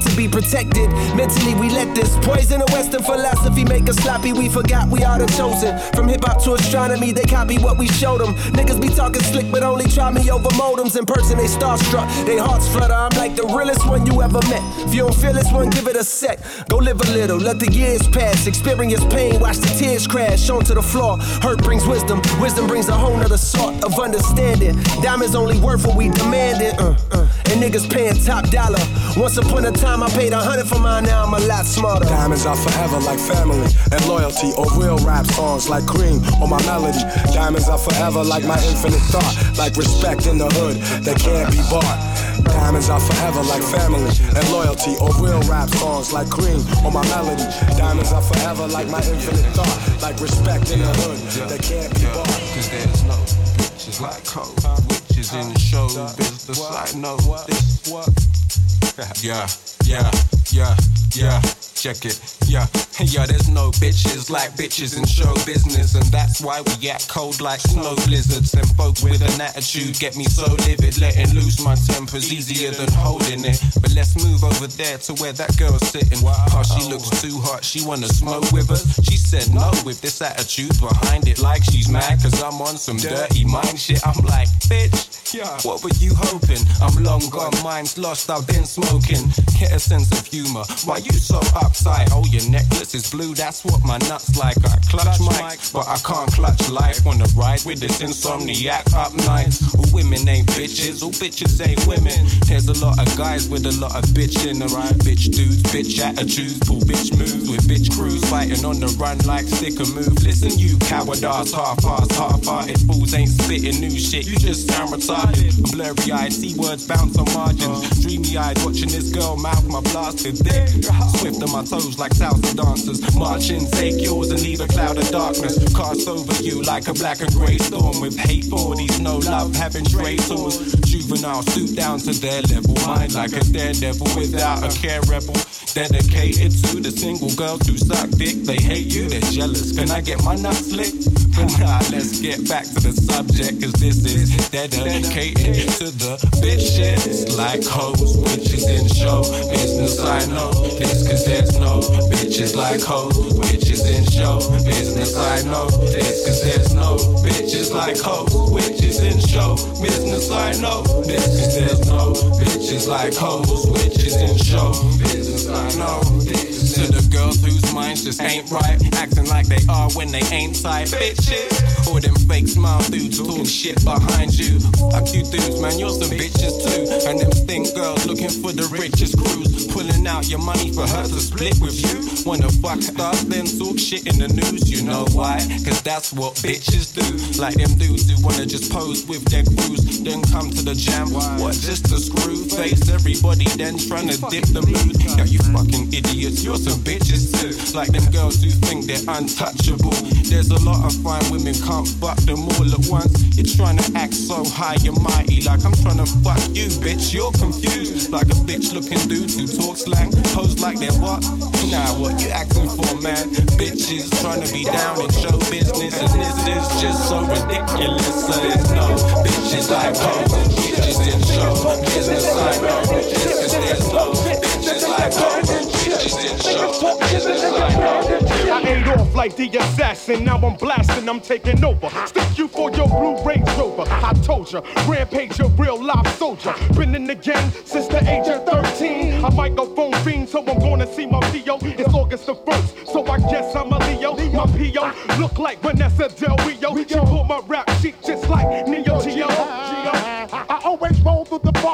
[0.00, 0.88] to be protected.
[1.14, 4.32] Mentally, we let this poison of Western philosophy make us sloppy.
[4.32, 5.78] We forgot we are the chosen.
[5.94, 8.34] From hip hop to astronomy, they copy what we showed them.
[8.56, 10.98] Niggas be talking slick, but only try me over modems.
[10.98, 12.94] In person, they starstruck, they hearts flutter.
[12.94, 14.62] I'm like the realest one you ever met.
[14.86, 16.40] If you don't feel this one, give it a sec.
[16.68, 18.46] Go live a little, let the years pass.
[18.46, 21.18] Experience pain, watch the tears crash onto the floor.
[21.42, 24.76] Hurt brings wisdom, wisdom brings a whole nother sort of understanding.
[25.02, 26.78] Diamonds only worth what we demanding.
[26.78, 27.28] Uh, uh.
[27.50, 28.78] And niggas paying top dollar.
[29.16, 32.04] Once upon a time, I paid a hundred for mine, now I'm a lot smarter.
[32.04, 36.62] Diamonds are forever like family and loyalty or real rap songs like cream or my
[36.62, 37.02] melody.
[37.34, 41.58] Diamonds are forever like my infinite thought, like respect in the hood that can't be
[41.66, 41.98] bought.
[42.44, 47.02] Diamonds are forever like family and loyalty or real rap songs like cream or my
[47.10, 47.44] melody.
[47.76, 51.18] Diamonds are forever like my infinite thought, like respect in the hood
[51.50, 52.30] that can't be bought.
[52.54, 53.18] Cause there's no
[53.58, 55.86] bitches like cold, witches in the show
[56.16, 56.60] business.
[56.70, 57.16] I know
[57.46, 57.70] this.
[59.22, 59.46] Yeah,
[59.84, 60.10] yeah,
[60.52, 60.76] yeah,
[61.14, 61.40] yeah.
[61.80, 62.66] Check it, yeah,
[63.00, 63.24] yeah.
[63.24, 67.60] There's no bitches like bitches in show business, and that's why we act cold like
[67.60, 68.52] snow blizzards.
[68.52, 72.92] And folks with an attitude get me so livid, letting loose my temper's easier than
[72.92, 73.58] holding it.
[73.80, 76.20] But let's move over there to where that girl's sitting.
[76.20, 78.84] Cause she looks too hot, she wanna smoke with us.
[79.08, 82.98] She said no with this attitude behind it, like she's mad cause I'm on some
[82.98, 84.06] dirty mind shit.
[84.06, 85.09] I'm like, bitch,
[85.62, 86.62] what were you hoping?
[86.80, 89.30] I'm long gone, mind's lost, I've been smoking.
[89.58, 90.64] Get a sense of humor.
[90.84, 92.08] Why you so uptight?
[92.12, 94.56] Oh, your necklace is blue, that's what my nuts like.
[94.64, 97.04] I clutch mic, but I can't clutch life.
[97.04, 99.74] Wanna ride with this insomniac up nights.
[99.74, 102.26] All women ain't bitches, all bitches ain't women.
[102.46, 104.70] There's a lot of guys with a lot of bitch in them.
[104.70, 104.94] Right?
[105.02, 109.46] Bitch dudes, bitch attitudes, pull bitch moves with bitch crews fighting on the run like
[109.46, 110.22] sticker move.
[110.22, 114.26] Listen, you coward ass, half ass, half hearted fools ain't spitting new shit.
[114.26, 115.54] You just sound retarded.
[115.56, 117.62] I'm blurry eyed, see words bounce on margins.
[117.64, 118.02] Uh-huh.
[118.02, 120.68] Dreamy eyed, watching this girl mouth my blasted dick.
[121.16, 123.00] Swift on my my toes like salsa dancers.
[123.16, 125.58] March in, take yours and leave a cloud of darkness.
[125.74, 129.54] Cast over you like a black and grey storm with hate for these no love
[129.54, 130.72] having stray tours.
[130.88, 132.74] Juvenile suit down to their level.
[132.86, 135.36] Mind like a daredevil without a care rebel.
[135.74, 138.36] Dedicated to the single girls who suck dick.
[138.42, 139.76] They hate you, they're jealous.
[139.76, 141.12] Can I get my nuts licked?
[141.36, 144.48] But nah, let's get back to the subject, cause this is
[144.90, 150.00] dedicated to the bitches like hoes, witches in show business.
[150.00, 151.80] I know this, cause there's no
[152.10, 155.16] bitches like hoes, witches in show business.
[155.16, 160.30] I know this, cause there's no bitches like hoes, witches in show business.
[160.30, 162.12] I know this, cause there's no
[162.42, 165.48] bitches like hoes, witches in show business.
[165.48, 166.19] I know
[168.10, 171.86] just ain't right, acting like they are when they ain't tight, bitches.
[171.86, 174.58] Or them fake smile dudes talking shit behind you.
[174.90, 177.08] Fuck you dudes, man, you're some bitches too.
[177.08, 181.04] And them stink girls looking for the richest crews, pulling out your money for her
[181.06, 182.02] to split with you.
[182.26, 185.38] Wanna fuck stars, then talk shit in the news, you know why?
[185.62, 187.06] Cause that's what bitches do.
[187.40, 191.14] Like them dudes who wanna just pose with their crews, then come to the jam.
[191.14, 194.98] What, just to screw face everybody, then trying to dip the mood.
[194.98, 197.54] Yeah, you fucking idiots, you're some bitches too.
[197.76, 199.94] Like them girls who think they're untouchable.
[200.28, 203.12] There's a lot of fine women, can't fuck them all at once.
[203.36, 207.12] You're trying to act so high and mighty, like I'm trying to fuck you, bitch.
[207.12, 211.22] You're confused, like a bitch looking dude who talks slang, pose like they're what?
[211.70, 213.30] Nah, what you acting for, man?
[213.58, 218.06] Bitches trying to be down in show business, and this is just so ridiculous.
[218.26, 218.88] So there's no
[219.24, 221.54] bitches like hoes, bitches in show
[221.84, 222.26] business.
[222.60, 225.96] Know this, cause there's no bitches like hoes, I.
[228.66, 230.24] Ain't off like the assassin.
[230.24, 231.88] Now I'm blasting, I'm taking over.
[232.06, 233.84] Stick you for your blue Range Rover.
[233.88, 236.54] I told ya, rampage a real live soldier.
[236.76, 239.24] Been in the game since the age of 13.
[239.24, 241.58] A microphone fiend, so I'm gonna see my PO.
[241.62, 244.14] It's August the 1st, so I guess I'm a Leo.
[244.32, 246.76] My PO look like Vanessa Del Rio.
[246.76, 249.28] She pulled my rap sheet just like Neo Geo.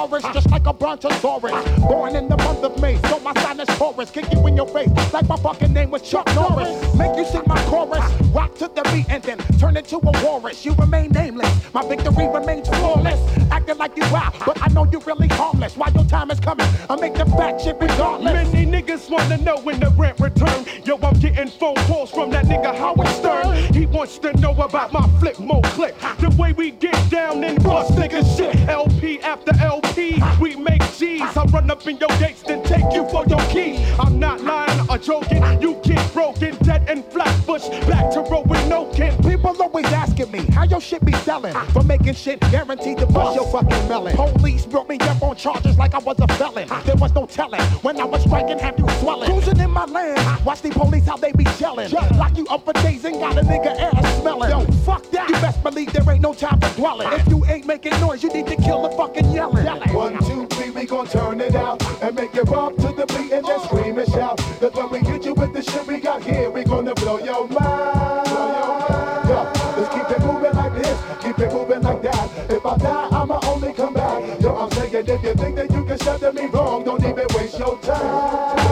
[0.09, 1.81] Forest just like a brontosaurus.
[1.81, 4.09] Born in the month of May, so my sign is Taurus.
[4.09, 6.71] Kick you in your face like my fucking name was Chuck Norris.
[6.95, 10.65] Make you sing my chorus, rock to the beat, and then turn into a walrus.
[10.65, 13.21] You remain nameless, my victory remains flawless.
[13.51, 15.77] Acting like you wild, but I know you really harmless.
[15.77, 18.53] While your time is coming, I make the fat shit regardless.
[18.53, 20.65] Many niggas wanna know when the rent return.
[20.85, 23.75] Yo, I'm getting phone calls from that nigga Howard Stern.
[23.75, 25.99] He wants to know about my flip mode clip.
[26.21, 28.55] The way we get down and bust nigga shit.
[28.69, 31.23] LP after LP, we make G's.
[31.37, 33.83] I run up in your gates, then take you for your key.
[33.99, 35.43] I'm not lying or joking.
[35.61, 37.69] You get broken, dead and flatbush.
[37.89, 39.17] Back to road with no kin.
[39.23, 43.37] People always asking me how your shit be selling for making shit guaranteed to bust
[43.37, 44.15] your fucking melon.
[44.17, 46.69] Police brought me up on charges like I was a felon.
[46.85, 49.31] There was no telling when I was striking, have you swelling?
[49.31, 51.91] Cruising in my land, watch the police how they be yelling.
[51.91, 54.51] Lock you up for days and got a nigga ass smelling.
[54.51, 55.29] Yo, fuck that.
[55.31, 57.09] You best believe there ain't no time for dwelling.
[57.13, 59.86] If you ain't making noise, you need to kill the fucking yelling.
[59.95, 63.33] One, two, three, we gon' turn it out and make it bump to the beat
[63.33, 64.39] and then scream and shout.
[64.61, 67.47] Cause when we get you with the shit we got here, we gonna blow your
[67.49, 68.25] mind.
[68.29, 69.29] Blow your mind.
[69.29, 69.43] Yo,
[69.77, 72.51] let's keep it moving like this, keep it moving like that.
[72.51, 74.41] If I die, I'ma only come back.
[74.41, 77.27] Yo, I'm saying if you think that you can shut me wrong, don't even.
[77.37, 78.66] Waste your time.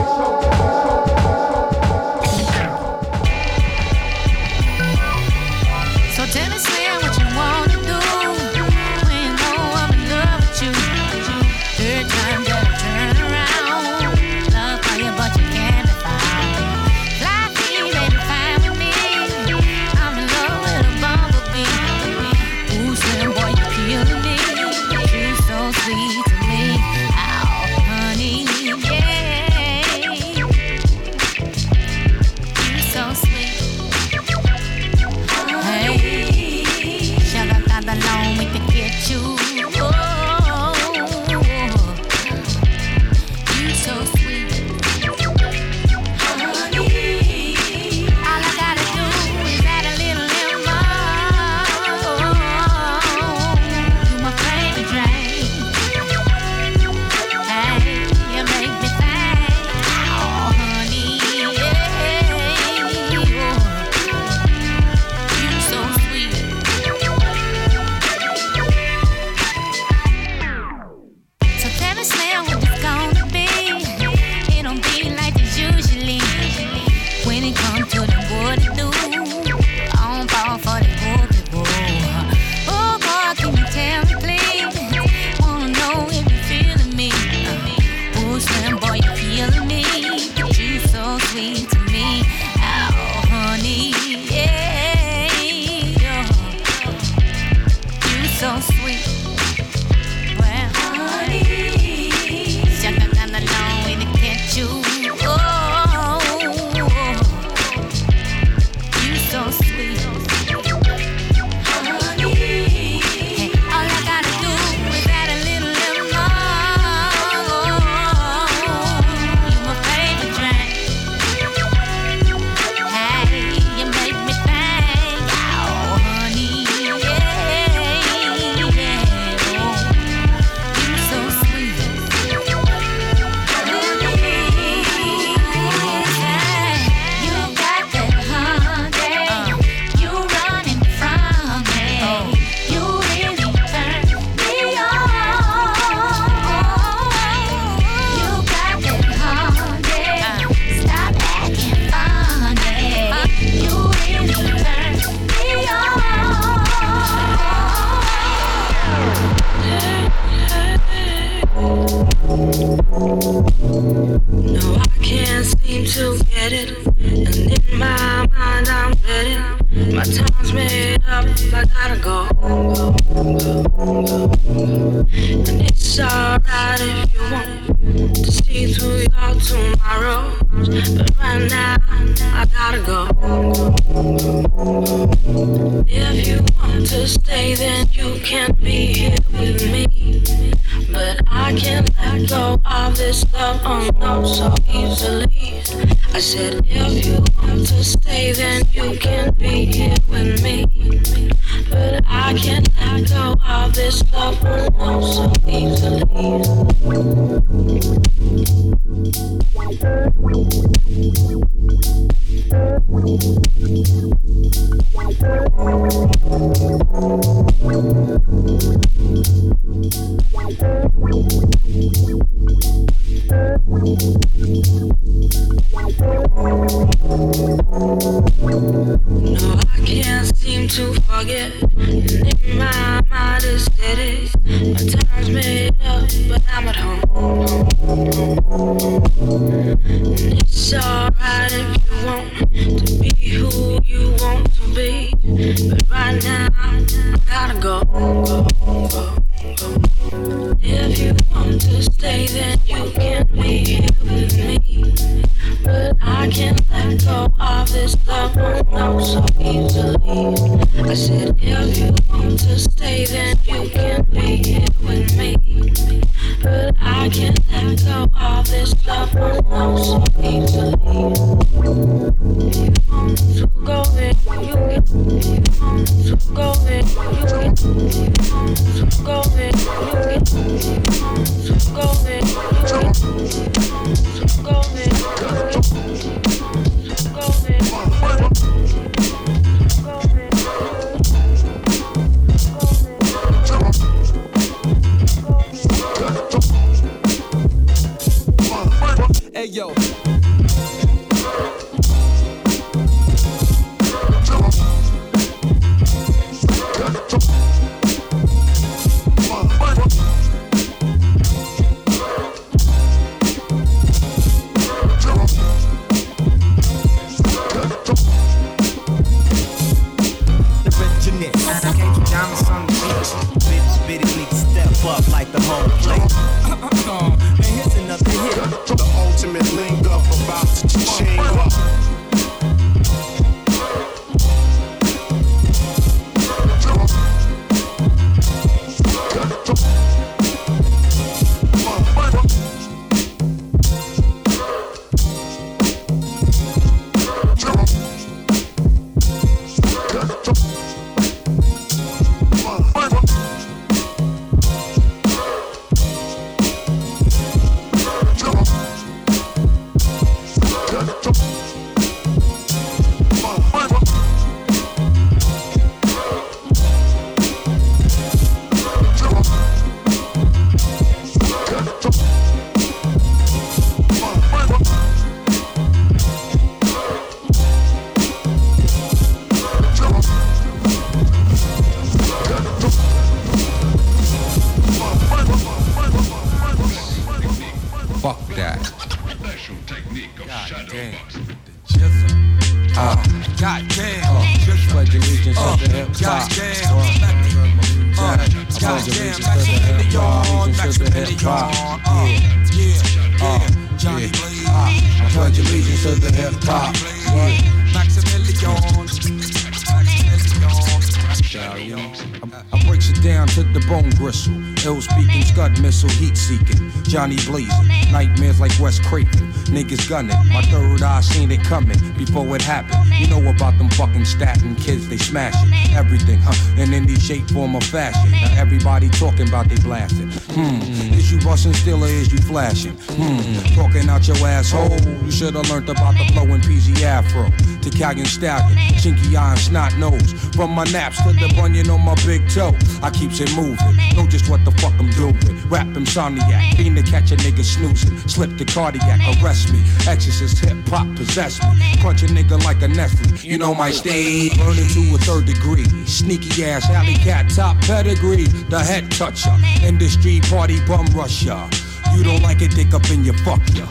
[427.33, 428.11] form, of fashion.
[428.11, 430.09] Now everybody talking about they blasting.
[430.35, 430.61] Hmm,
[430.93, 432.75] is you busting still or is you flashing?
[432.97, 434.79] Hmm, talking out your asshole.
[435.03, 437.31] You should have learned about the flow in PG Afro.
[437.65, 440.13] Italian stallion, chinky eye and snot nose.
[440.35, 443.75] From my naps to the bunion on my big toe, I keeps it moving.
[443.95, 445.17] Know just what the fuck I'm doing.
[445.49, 447.97] Rap insomniac, fiend to catch a nigga snoozing.
[448.07, 449.63] Slip the cardiac, arrest me.
[449.87, 451.49] Exorcist hip hop possess me.
[451.85, 453.04] A nigga like a Nestle.
[453.25, 454.37] You know my stain.
[454.37, 455.65] Burning to a third degree.
[455.87, 458.25] Sneaky ass alley cat, top pedigree.
[458.49, 459.35] The head toucher.
[459.65, 461.49] Industry party bum rusher.
[461.95, 463.65] You don't like it, dick up in your fuck ya.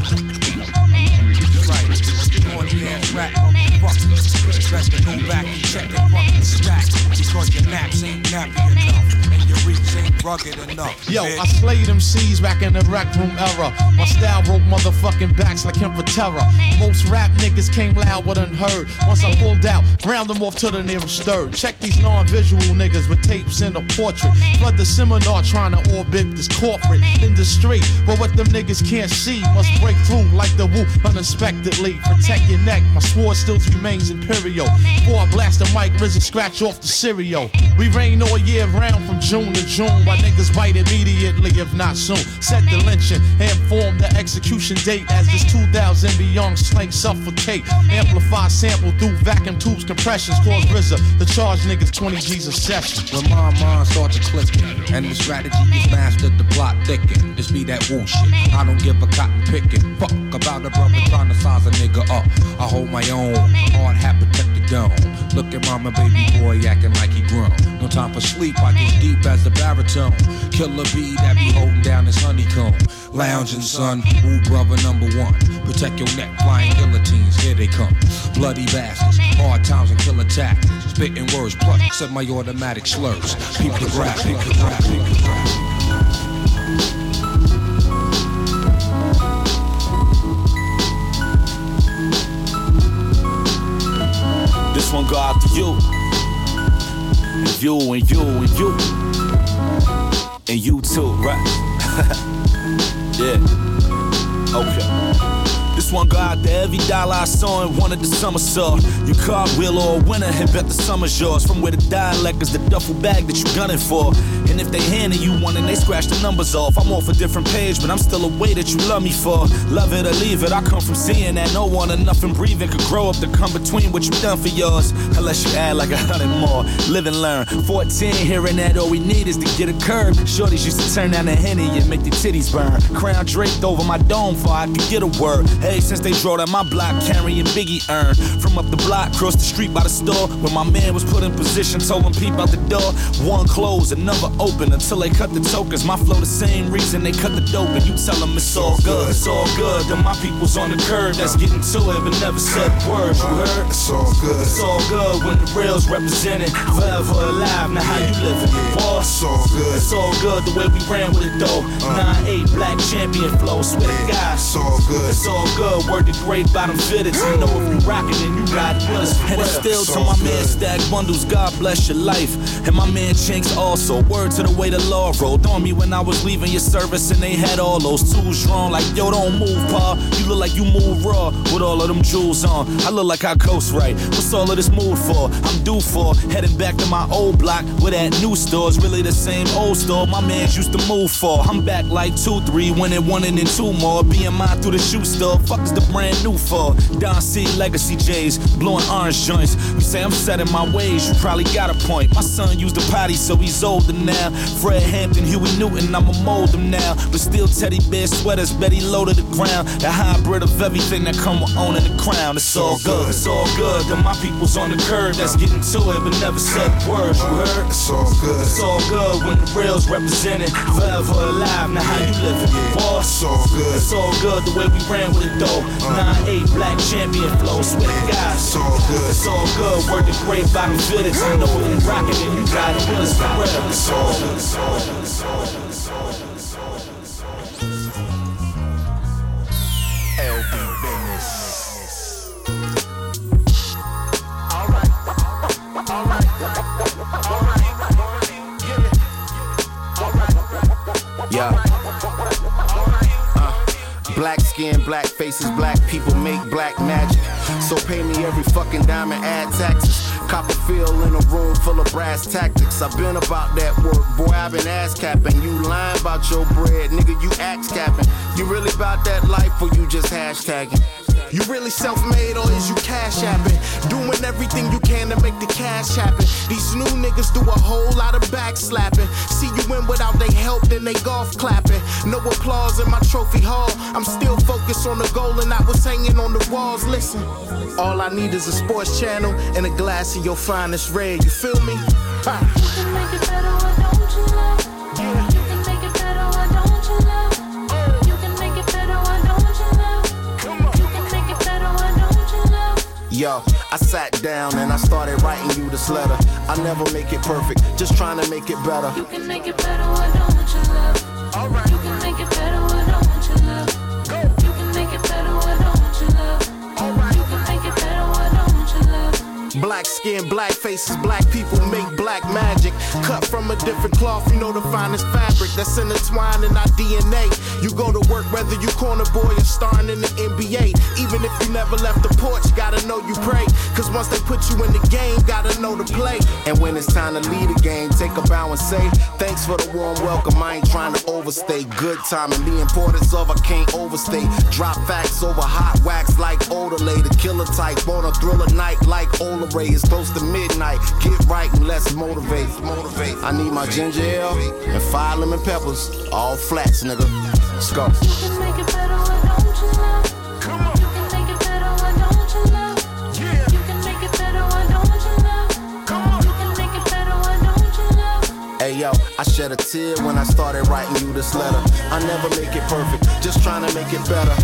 [4.73, 9.24] Best to go back and check the fucking stack because your naps ain't nappy enough.
[9.67, 11.09] Reach ain't rugged enough.
[11.09, 11.39] Yo, bitch.
[11.39, 13.73] I slayed them C's back in the rec room era.
[13.97, 16.45] My style broke motherfucking backs like him for terror.
[16.79, 18.89] Most rap niggas came loud but unheard.
[19.07, 21.55] Once I pulled out, round them off to the nearest third.
[21.55, 24.35] Check these non-visual niggas with tapes in a portrait.
[24.59, 27.81] Flood the seminar trying to orbit this corporate industry.
[28.05, 31.95] But what them niggas can't see must break through like the Wu unexpectedly.
[32.05, 34.67] Protect your neck, my sword still remains imperial.
[35.01, 37.51] Before I blast the mic, RZA scratch off the cereal.
[37.79, 40.05] We rain all year round from June to June.
[40.05, 42.17] Why niggas bite immediately, if not soon.
[42.43, 47.65] Set the lynching and form the execution date as this 2000 beyond slang suffocate.
[47.91, 53.05] Amplify sample through vacuum tubes, compressions, cause RZA to charge niggas 20 G's a session.
[53.15, 54.65] When my mind starts to clicking
[54.95, 57.35] and the strategy is mastered, the plot thicken.
[57.37, 58.33] This be that Wu shit.
[58.55, 59.97] I don't give a cotton picking.
[59.97, 62.25] Fuck about a brother trying to size a nigga up.
[62.61, 63.35] I hold my own.
[63.75, 64.93] Hard hat protect dome.
[65.35, 67.51] Look at mama, baby boy acting like he grown.
[67.81, 68.59] No time for sleep.
[68.61, 70.13] I get deep as the baritone.
[70.51, 72.75] Killer bee that be holding down his honeycomb.
[73.13, 75.35] Lounging son, Wu brother number one.
[75.65, 77.37] Protect your neck, flying guillotines.
[77.41, 77.95] Here they come.
[78.35, 79.19] Bloody bastards.
[79.39, 80.73] Hard times and killer tactics.
[80.91, 83.35] Spitting words plus semi-automatic slurs.
[83.59, 85.74] People rap, people rap, people rap.
[94.95, 95.77] One go out to you.
[97.35, 98.71] And you and you and you.
[100.47, 101.45] And you too, right?
[103.19, 103.41] yeah.
[104.55, 105.04] Okay.
[105.95, 108.77] Go out to every dollar I saw and wanted the summer saw.
[109.07, 111.47] You cartwheel or a winner and bet the summer's yours.
[111.47, 114.13] From where the dialect is the duffel bag that you gunning for.
[114.51, 117.13] And if they handing you one and they scratch the numbers off, I'm off a
[117.15, 119.47] different page, but I'm still a way that you love me for.
[119.71, 122.69] Love it or leave it, I come from seeing that no one or nothing breathing
[122.69, 124.91] could grow up to come between what you done for yours.
[125.17, 126.65] Unless you add like a hundred more.
[126.91, 127.47] Live and learn.
[127.47, 130.15] 14, hearing that all we need is to get a curb.
[130.27, 132.81] Shorties used to turn down the henny and make their titties burn.
[132.95, 135.49] Crown draped over my dome for I could get a word.
[135.61, 138.15] Hey, since they drove down my block carrying Biggie earn.
[138.41, 141.23] From up the block, cross the street by the store, where my man was put
[141.23, 142.93] in position, told him peep out the door.
[143.29, 145.85] One closed, another open until they cut the tokens.
[145.85, 148.79] My flow the same reason they cut the dope, and you tell them it's all
[148.83, 149.85] good, it's all good.
[149.87, 153.21] Then my people's on the curb that's getting to it, but never said words.
[153.21, 153.67] You heard?
[153.69, 154.41] It's all good.
[154.41, 156.51] It's all good when the rails represented.
[156.51, 158.51] Forever alive, now how you living?
[158.75, 159.77] Boss, it's all good.
[159.77, 161.61] It's all good the way we ran with it though.
[161.85, 162.25] Uh.
[162.25, 164.35] 9-8 black champion flow, swear to God.
[164.35, 165.11] It's all good.
[165.11, 165.64] It's all good.
[165.91, 167.17] Word to great bottom fitteds.
[167.33, 169.21] You know if you rockin' then you ride with us.
[169.31, 172.35] And it's still to my man Stack Bundles, God bless your life.
[172.67, 174.03] And my man Chinx also.
[174.05, 177.11] Word to the way the law rolled on me when I was leaving your service
[177.11, 178.73] and they had all those tools drawn.
[178.73, 179.97] Like, yo, don't move, pa.
[180.19, 182.69] You look like you move raw with all of them jewels on.
[182.83, 183.95] I look like I coast right.
[183.95, 185.31] What's all of this mood for?
[185.33, 189.13] I'm due for heading back to my old block where that new store's really the
[189.13, 191.41] same old store my mans used to move for.
[191.41, 194.03] I'm back like two, three, winning one and then two more.
[194.05, 195.39] Mine through the shoe store.
[195.55, 196.75] Fuck is the brand new for?
[196.99, 199.55] Don C Legacy J's, blowing orange joints.
[199.71, 202.13] You say I'm set in my ways, you probably got a point.
[202.13, 204.31] My son used a potty, so he's older now.
[204.61, 206.95] Fred Hampton, Huey Newton, I'ma mold him now.
[207.13, 209.69] But still teddy bear sweaters, Betty low to the ground.
[209.79, 212.35] The hybrid of everything that come with owning the crown.
[212.37, 213.87] It's all good, it's all good.
[213.87, 217.21] Then my people's on the curb that's getting to it, but never said words.
[217.21, 217.67] You heard?
[217.71, 218.41] It's all good.
[218.43, 220.51] It's all good when the rails represented.
[220.51, 222.51] Forever alive, now how you living?
[222.75, 223.77] It's all good.
[223.77, 225.63] It's all good the way we ran with it though.
[226.25, 228.35] 9-8 black champion flow, swear to God.
[228.35, 229.11] It's all good.
[229.11, 229.85] It's all good.
[229.93, 231.21] Word to great bottom fitteds.
[231.21, 232.83] You know you rockin' then you got it.
[233.03, 233.69] It's for real.
[233.69, 234.37] It's all good.
[234.37, 235.03] It's all good.
[235.03, 235.69] It's all good.
[235.69, 236.35] It's all good.
[236.35, 236.99] It's all good.
[237.03, 237.75] It's all good.
[240.19, 240.53] LB
[240.83, 242.84] business.
[254.15, 257.21] Black skin, black faces, black people make black magic.
[257.63, 260.11] So pay me every fucking dime and add taxes.
[260.29, 262.81] Cop a feel in a room full of brass tactics.
[262.83, 264.33] I've been about that work, boy.
[264.35, 265.41] I've been ass capping.
[265.43, 267.21] You lying about your bread, nigga.
[267.23, 268.07] You axe capping.
[268.37, 271.04] You really about that life or you just hashtagging?
[271.35, 273.59] You really self-made or is you cash apping?
[273.91, 276.25] Doing everything you can to make the cash happen.
[276.49, 279.09] These new niggas do a whole lot of backslapping.
[279.35, 281.83] See you win without they help, then they golf clapping.
[282.07, 283.69] No applause in my trophy hall.
[283.97, 286.85] I'm still focused on the goal and I was hanging on the walls.
[286.85, 287.25] Listen,
[287.81, 291.25] all I need is a sports channel and a glass of your finest red.
[291.25, 291.75] You feel me?
[303.23, 306.17] I sat down and I started writing you this letter.
[306.49, 308.93] I never make it perfect, just trying to make it better.
[308.97, 311.35] You can make it better, why don't you love?
[311.37, 311.84] Alright.
[319.61, 322.73] Black skin, black faces, black people make black magic.
[323.05, 327.23] Cut from a different cloth, you know the finest fabric that's intertwined in our DNA.
[327.63, 330.75] You go to work whether you corner boy or starring in the NBA.
[330.99, 333.45] Even if you never left the porch, gotta know you pray.
[333.77, 336.19] Cause once they put you in the game, gotta know to play.
[336.47, 338.83] And when it's time to lead a game, take a bow and say,
[339.19, 340.43] Thanks for the warm welcome.
[340.43, 341.63] I ain't trying to overstay.
[341.79, 344.29] Good time and the importance of I can't overstate.
[344.51, 347.07] Drop facts over hot wax like Odelay.
[347.07, 349.69] The killer type on a thriller night like Ola Ray.
[349.69, 350.79] It's close to midnight.
[351.03, 352.49] Get right and let's motivate.
[352.63, 353.17] Motivate.
[353.23, 354.39] I need my ginger ale
[354.69, 355.91] and five lemon peppers.
[356.13, 357.07] All flats, nigga.
[357.53, 357.87] Let's go.
[357.87, 360.41] You can make it better, why don't you love?
[360.41, 360.77] Come on.
[360.81, 362.77] You can make it better, why don't you love?
[363.19, 363.47] Yeah.
[363.53, 365.87] You can make it better, why don't you love?
[365.87, 366.23] Come on.
[366.23, 368.61] You can make it better, why don't you love?
[368.61, 371.63] Hey yo, I shed a tear when I started writing you this letter.
[371.91, 374.35] I never make it perfect, just trying to make it better.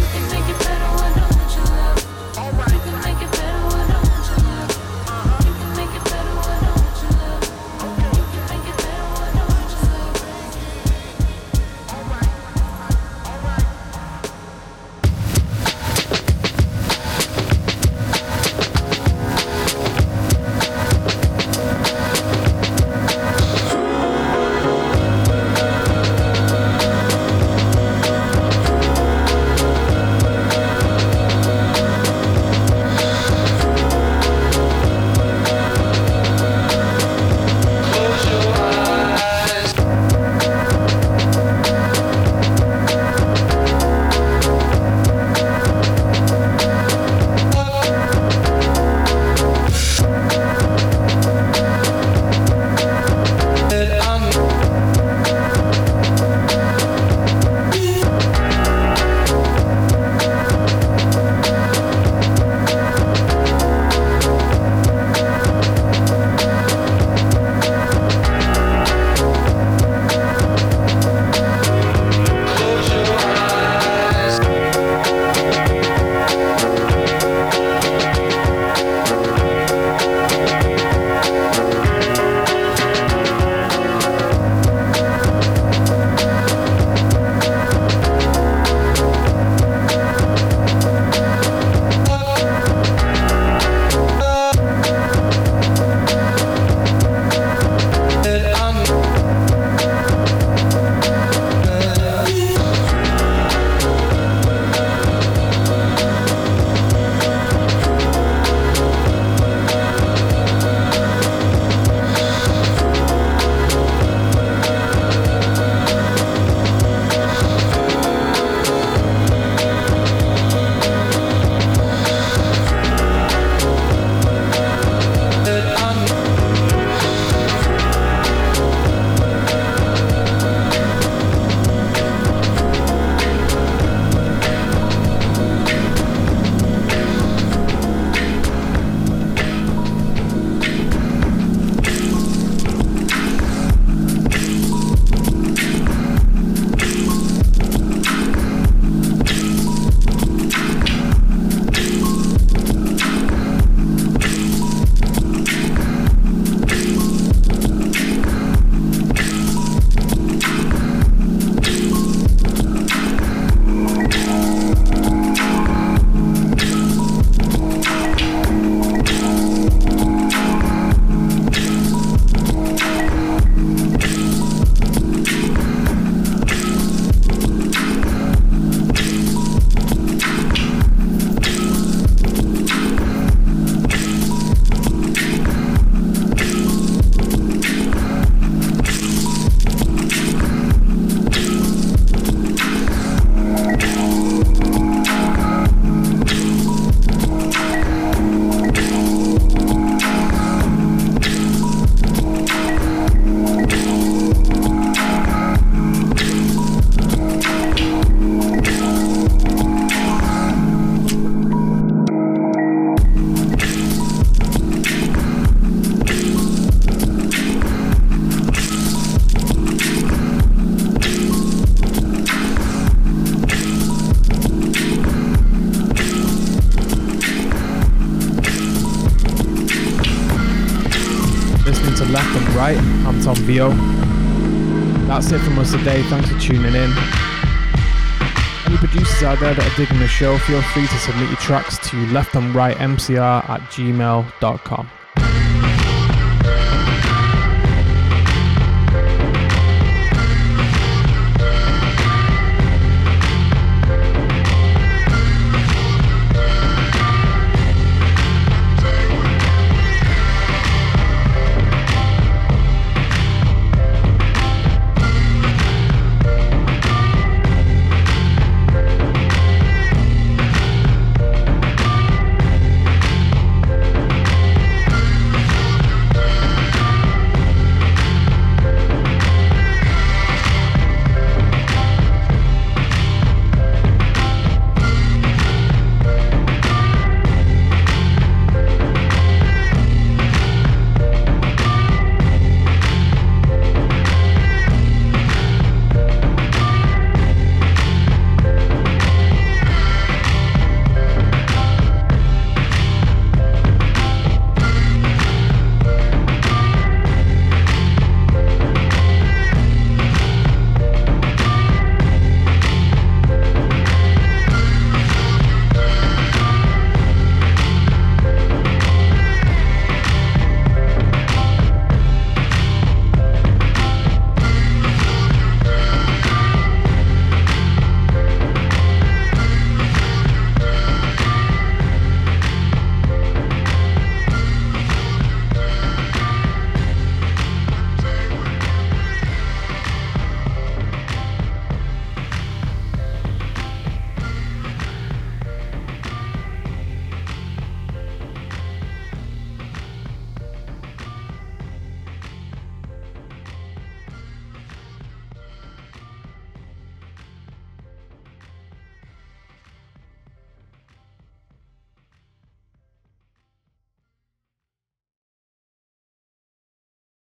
[235.71, 236.03] Today.
[236.05, 236.93] Thanks for tuning in.
[238.67, 241.79] Any producers out there that are digging the show, feel free to submit your tracks
[241.91, 244.91] to leftandrightmcr at gmail.com.